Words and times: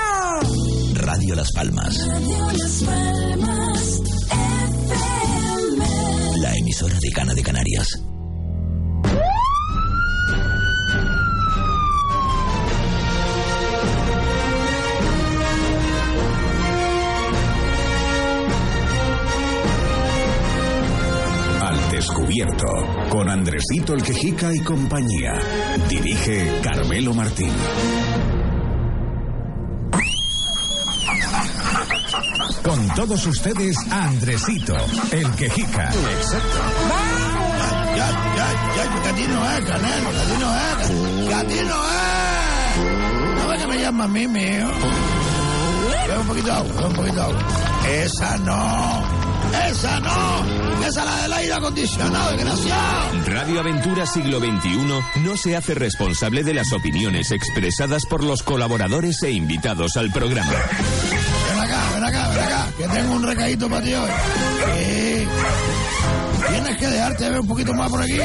Radio 0.94 1.34
Las 1.34 1.52
Palmas. 1.52 1.96
La 6.36 6.54
emisora 6.54 6.98
de 7.00 7.10
Cana 7.10 7.34
de 7.34 7.42
Canarias. 7.42 7.88
Descubierto, 22.08 22.66
con 23.10 23.28
Andresito 23.28 23.92
el 23.92 24.02
Quejica 24.02 24.54
y 24.54 24.60
compañía. 24.60 25.32
Dirige 25.88 26.60
Carmelo 26.62 27.12
Martín. 27.12 27.52
Con 32.62 32.88
todos 32.94 33.26
ustedes, 33.26 33.76
Andresito, 33.90 34.74
el 35.12 35.30
Quejica. 35.32 35.90
Exacto. 35.90 36.58
Ya, 37.96 38.10
ya, 38.36 38.74
ya, 38.76 39.02
que 39.02 39.08
a 39.08 39.14
ti 39.14 39.24
no 39.28 39.50
es, 39.50 39.64
Canelo, 39.64 40.10
que 40.10 40.18
a 40.18 40.24
ti 40.24 40.34
no 40.40 40.56
es, 40.56 41.28
que 41.28 41.34
a 41.34 41.44
ti 41.44 41.60
no 41.66 41.84
es. 41.84 43.42
No 43.42 43.48
ves 43.48 43.60
que 43.60 43.66
me 43.66 43.80
llama 43.80 44.04
a 44.04 44.08
mí, 44.08 44.28
mío. 44.28 44.68
Ve 46.06 46.18
un 46.18 46.26
poquito 46.26 46.52
agua, 46.52 46.72
ve 46.80 46.86
un 46.86 46.94
poquito 46.94 47.22
agua. 47.22 47.46
Esa 47.86 48.38
no. 48.38 49.02
Esa 49.68 50.00
no. 50.00 50.67
Esa 50.86 51.00
es 51.00 51.06
la 51.06 51.22
del 51.22 51.32
aire 51.32 51.52
acondicionado, 51.54 52.30
desgraciado. 52.36 53.24
Radio 53.26 53.60
Aventura 53.60 54.06
Siglo 54.06 54.38
XXI 54.38 55.20
no 55.22 55.36
se 55.36 55.56
hace 55.56 55.74
responsable 55.74 56.42
de 56.42 56.54
las 56.54 56.72
opiniones 56.72 57.30
expresadas 57.30 58.06
por 58.06 58.24
los 58.24 58.42
colaboradores 58.42 59.22
e 59.22 59.30
invitados 59.32 59.96
al 59.96 60.10
programa. 60.10 60.50
Ven 60.50 61.60
acá, 61.60 61.80
ven 61.94 62.04
acá, 62.04 62.28
ven 62.30 62.40
acá, 62.40 62.66
que 62.78 62.88
tengo 62.88 63.12
un 63.14 63.22
recadito 63.22 63.68
para 63.68 63.82
ti 63.82 63.94
hoy. 63.94 64.10
Sí. 64.76 65.28
Tienes 66.48 66.76
que 66.78 66.86
dejarte 66.86 67.30
ver 67.30 67.40
un 67.40 67.48
poquito 67.48 67.74
más 67.74 67.90
por 67.90 68.02
aquí. 68.02 68.18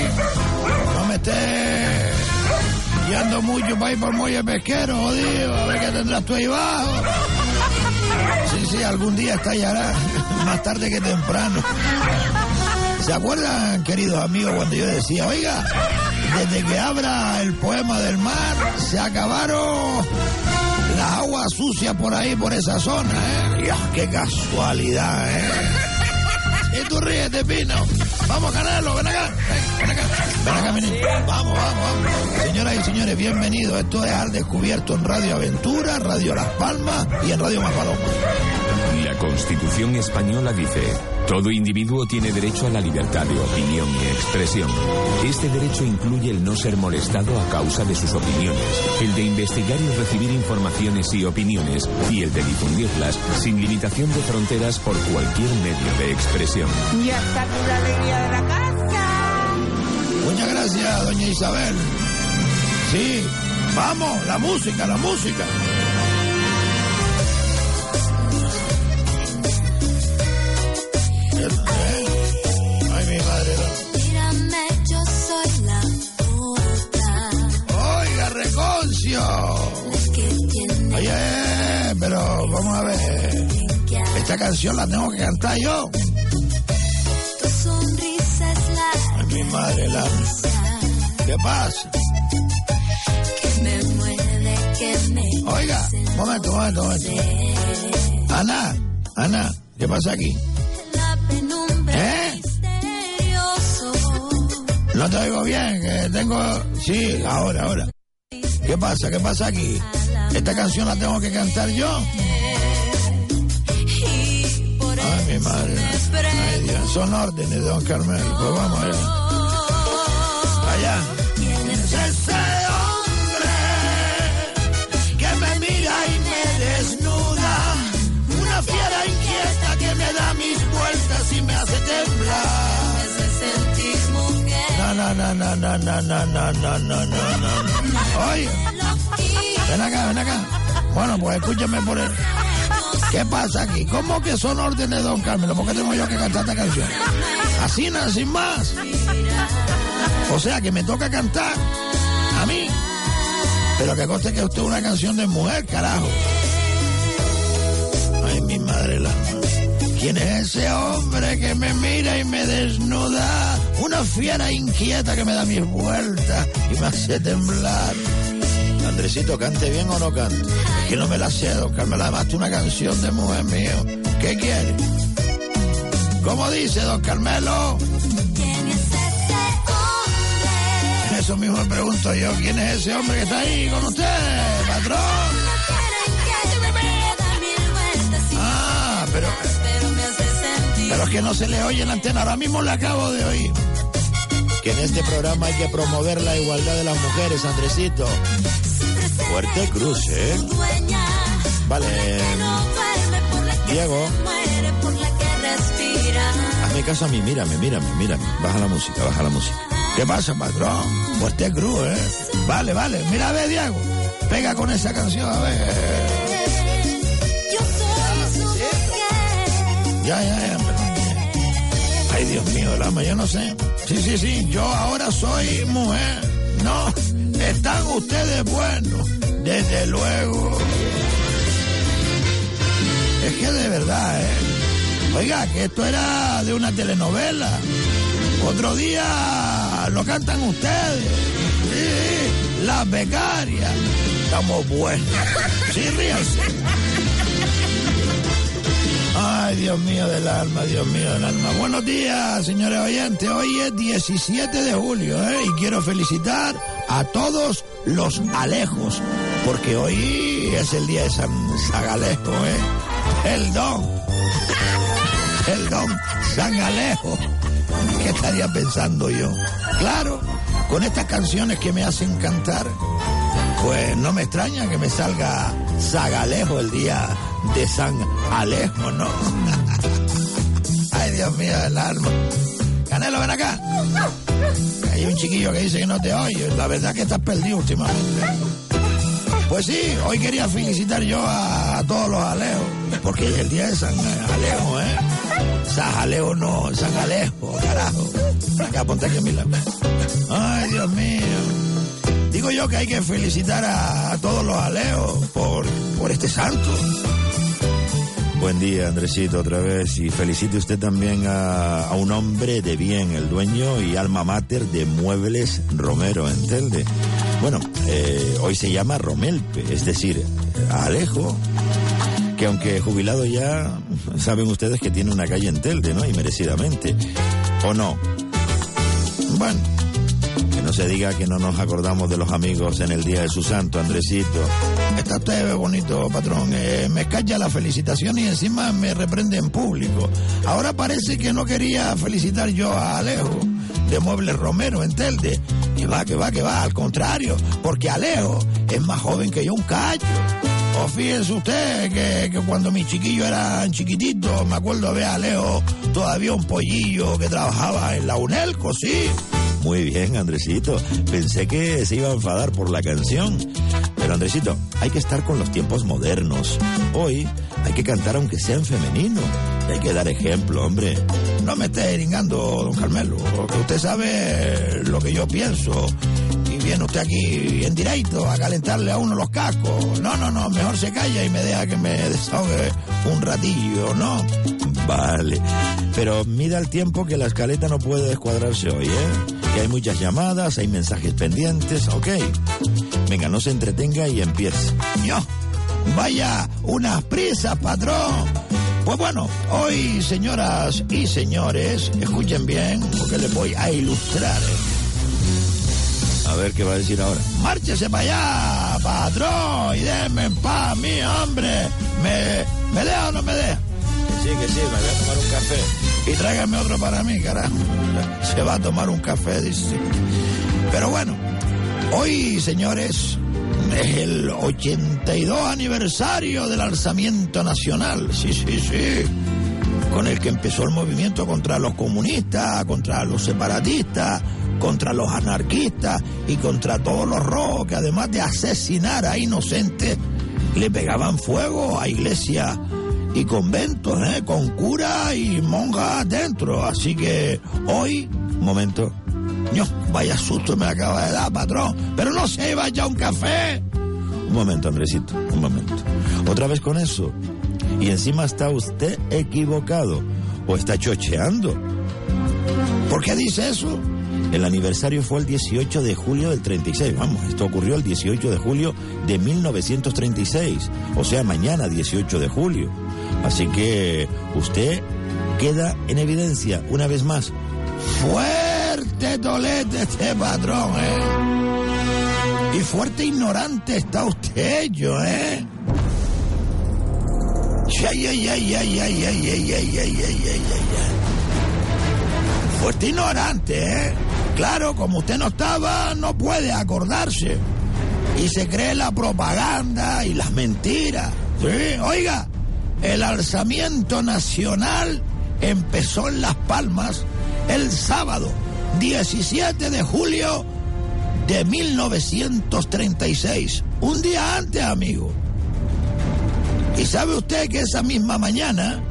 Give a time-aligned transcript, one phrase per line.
[0.96, 2.14] No me estés
[3.08, 5.56] guiando mucho para ir por muelle pesquero, jodido.
[5.56, 7.04] A ver qué tendrás tú ahí abajo.
[8.52, 9.94] Sí, sí, algún día estallará.
[10.46, 11.62] Más tarde que temprano.
[13.06, 15.62] ¿Se acuerdan, queridos amigos, cuando yo decía, oiga,
[16.38, 20.06] desde que abra el poema del mar, se acabaron
[20.98, 23.64] las aguas sucias por ahí, por esa zona, ¿eh?
[23.64, 25.52] Dios, qué casualidad, ¿eh?
[26.80, 27.76] Y tú ríete, Pino.
[28.30, 29.30] Vamos, Canelo, ven acá.
[29.50, 30.72] Ven, ven acá.
[30.74, 31.26] Ven acá.
[31.28, 32.42] Vamos, vamos, vamos.
[32.42, 33.80] Señoras y señores, bienvenidos.
[33.82, 38.63] Esto es Al Descubierto en Radio Aventura, Radio Las Palmas y en Radio Mapaloma.
[39.04, 40.82] La Constitución española dice,
[41.28, 44.70] todo individuo tiene derecho a la libertad de opinión y expresión.
[45.26, 48.62] Este derecho incluye el no ser molestado a causa de sus opiniones,
[49.02, 54.22] el de investigar y recibir informaciones y opiniones, y el de difundirlas sin limitación de
[54.22, 56.70] fronteras por cualquier medio de expresión.
[57.06, 59.56] Ya está la alegría de la casa.
[60.26, 61.76] Muchas gracias, doña Isabel.
[62.92, 63.24] Sí,
[63.76, 65.46] vamos, la música, la música.
[71.46, 73.54] Ay, mi madre.
[73.96, 75.82] Mírame, yo soy la
[76.18, 77.08] puta.
[78.00, 79.24] Oiga, Reconcio.
[80.96, 83.48] Oye, pero vamos a ver.
[84.18, 85.90] Esta canción la tengo que cantar yo.
[85.92, 90.06] tu sonrisa es la Ay, mi madre, la.
[91.26, 91.92] ¿Qué pasa?
[93.42, 98.34] que me mueve, que me Oiga, un momento, un momento, momento.
[98.34, 98.76] Ana,
[99.16, 100.36] Ana, ¿qué pasa aquí?
[105.04, 106.40] No te oigo bien, que tengo...
[106.82, 107.90] Sí, ahora, ahora.
[108.66, 109.12] ¿Qué pasa?
[109.12, 109.78] ¿Qué pasa aquí?
[110.34, 111.90] ¿Esta canción la tengo que cantar yo?
[115.04, 115.76] Ay, mi madre.
[116.14, 116.94] Ay, Dios.
[116.94, 118.24] Son órdenes de don Carmel.
[118.24, 118.98] Pues vamos allá.
[120.72, 121.23] Allá.
[135.16, 138.32] No, no, no, no, no, no, no, no, no, no.
[138.32, 138.50] Oye,
[139.70, 140.46] ven acá, ven acá.
[140.96, 142.10] Bueno, pues escúchame por él.
[143.12, 143.86] ¿Qué pasa aquí?
[143.86, 145.54] ¿Cómo que son órdenes de Don Carmelo?
[145.54, 146.88] ¿Por qué tengo yo que cantar esta canción?
[147.64, 148.74] Así, nada, sin más.
[150.34, 151.54] O sea, que me toca cantar
[152.42, 152.68] a mí.
[153.78, 156.08] Pero que conste que usted es una canción de mujer, carajo.
[158.26, 159.12] Ay, mi madre la...
[160.04, 163.58] ¿Quién es ese hombre que me mira y me desnuda?
[163.86, 167.94] Una fiera inquieta que me da mis vueltas y me hace temblar.
[168.86, 170.42] Andresito, ¿cante bien o no cante?
[170.42, 172.04] Es que no me la sé, don Carmelo.
[172.04, 173.86] Además, tú una canción de mujer mío.
[174.20, 174.76] ¿Qué quiere?
[176.22, 177.78] ¿Cómo dice, don Carmelo?
[178.36, 179.34] ¿Quién es ese
[179.70, 181.20] hombre?
[181.20, 182.34] Eso mismo me pregunto yo.
[182.42, 185.53] ¿Quién es ese hombre que está ahí con usted, patrón?
[191.04, 192.22] Pero es que no se le oye en la antena.
[192.22, 193.52] Ahora mismo le acabo de oír.
[194.64, 198.08] Que en este programa hay que promover la igualdad de las mujeres, Andresito.
[199.30, 200.38] Fuerte cruz, ¿eh?
[201.68, 201.88] Vale.
[203.68, 204.08] Diego.
[206.64, 208.24] Hazme caso a mí, mírame, mírame, mírame.
[208.42, 209.58] Baja la música, baja la música.
[209.96, 211.18] ¿Qué pasa, patrón?
[211.20, 211.98] Fuerte cruz, ¿eh?
[212.48, 213.04] Vale, vale.
[213.12, 213.76] Mira, a ver, Diego.
[214.30, 215.74] Pega con esa canción, a ver.
[218.40, 218.70] Mujer.
[220.06, 220.73] Ya, ya, ya.
[222.26, 223.56] Dios mío, el alma, yo no sé.
[223.88, 226.22] Sí, sí, sí, yo ahora soy mujer.
[226.64, 226.94] No,
[227.40, 230.58] están ustedes buenos, desde luego.
[233.26, 235.18] Es que de verdad, ¿eh?
[235.18, 237.50] Oiga, que esto era de una telenovela.
[238.48, 239.04] Otro día
[239.92, 241.04] lo cantan ustedes.
[241.72, 243.72] Sí, las becarias.
[244.26, 245.08] Estamos buenos.
[245.74, 246.40] Sí, ríanse.
[249.26, 251.50] Ay, Dios mío del alma, Dios mío del alma.
[251.58, 253.30] Buenos días, señores oyentes.
[253.30, 255.46] Hoy es 17 de julio, ¿eh?
[255.46, 256.54] Y quiero felicitar
[256.90, 259.02] a todos los alejos,
[259.46, 261.30] porque hoy es el día de San
[261.72, 263.34] Sagalejo, ¿eh?
[263.34, 263.82] El don.
[265.48, 265.88] El don
[266.36, 267.18] San Alejo.
[268.02, 269.32] ¿Qué estaría pensando yo?
[269.80, 270.20] Claro,
[270.70, 272.68] con estas canciones que me hacen cantar,
[273.64, 275.54] pues no me extraña que me salga
[275.92, 277.08] Sagalejo el día
[277.56, 277.96] de San
[278.32, 279.08] Alejo, ¿no?
[280.92, 282.10] Ay, Dios mío del alma.
[282.90, 283.60] Canelo, ven acá.
[284.94, 286.50] Hay un chiquillo que dice que no te oye.
[286.56, 288.22] La verdad que estás perdido últimamente.
[289.50, 292.64] Pues sí, hoy quería felicitar yo a, todos los alejos,
[293.04, 294.98] porque es el día de San Alejo, ¿eh?
[295.76, 298.10] San Alejo no, San Alejo, carajo.
[298.68, 299.18] Acá, ponte aquí.
[300.30, 301.73] Ay, Dios mío.
[302.52, 305.66] Yo que hay que felicitar a, todos los alejos por,
[305.98, 306.70] por este santo.
[308.40, 309.98] Buen día, Andresito, otra vez.
[309.98, 314.64] Y felicite usted también a, a un hombre de bien, el dueño y alma mater
[314.66, 316.86] de Muebles Romero en Telde.
[317.42, 320.24] Bueno, eh, hoy se llama Romelpe, es decir,
[320.70, 321.36] Alejo,
[322.38, 323.80] que aunque jubilado ya,
[324.18, 326.06] saben ustedes que tiene una calle en Telde, ¿no?
[326.06, 326.96] Y merecidamente.
[327.66, 327.98] ¿O no?
[329.38, 329.60] Bueno,
[330.74, 333.80] se diga que no nos acordamos de los amigos en el día de su santo,
[333.80, 334.44] Andresito.
[334.98, 336.50] está usted bonito, patrón.
[336.52, 340.10] Eh, me escalla la felicitación y encima me reprende en público.
[340.48, 343.40] Ahora parece que no quería felicitar yo a Alejo
[343.88, 345.40] de Muebles Romero en Telde.
[345.78, 349.54] Que va, que va, que va, al contrario, porque Alejo es más joven que yo
[349.54, 350.02] un callo.
[350.84, 355.62] O fíjese usted que, que cuando mis chiquillos eran chiquititos, me acuerdo ver a Alejo
[355.94, 359.10] todavía un pollillo que trabajaba en la UNELCO, sí.
[359.64, 360.76] Muy bien, Andresito.
[361.10, 363.38] Pensé que se iba a enfadar por la canción.
[363.96, 366.60] Pero, Andresito, hay que estar con los tiempos modernos.
[366.94, 367.26] Hoy
[367.64, 369.22] hay que cantar aunque sea en femenino.
[369.70, 370.98] Hay que dar ejemplo, hombre.
[371.46, 373.16] No me esté iringando, don Carmelo,
[373.48, 375.88] que usted sabe lo que yo pienso.
[376.52, 380.02] Y viene usted aquí en directo a calentarle a uno los cascos.
[380.02, 382.70] No, no, no, mejor se calla y me deja que me desahogue
[383.14, 384.26] un ratillo, ¿no?
[384.86, 385.42] Vale.
[385.96, 389.33] Pero mida el tiempo que la escaleta no puede descuadrarse hoy, ¿eh?
[389.54, 392.08] Que hay muchas llamadas, hay mensajes pendientes, ok.
[393.10, 394.74] Venga, no se entretenga y empiece.
[395.06, 395.18] Yo,
[395.96, 398.26] vaya unas prisas, patrón.
[398.86, 404.42] Pues bueno, hoy, señoras y señores, escuchen bien, porque les voy a ilustrar.
[406.28, 407.20] A ver qué va a decir ahora.
[407.42, 411.68] Márchese para allá, patrón, y déjenme en paz, mi hombre.
[412.02, 413.56] ¿Me, ¿Me deja o no me deja?
[413.56, 415.83] Que sí, que sí, me voy a tomar un café.
[416.06, 417.56] Y tráigame otro para mí, carajo.
[418.24, 419.78] Se va a tomar un café, dice.
[420.72, 421.16] Pero bueno,
[421.94, 423.18] hoy, señores,
[423.74, 428.10] es el 82 aniversario del alzamiento nacional.
[428.12, 429.06] Sí, sí, sí.
[429.94, 434.22] Con el que empezó el movimiento contra los comunistas, contra los separatistas,
[434.60, 439.98] contra los anarquistas y contra todos los rojos que además de asesinar a inocentes,
[440.56, 442.58] le pegaban fuego a iglesias
[443.16, 444.24] y conventos, ¿eh?
[444.26, 446.64] con curas y monjas dentro.
[446.64, 448.92] Así que hoy, momento.
[449.56, 451.76] no, vaya susto me acaba de dar, patrón.
[451.96, 453.62] Pero no se vaya un café.
[454.28, 455.76] Un momento, Andresito, un momento.
[456.30, 457.12] Otra vez con eso.
[457.80, 460.02] Y encima está usted equivocado.
[460.48, 461.56] O está chocheando.
[462.90, 463.80] ¿Por qué dice eso?
[464.32, 466.98] El aniversario fue el 18 de julio del 36.
[466.98, 468.74] Vamos, esto ocurrió el 18 de julio
[469.06, 470.72] de 1936.
[470.96, 472.72] O sea, mañana 18 de julio.
[473.24, 474.82] Así que usted
[475.40, 477.32] queda en evidencia una vez más.
[478.02, 482.58] Fuerte tolete este patrón, ¿eh?
[482.58, 485.46] Y fuerte ignorante está usted, yo, ¿eh?
[487.90, 490.42] Ay, ay, ay, ay, ay, ay, ay, ay, ay.
[492.62, 493.94] Fuerte ignorante, ¿eh?
[494.36, 497.38] Claro, como usted no estaba, no puede acordarse.
[498.24, 501.12] Y se cree la propaganda y las mentiras.
[501.42, 502.28] Sí, oiga,
[502.84, 505.02] el alzamiento nacional
[505.42, 507.04] empezó en Las Palmas
[507.48, 508.30] el sábado
[508.80, 510.46] 17 de julio
[511.28, 513.64] de 1936.
[513.80, 515.12] Un día antes, amigo.
[516.78, 518.84] Y sabe usted que esa misma mañana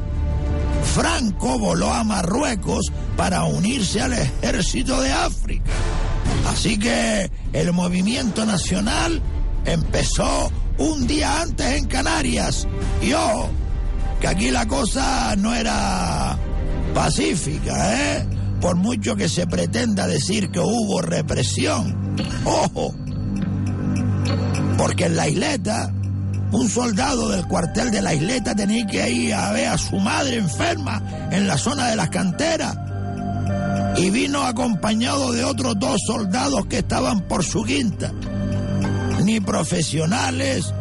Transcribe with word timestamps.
Franco 0.95 1.59
voló 1.59 1.93
a 1.93 2.03
Marruecos 2.03 2.91
para 3.15 3.43
unirse 3.43 4.01
al 4.01 4.13
ejército 4.13 4.99
de 5.01 5.11
África. 5.11 5.69
Así 6.47 6.79
que 6.79 7.29
el 7.53 7.71
movimiento 7.73 8.43
nacional 8.45 9.21
empezó 9.65 10.51
un 10.77 11.05
día 11.05 11.41
antes 11.41 11.77
en 11.77 11.85
Canarias. 11.85 12.67
Y 13.01 13.13
ojo, 13.13 13.49
que 14.23 14.29
aquí 14.29 14.51
la 14.51 14.65
cosa 14.65 15.35
no 15.35 15.53
era 15.53 16.37
pacífica, 16.93 17.93
¿eh? 17.93 18.25
Por 18.61 18.77
mucho 18.77 19.17
que 19.17 19.27
se 19.27 19.45
pretenda 19.47 20.07
decir 20.07 20.49
que 20.49 20.61
hubo 20.61 21.01
represión. 21.01 22.15
Ojo, 22.45 22.95
porque 24.77 25.07
en 25.07 25.17
la 25.17 25.27
isleta 25.27 25.91
un 26.53 26.69
soldado 26.69 27.31
del 27.31 27.45
cuartel 27.49 27.91
de 27.91 28.01
la 28.01 28.13
isleta 28.13 28.55
tenía 28.55 28.87
que 28.87 29.09
ir 29.09 29.33
a 29.33 29.51
ver 29.51 29.67
a 29.67 29.77
su 29.77 29.99
madre 29.99 30.37
enferma 30.37 31.03
en 31.29 31.45
la 31.45 31.57
zona 31.57 31.89
de 31.89 31.97
las 31.97 32.09
canteras. 32.09 32.77
Y 33.97 34.09
vino 34.09 34.43
acompañado 34.43 35.33
de 35.33 35.43
otros 35.43 35.77
dos 35.77 35.99
soldados 36.07 36.67
que 36.67 36.77
estaban 36.77 37.27
por 37.27 37.43
su 37.43 37.65
quinta. 37.65 38.13
Ni 39.25 39.41
profesionales, 39.41 40.73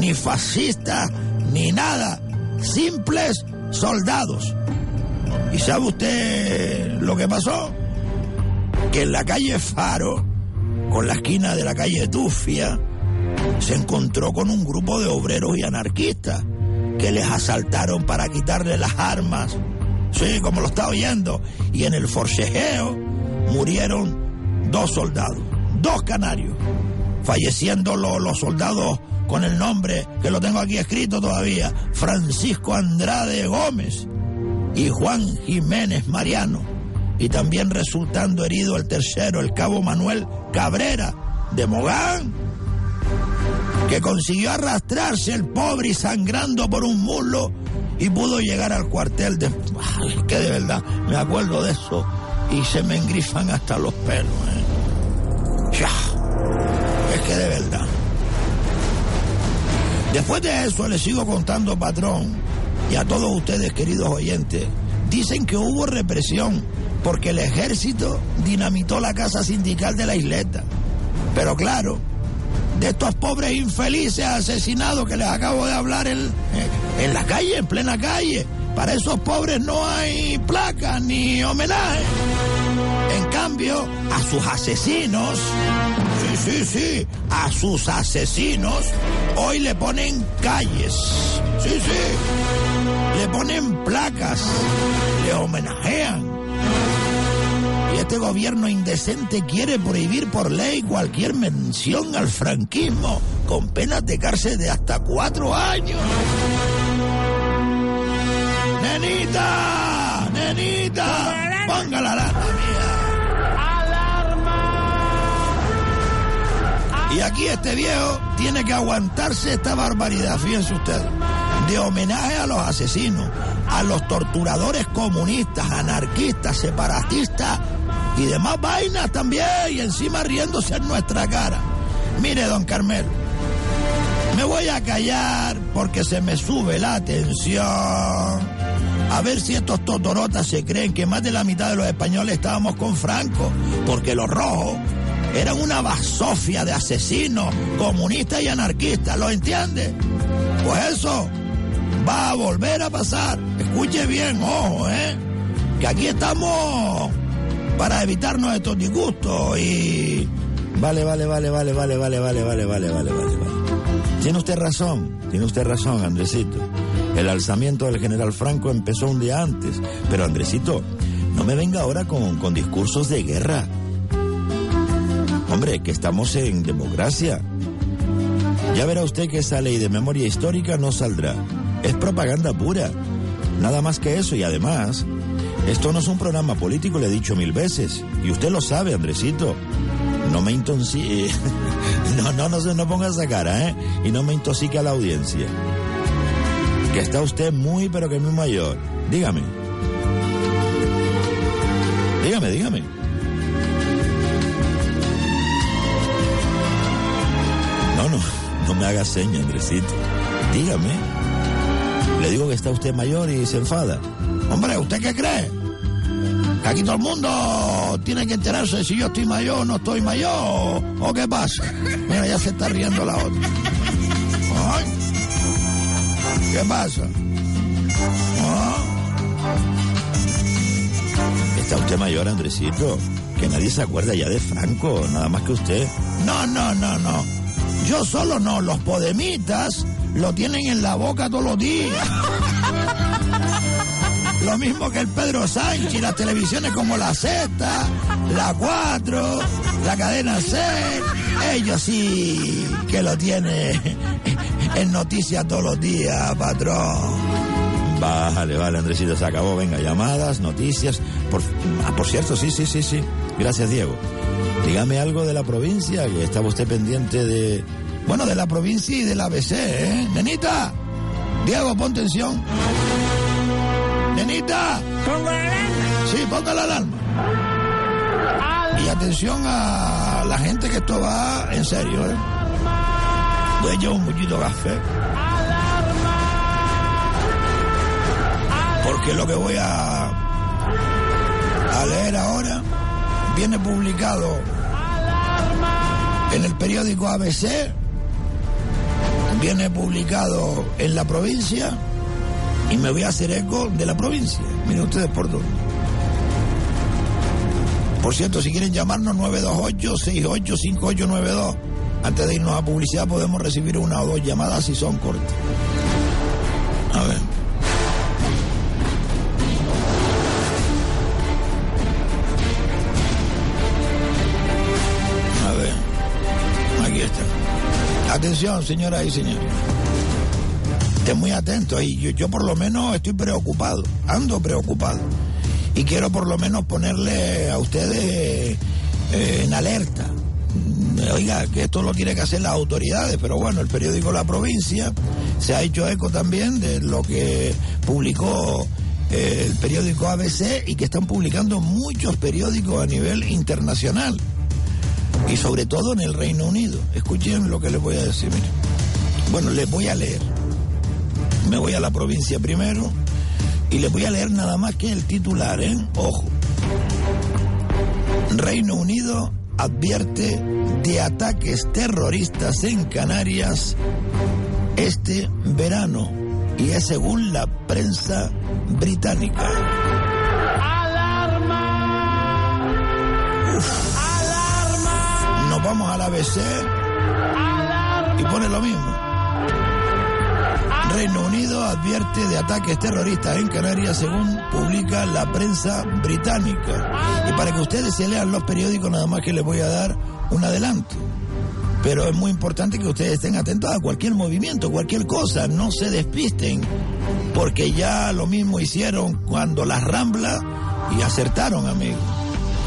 ni 0.00 0.14
fascistas, 0.14 1.10
ni 1.52 1.72
nada. 1.72 2.22
Simples 2.60 3.44
soldados. 3.70 4.54
¿Y 5.52 5.58
sabe 5.58 5.86
usted 5.86 7.00
lo 7.00 7.16
que 7.16 7.28
pasó? 7.28 7.72
Que 8.92 9.02
en 9.02 9.12
la 9.12 9.24
calle 9.24 9.58
Faro, 9.58 10.24
con 10.90 11.06
la 11.06 11.14
esquina 11.14 11.54
de 11.54 11.64
la 11.64 11.74
calle 11.74 12.08
Tufia, 12.08 12.78
se 13.58 13.74
encontró 13.74 14.32
con 14.32 14.50
un 14.50 14.64
grupo 14.64 15.00
de 15.00 15.06
obreros 15.06 15.56
y 15.56 15.62
anarquistas 15.62 16.44
que 16.98 17.12
les 17.12 17.24
asaltaron 17.30 18.04
para 18.04 18.28
quitarle 18.28 18.76
las 18.78 18.94
armas. 18.98 19.56
Sí, 20.12 20.40
como 20.40 20.60
lo 20.60 20.68
está 20.68 20.88
oyendo. 20.88 21.40
Y 21.72 21.84
en 21.84 21.94
el 21.94 22.08
forcejeo 22.08 22.96
murieron 23.52 24.70
dos 24.70 24.92
soldados, 24.92 25.38
dos 25.82 26.02
canarios, 26.02 26.56
falleciendo 27.22 27.96
lo- 27.96 28.18
los 28.18 28.38
soldados 28.40 28.98
con 29.26 29.44
el 29.44 29.58
nombre 29.58 30.06
que 30.22 30.30
lo 30.30 30.40
tengo 30.40 30.58
aquí 30.58 30.78
escrito 30.78 31.20
todavía, 31.20 31.72
Francisco 31.92 32.74
Andrade 32.74 33.46
Gómez 33.46 34.06
y 34.74 34.88
Juan 34.88 35.22
Jiménez 35.46 36.06
Mariano. 36.08 36.60
Y 37.18 37.28
también 37.28 37.70
resultando 37.70 38.44
herido 38.44 38.76
el 38.76 38.86
tercero, 38.86 39.40
el 39.40 39.54
cabo 39.54 39.82
Manuel 39.82 40.26
Cabrera 40.52 41.14
de 41.52 41.66
Mogán, 41.66 42.32
que 43.88 44.00
consiguió 44.00 44.52
arrastrarse 44.52 45.32
el 45.32 45.46
pobre 45.46 45.88
y 45.88 45.94
sangrando 45.94 46.68
por 46.68 46.84
un 46.84 47.00
muslo 47.00 47.52
y 47.98 48.10
pudo 48.10 48.40
llegar 48.40 48.72
al 48.72 48.88
cuartel 48.88 49.38
de... 49.38 49.46
Ay, 49.46 50.22
que 50.28 50.38
de 50.38 50.50
verdad, 50.50 50.84
me 51.08 51.16
acuerdo 51.16 51.62
de 51.62 51.72
eso 51.72 52.06
y 52.50 52.62
se 52.64 52.82
me 52.82 52.96
engrifan 52.96 53.50
hasta 53.50 53.78
los 53.78 53.94
pelos. 53.94 54.26
¿eh? 54.26 55.78
Ya, 55.80 55.90
es 57.14 57.20
que 57.22 57.34
de 57.34 57.48
verdad. 57.48 57.86
Después 60.16 60.40
de 60.40 60.64
eso 60.64 60.88
le 60.88 60.98
sigo 60.98 61.26
contando, 61.26 61.78
patrón, 61.78 62.32
y 62.90 62.96
a 62.96 63.04
todos 63.04 63.36
ustedes, 63.36 63.74
queridos 63.74 64.08
oyentes, 64.08 64.64
dicen 65.10 65.44
que 65.44 65.58
hubo 65.58 65.84
represión 65.84 66.64
porque 67.04 67.30
el 67.30 67.38
ejército 67.38 68.18
dinamitó 68.42 68.98
la 68.98 69.12
casa 69.12 69.44
sindical 69.44 69.94
de 69.94 70.06
la 70.06 70.16
isleta. 70.16 70.64
Pero 71.34 71.54
claro, 71.54 71.98
de 72.80 72.88
estos 72.88 73.14
pobres 73.16 73.52
infelices 73.52 74.24
asesinados 74.24 75.06
que 75.06 75.18
les 75.18 75.28
acabo 75.28 75.66
de 75.66 75.74
hablar 75.74 76.06
en, 76.06 76.30
en 76.98 77.12
la 77.12 77.24
calle, 77.24 77.58
en 77.58 77.66
plena 77.66 77.98
calle. 77.98 78.46
Para 78.74 78.94
esos 78.94 79.20
pobres 79.20 79.60
no 79.60 79.86
hay 79.86 80.38
placas 80.38 81.02
ni 81.02 81.44
homenaje. 81.44 82.04
En 83.18 83.24
cambio, 83.26 83.86
a 84.10 84.22
sus 84.22 84.46
asesinos, 84.46 85.38
sí, 86.46 86.64
sí, 86.64 87.06
a 87.28 87.50
sus 87.50 87.88
asesinos, 87.88 88.84
hoy 89.36 89.58
le 89.58 89.74
ponen 89.74 90.24
calles. 90.40 90.94
Sí, 91.58 91.70
sí, 91.70 93.18
le 93.18 93.28
ponen 93.28 93.84
placas, 93.84 94.40
le 95.24 95.34
homenajean. 95.34 96.24
Y 97.94 97.98
este 97.98 98.18
gobierno 98.18 98.68
indecente 98.68 99.44
quiere 99.44 99.78
prohibir 99.78 100.30
por 100.30 100.50
ley 100.50 100.82
cualquier 100.82 101.34
mención 101.34 102.14
al 102.14 102.28
franquismo 102.28 103.20
con 103.46 103.68
penas 103.68 104.04
de 104.06 104.18
cárcel 104.18 104.58
de 104.58 104.70
hasta 104.70 105.00
cuatro 105.00 105.52
años. 105.54 106.00
¡Nenita! 108.82 110.30
¡Nenita! 110.32 111.66
¡Ponga 111.66 112.00
la 112.00 112.14
lata 112.14 112.44
mía! 112.44 112.85
Y 117.16 117.20
aquí 117.22 117.46
este 117.46 117.74
viejo 117.74 118.20
tiene 118.36 118.62
que 118.62 118.74
aguantarse 118.74 119.54
esta 119.54 119.74
barbaridad, 119.74 120.36
fíjense 120.36 120.74
ustedes. 120.74 121.06
De 121.66 121.78
homenaje 121.78 122.36
a 122.36 122.46
los 122.46 122.58
asesinos, 122.58 123.26
a 123.70 123.82
los 123.84 124.06
torturadores 124.06 124.86
comunistas, 124.88 125.70
anarquistas, 125.72 126.58
separatistas 126.58 127.58
y 128.18 128.26
demás 128.26 128.60
vainas 128.60 129.10
también, 129.12 129.46
y 129.70 129.80
encima 129.80 130.24
riéndose 130.24 130.76
en 130.76 130.86
nuestra 130.86 131.26
cara. 131.26 131.58
Mire, 132.20 132.44
don 132.44 132.64
Carmelo, 132.64 133.08
me 134.36 134.44
voy 134.44 134.68
a 134.68 134.82
callar 134.82 135.56
porque 135.72 136.04
se 136.04 136.20
me 136.20 136.36
sube 136.36 136.78
la 136.78 137.02
tensión. 137.02 137.64
A 137.64 139.22
ver 139.24 139.40
si 139.40 139.54
estos 139.54 139.82
totorotas 139.86 140.46
se 140.48 140.66
creen 140.66 140.92
que 140.92 141.06
más 141.06 141.22
de 141.22 141.30
la 141.30 141.44
mitad 141.44 141.70
de 141.70 141.76
los 141.76 141.86
españoles 141.86 142.34
estábamos 142.34 142.76
con 142.76 142.94
Franco, 142.94 143.50
porque 143.86 144.14
los 144.14 144.28
rojos 144.28 144.76
eran 145.34 145.60
una 145.60 145.80
basofia 145.82 146.64
de 146.64 146.72
asesinos, 146.72 147.54
comunistas 147.78 148.42
y 148.42 148.48
anarquistas, 148.48 149.18
¿lo 149.18 149.30
entiende? 149.30 149.92
Pues 150.64 150.92
eso 150.92 151.28
va 152.08 152.30
a 152.30 152.34
volver 152.34 152.82
a 152.82 152.90
pasar. 152.90 153.38
Escuche 153.58 154.06
bien, 154.06 154.40
ojo, 154.42 154.88
¿eh? 154.88 155.16
Que 155.80 155.86
aquí 155.86 156.06
estamos 156.06 157.10
para 157.76 158.02
evitarnos 158.02 158.54
estos 158.54 158.78
disgustos 158.78 159.58
y... 159.58 160.28
Vale, 160.80 161.04
vale, 161.04 161.26
vale, 161.26 161.50
vale, 161.50 161.72
vale, 161.72 161.96
vale, 161.96 162.18
vale, 162.18 162.42
vale, 162.42 162.64
vale, 162.64 162.90
vale, 162.90 163.10
vale, 163.10 163.32
vale. 163.32 163.56
Tiene 164.22 164.38
usted 164.38 164.56
razón, 164.56 165.18
tiene 165.30 165.46
usted 165.46 165.64
razón, 165.64 166.04
Andresito. 166.04 166.58
El 167.16 167.28
alzamiento 167.28 167.86
del 167.86 167.98
general 167.98 168.32
Franco 168.32 168.70
empezó 168.70 169.08
un 169.08 169.20
día 169.20 169.40
antes. 169.40 169.80
Pero, 170.10 170.24
Andresito, 170.24 170.82
no 171.34 171.44
me 171.44 171.54
venga 171.54 171.80
ahora 171.80 172.06
con, 172.06 172.36
con 172.36 172.52
discursos 172.52 173.08
de 173.08 173.22
guerra. 173.22 173.66
Hombre, 175.56 175.78
que 175.78 175.90
estamos 175.90 176.36
en 176.36 176.62
democracia. 176.62 177.40
Ya 178.76 178.84
verá 178.84 179.02
usted 179.02 179.26
que 179.26 179.38
esa 179.38 179.62
ley 179.62 179.78
de 179.78 179.88
memoria 179.88 180.26
histórica 180.26 180.76
no 180.76 180.92
saldrá. 180.92 181.34
Es 181.82 181.94
propaganda 181.94 182.52
pura. 182.52 182.90
Nada 183.62 183.80
más 183.80 183.98
que 183.98 184.18
eso 184.18 184.36
y 184.36 184.42
además, 184.42 185.06
esto 185.66 185.94
no 185.94 186.00
es 186.00 186.08
un 186.08 186.18
programa 186.18 186.56
político, 186.56 186.98
le 186.98 187.06
he 187.06 187.10
dicho 187.10 187.34
mil 187.34 187.52
veces. 187.52 188.04
Y 188.22 188.30
usted 188.30 188.50
lo 188.50 188.60
sabe, 188.60 188.92
Andresito. 188.92 189.56
No 190.30 190.42
me 190.42 190.52
intoxique. 190.52 191.30
No, 192.18 192.32
no, 192.32 192.50
no, 192.50 192.74
no 192.74 192.88
ponga 192.88 193.08
esa 193.08 193.26
cara, 193.26 193.70
¿eh? 193.70 193.76
Y 194.04 194.10
no 194.10 194.22
me 194.22 194.34
intoxique 194.34 194.78
a 194.78 194.82
la 194.82 194.90
audiencia. 194.90 195.46
Que 196.92 197.00
está 197.00 197.22
usted 197.22 197.50
muy, 197.50 197.88
pero 197.88 198.10
que 198.10 198.20
muy 198.20 198.32
mayor. 198.32 198.76
Dígame. 199.10 199.65
Haga 208.86 209.04
seña, 209.04 209.40
Andresito. 209.40 209.92
Dígame. 210.52 210.90
Le 212.20 212.30
digo 212.30 212.48
que 212.48 212.54
está 212.54 212.70
usted 212.70 212.94
mayor 212.94 213.28
y 213.30 213.44
se 213.46 213.58
enfada. 213.58 214.00
Hombre, 214.50 214.78
¿usted 214.78 215.00
qué 215.00 215.14
cree? 215.14 215.50
Aquí 216.64 216.82
todo 216.82 216.96
el 216.96 217.02
mundo 217.02 218.00
tiene 218.04 218.26
que 218.26 218.34
enterarse 218.34 218.82
si 218.84 218.96
yo 218.96 219.06
estoy 219.06 219.24
mayor 219.26 219.58
o 219.60 219.64
no 219.64 219.76
estoy 219.76 220.00
mayor 220.00 220.82
o 221.00 221.12
qué 221.14 221.28
pasa. 221.28 221.62
Mira, 222.08 222.26
ya 222.26 222.38
se 222.38 222.48
está 222.50 222.68
riendo 222.68 223.04
la 223.04 223.16
otra. 223.16 223.50
¿Qué 226.52 226.64
pasa? 226.68 227.02
Ah, 228.40 228.76
Está 231.58 231.76
usted 231.76 231.98
mayor, 231.98 232.28
Andresito. 232.28 232.98
Que 233.38 233.48
nadie 233.48 233.70
se 233.70 233.82
acuerda 233.82 234.14
ya 234.14 234.28
de 234.28 234.40
Franco, 234.40 235.04
nada 235.12 235.28
más 235.28 235.42
que 235.42 235.52
usted. 235.52 235.86
No, 236.24 236.46
no, 236.46 236.74
no, 236.74 236.98
no. 236.98 237.35
Yo 237.86 238.04
solo 238.04 238.38
no, 238.40 238.60
los 238.60 238.78
podemitas 238.78 239.86
lo 240.14 240.32
tienen 240.32 240.66
en 240.66 240.82
la 240.82 240.96
boca 240.96 241.30
todos 241.30 241.44
los 241.44 241.58
días. 241.58 242.08
Lo 244.44 244.58
mismo 244.58 244.90
que 244.90 245.00
el 245.00 245.08
Pedro 245.08 245.46
Sánchez, 245.46 246.00
las 246.00 246.14
televisiones 246.14 246.72
como 246.72 246.96
la 246.96 247.12
Z, 247.14 247.48
la 248.34 248.54
4, 248.54 249.38
la 249.84 249.96
cadena 249.96 250.40
C. 250.40 250.56
Ellos 251.52 251.82
sí 251.82 252.66
que 252.88 253.02
lo 253.02 253.16
tienen 253.18 253.80
en 254.76 254.92
noticias 254.92 255.46
todos 255.48 255.64
los 255.64 255.80
días, 255.80 256.34
patrón. 256.36 257.46
Vale, 258.00 258.56
vale, 258.56 258.78
Andresito, 258.78 259.16
se 259.16 259.24
acabó. 259.24 259.56
Venga, 259.56 259.78
llamadas, 259.78 260.40
noticias. 260.40 261.00
Por, 261.30 261.42
ah, 261.84 261.94
por 261.96 262.06
cierto, 262.06 262.36
sí, 262.36 262.50
sí, 262.50 262.66
sí, 262.66 262.82
sí. 262.82 263.00
Gracias, 263.38 263.70
Diego. 263.70 263.96
Dígame 264.66 264.98
algo 264.98 265.24
de 265.24 265.32
la 265.32 265.44
provincia, 265.44 266.06
que 266.06 266.24
estaba 266.24 266.48
usted 266.48 266.66
pendiente 266.66 267.24
de... 267.24 267.64
Bueno, 268.06 268.26
de 268.26 268.34
la 268.34 268.46
provincia 268.46 268.96
y 268.96 269.02
del 269.02 269.20
ABC, 269.20 269.52
¿eh? 269.52 270.08
Nenita, 270.14 270.72
Diego, 271.44 271.74
pon 271.76 271.92
tensión. 271.94 272.40
Nenita, 274.16 274.80
Pongo 275.04 275.30
la 275.30 275.40
alarma. 275.40 276.06
sí, 276.10 276.16
ponga 276.30 276.54
la 276.54 276.62
alarma. 276.64 276.96
Y 278.84 278.88
atención 278.88 279.42
a 279.44 280.24
la 280.28 280.38
gente 280.38 280.68
que 280.68 280.76
esto 280.76 281.00
va 281.00 281.48
en 281.52 281.64
serio, 281.64 282.06
¿eh? 282.10 282.14
Voy 283.62 283.70
a 283.72 283.74
echar 283.74 283.90
un 283.90 284.04
muchito 284.04 284.36
de 284.36 284.42
café. 284.42 284.78
Porque 288.84 289.14
lo 289.14 289.26
que 289.26 289.34
voy 289.34 289.54
a, 289.58 290.06
a 290.06 291.86
leer 291.86 292.16
ahora 292.16 292.62
viene 293.34 293.58
publicado 293.58 294.38
en 296.36 296.44
el 296.44 296.54
periódico 296.56 297.08
ABC, 297.08 297.48
viene 299.40 299.70
publicado 299.70 300.66
en 300.78 300.94
la 300.94 301.04
provincia 301.04 301.76
y 302.70 302.76
me 302.76 302.90
voy 302.90 303.04
a 303.04 303.08
hacer 303.08 303.30
eco 303.30 303.70
de 303.70 303.86
la 303.86 303.96
provincia. 303.96 304.44
Miren 304.66 304.82
ustedes 304.82 305.08
por 305.08 305.30
dónde. 305.30 305.48
Por 308.02 308.14
cierto, 308.14 308.42
si 308.42 308.52
quieren 308.52 308.70
llamarnos 308.72 309.16
928-685892, 309.16 311.56
antes 312.04 312.28
de 312.28 312.34
irnos 312.34 312.54
a 312.54 312.62
publicidad 312.62 313.08
podemos 313.08 313.40
recibir 313.40 313.78
una 313.78 314.02
o 314.02 314.06
dos 314.06 314.22
llamadas 314.22 314.66
si 314.66 314.74
son 314.74 314.98
cortas. 314.98 315.32
A 316.92 317.02
ver. 317.04 317.25
Atención, 328.26 328.60
señoras 328.64 329.06
y 329.06 329.10
señores. 329.12 329.52
Estén 330.96 331.16
muy 331.16 331.30
atentos. 331.30 331.80
Y 331.80 332.12
yo, 332.12 332.28
por 332.28 332.44
lo 332.44 332.56
menos 332.56 332.96
estoy 332.96 333.12
preocupado. 333.12 333.84
Ando 334.08 334.40
preocupado. 334.40 334.98
Y 335.76 335.84
quiero 335.84 336.10
por 336.10 336.26
lo 336.26 336.36
menos 336.36 336.64
ponerle 336.64 337.52
a 337.52 337.58
ustedes 337.58 338.58
eh, 339.12 339.42
en 339.44 339.54
alerta. 339.54 340.10
Oiga, 341.14 341.46
que 341.46 341.62
esto 341.62 341.82
lo 341.82 341.94
tiene 341.94 342.16
que 342.16 342.22
hacer 342.22 342.40
las 342.40 342.50
autoridades, 342.50 343.16
pero 343.22 343.36
bueno, 343.36 343.60
el 343.60 343.68
periódico 343.68 344.10
La 344.10 344.24
Provincia 344.24 344.92
se 345.38 345.54
ha 345.54 345.62
hecho 345.62 345.88
eco 345.88 346.10
también 346.10 346.58
de 346.58 346.80
lo 346.80 347.02
que 347.02 347.54
publicó 347.86 348.66
eh, 349.12 349.46
el 349.46 349.56
periódico 349.58 350.08
ABC 350.08 350.64
y 350.66 350.74
que 350.74 350.86
están 350.86 351.06
publicando 351.06 351.60
muchos 351.60 352.16
periódicos 352.16 352.82
a 352.82 352.86
nivel 352.86 353.22
internacional 353.30 354.16
y 355.28 355.36
sobre 355.36 355.66
todo 355.66 355.92
en 355.92 356.00
el 356.00 356.14
Reino 356.14 356.46
Unido. 356.46 356.78
Escuchen 356.94 357.50
lo 357.50 357.60
que 357.60 357.70
les 357.70 357.80
voy 357.80 357.96
a 357.96 358.04
decir. 358.04 358.30
miren. 358.30 358.50
Bueno, 359.32 359.50
les 359.50 359.70
voy 359.70 359.88
a 359.88 359.94
leer. 359.94 360.20
Me 361.50 361.58
voy 361.58 361.74
a 361.74 361.80
la 361.80 361.90
provincia 361.90 362.38
primero 362.38 362.90
y 363.70 363.78
les 363.78 363.90
voy 363.92 364.04
a 364.04 364.10
leer 364.10 364.30
nada 364.30 364.56
más 364.56 364.74
que 364.76 364.90
el 364.90 365.04
titular, 365.04 365.60
¿eh? 365.60 365.76
Ojo. 365.96 366.24
Reino 368.36 368.74
Unido 368.74 369.32
advierte 369.58 370.42
de 370.82 371.00
ataques 371.00 371.66
terroristas 371.72 372.64
en 372.64 372.84
Canarias 372.84 373.76
este 374.76 375.28
verano 375.44 376.10
y 376.58 376.70
es 376.70 376.86
según 376.86 377.32
la 377.32 377.46
prensa 377.66 378.30
británica. 378.78 379.48
Nos 383.54 383.64
vamos 383.64 383.70
al 383.70 383.85
ABC 386.06 386.40
y 388.18 388.22
pone 388.24 388.48
lo 388.48 388.60
mismo. 388.60 388.96
Reino 390.94 391.26
Unido 391.26 391.64
advierte 391.64 392.26
de 392.28 392.38
ataques 392.38 392.78
terroristas 392.78 393.36
en 393.36 393.48
Canarias 393.48 393.98
según 393.98 394.38
publica 394.52 395.04
la 395.04 395.30
prensa 395.32 395.82
británica. 396.02 397.26
Y 397.28 397.32
para 397.32 397.52
que 397.52 397.60
ustedes 397.60 397.94
se 397.94 398.08
lean 398.08 398.30
los 398.30 398.44
periódicos 398.44 398.90
nada 398.90 399.06
más 399.06 399.20
que 399.20 399.32
les 399.32 399.44
voy 399.44 399.58
a 399.58 399.66
dar 399.66 399.98
un 400.30 400.44
adelanto. 400.44 400.94
Pero 401.82 402.04
es 402.04 402.14
muy 402.14 402.30
importante 402.30 402.78
que 402.78 402.86
ustedes 402.86 403.14
estén 403.14 403.36
atentos 403.36 403.74
a 403.74 403.80
cualquier 403.80 404.14
movimiento, 404.14 404.70
cualquier 404.70 405.06
cosa, 405.06 405.48
no 405.48 405.72
se 405.72 405.90
despisten, 405.90 406.60
porque 407.34 407.72
ya 407.72 408.12
lo 408.12 408.26
mismo 408.26 408.60
hicieron 408.60 409.16
cuando 409.26 409.64
las 409.64 409.82
Ramblas 409.82 410.40
y 410.96 411.02
acertaron, 411.02 411.66
amigos, 411.66 412.00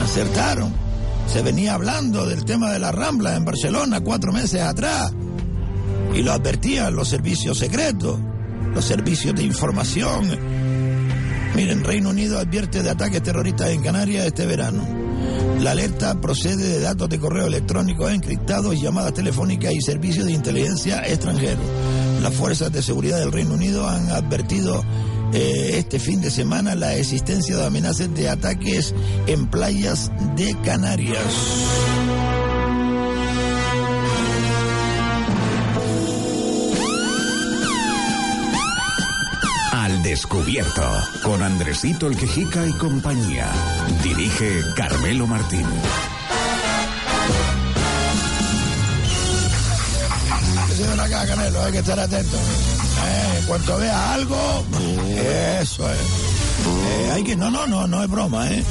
acertaron. 0.04 0.89
Se 1.32 1.44
venía 1.44 1.76
hablando 1.76 2.26
del 2.26 2.44
tema 2.44 2.72
de 2.72 2.80
las 2.80 2.94
Ramblas 2.94 3.38
en 3.38 3.46
Barcelona 3.46 4.02
cuatro 4.02 4.32
meses 4.32 4.62
atrás 4.62 5.14
y 6.16 6.24
lo 6.24 6.32
advertían 6.32 6.96
los 6.96 7.08
servicios 7.08 7.60
secretos, 7.60 8.20
los 8.74 8.84
servicios 8.84 9.36
de 9.36 9.44
información. 9.44 10.28
Miren, 11.56 11.84
Reino 11.84 12.10
Unido 12.10 12.40
advierte 12.40 12.82
de 12.82 12.90
ataques 12.90 13.22
terroristas 13.22 13.70
en 13.70 13.84
Canarias 13.84 14.26
este 14.26 14.48
verano. 14.48 14.84
La 15.60 15.72
alerta 15.72 16.20
procede 16.20 16.68
de 16.68 16.80
datos 16.80 17.08
de 17.10 17.20
correo 17.20 17.46
electrónico 17.46 18.10
encriptados, 18.10 18.82
llamadas 18.82 19.14
telefónicas 19.14 19.74
y 19.74 19.82
servicios 19.82 20.26
de 20.26 20.32
inteligencia 20.32 21.06
extranjeros. 21.06 21.66
Las 22.24 22.34
fuerzas 22.34 22.72
de 22.72 22.82
seguridad 22.82 23.20
del 23.20 23.32
Reino 23.32 23.54
Unido 23.54 23.88
han 23.88 24.10
advertido 24.10 24.84
eh, 25.34 25.76
este 25.78 26.00
fin 26.00 26.22
de 26.22 26.32
semana 26.32 26.76
la 26.76 26.96
existencia 26.96 27.56
de 27.56 27.66
amenazas 27.66 28.14
de 28.14 28.30
ataques 28.30 28.94
en 29.28 29.48
playas 29.48 30.12
de 30.36 30.56
Canarias. 30.64 31.24
Al 39.72 40.04
descubierto, 40.04 40.84
con 41.24 41.42
Andresito 41.44 42.08
el 42.08 42.18
Quejica 42.18 42.66
y 42.68 42.72
compañía. 42.74 43.52
Dirige 44.04 44.62
Carmelo 44.76 45.28
Martín. 45.28 45.66
Ven 50.88 51.00
acá, 51.00 51.26
Canelo, 51.28 51.62
hay 51.62 51.72
que 51.72 51.80
estar 51.80 52.00
atento. 52.00 52.38
Eh, 53.08 53.38
en 53.40 53.46
cuanto 53.46 53.78
vea 53.78 54.14
algo, 54.14 54.64
eso 55.62 55.90
es. 55.92 55.98
Eh, 56.00 57.12
hay 57.14 57.24
que, 57.24 57.36
no, 57.36 57.50
no, 57.50 57.66
no, 57.68 57.88
no 57.88 58.04
es 58.04 58.10
broma, 58.10 58.50
¿eh? 58.52 58.64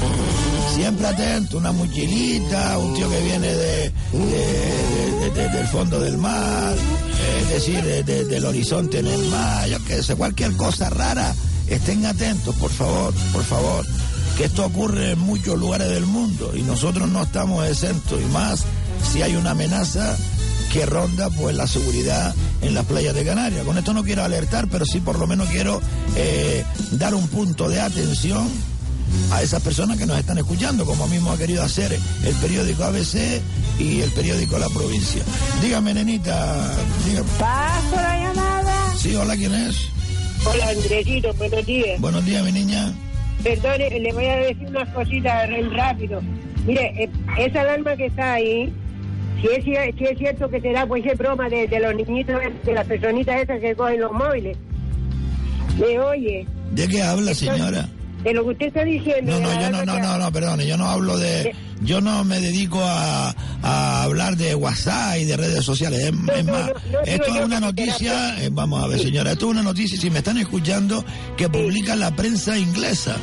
Siempre 0.74 1.06
atento, 1.06 1.58
una 1.58 1.72
mochilita, 1.72 2.78
un 2.78 2.94
tío 2.94 3.10
que 3.10 3.20
viene 3.20 3.48
de, 3.48 3.92
de- 4.12 5.20
de- 5.20 5.30
de- 5.30 5.48
del 5.48 5.66
fondo 5.68 5.98
del 5.98 6.18
mar, 6.18 6.74
eh, 6.74 7.38
es 7.42 7.48
decir, 7.50 7.82
de- 7.82 8.02
de- 8.04 8.24
del 8.26 8.44
horizonte 8.44 8.98
en 9.00 9.06
el 9.08 9.24
mar, 9.28 9.66
yo 9.68 9.82
qué 9.84 10.02
sé, 10.02 10.14
cualquier 10.14 10.52
cosa 10.56 10.90
rara, 10.90 11.34
estén 11.66 12.06
atentos, 12.06 12.54
por 12.56 12.70
favor, 12.70 13.12
por 13.32 13.42
favor, 13.44 13.86
que 14.36 14.44
esto 14.44 14.64
ocurre 14.66 15.12
en 15.12 15.18
muchos 15.18 15.58
lugares 15.58 15.88
del 15.88 16.06
mundo 16.06 16.52
y 16.54 16.62
nosotros 16.62 17.08
no 17.08 17.22
estamos 17.22 17.66
exentos, 17.66 18.20
y 18.20 18.24
más 18.26 18.64
si 19.10 19.22
hay 19.22 19.34
una 19.34 19.50
amenaza 19.52 20.16
que 20.72 20.86
ronda 20.86 21.30
pues 21.30 21.56
la 21.56 21.66
seguridad 21.66 22.34
en 22.62 22.74
las 22.74 22.84
playas 22.84 23.14
de 23.14 23.24
Canarias. 23.24 23.64
Con 23.64 23.78
esto 23.78 23.92
no 23.92 24.04
quiero 24.04 24.24
alertar, 24.24 24.68
pero 24.68 24.84
sí 24.84 25.00
por 25.00 25.18
lo 25.18 25.26
menos 25.26 25.48
quiero 25.48 25.80
eh, 26.16 26.64
dar 26.92 27.14
un 27.14 27.26
punto 27.28 27.68
de 27.68 27.80
atención 27.80 28.48
a 29.32 29.42
esas 29.42 29.62
personas 29.62 29.96
que 29.96 30.06
nos 30.06 30.18
están 30.18 30.38
escuchando, 30.38 30.84
como 30.84 31.06
mismo 31.08 31.32
ha 31.32 31.38
querido 31.38 31.62
hacer 31.62 31.92
el 32.24 32.34
periódico 32.36 32.84
ABC 32.84 33.40
y 33.78 34.00
el 34.00 34.10
periódico 34.12 34.58
La 34.58 34.68
Provincia. 34.68 35.22
Dígame, 35.62 35.94
nenita. 35.94 36.74
Dígame. 37.06 37.26
Paso 37.38 37.96
la 37.96 38.18
llamada. 38.18 38.94
Sí, 38.96 39.14
hola, 39.14 39.36
¿quién 39.36 39.54
es? 39.54 39.76
Hola, 40.44 40.68
Andresito, 40.70 41.32
buenos 41.34 41.66
días. 41.66 42.00
Buenos 42.00 42.24
días, 42.24 42.44
mi 42.44 42.52
niña. 42.52 42.92
Perdone, 43.42 43.90
le 44.00 44.12
voy 44.12 44.26
a 44.26 44.36
decir 44.36 44.66
unas 44.66 44.88
cositas 44.90 45.48
rápido. 45.72 46.20
Mire, 46.66 47.04
eh, 47.04 47.10
esa 47.38 47.62
alarma 47.62 47.96
que 47.96 48.06
está 48.06 48.34
ahí, 48.34 48.72
si 49.40 49.48
es, 49.72 49.94
si 49.96 50.04
es 50.04 50.18
cierto 50.18 50.48
que 50.48 50.60
será, 50.60 50.86
pues 50.86 51.04
es 51.06 51.16
broma 51.16 51.48
de, 51.48 51.66
de 51.68 51.80
los 51.80 51.94
niñitos, 51.94 52.36
de 52.64 52.72
las 52.72 52.86
personitas 52.86 53.42
esas 53.42 53.60
que 53.60 53.74
cogen 53.74 54.00
los 54.00 54.12
móviles. 54.12 54.56
Me 55.78 55.98
oye, 55.98 56.46
¿De 56.72 56.88
qué 56.88 57.02
habla, 57.02 57.34
señora? 57.34 57.88
de 58.22 58.34
lo 58.34 58.44
que 58.44 58.50
usted 58.50 58.66
está 58.66 58.84
diciendo. 58.84 59.32
No, 59.32 59.40
no, 59.40 59.60
yo 59.60 59.70
no, 59.70 59.84
no, 59.84 59.98
no, 60.00 60.18
no, 60.18 60.32
perdone, 60.32 60.66
yo 60.66 60.76
no 60.76 60.86
hablo 60.86 61.16
de, 61.18 61.54
yo 61.82 62.00
no 62.00 62.24
me 62.24 62.40
dedico 62.40 62.80
a, 62.82 63.34
a 63.62 64.02
hablar 64.02 64.36
de 64.36 64.54
WhatsApp 64.54 65.18
y 65.20 65.24
de 65.24 65.36
redes 65.36 65.64
sociales. 65.64 66.00
Es, 66.00 66.08
es 66.08 66.44
no, 66.44 66.52
más, 66.52 66.66
no, 66.66 66.92
no, 66.92 67.00
esto 67.04 67.34
es 67.34 67.44
una 67.44 67.60
noticia, 67.60 68.42
eh, 68.42 68.48
vamos 68.50 68.82
a 68.82 68.88
ver, 68.88 68.98
señora, 68.98 69.32
esto 69.32 69.46
es 69.46 69.52
una 69.52 69.62
noticia, 69.62 69.98
si 70.00 70.10
me 70.10 70.18
están 70.18 70.38
escuchando, 70.38 71.04
que 71.36 71.48
publica 71.48 71.94
la 71.94 72.10
prensa 72.10 72.58
inglesa 72.58 73.16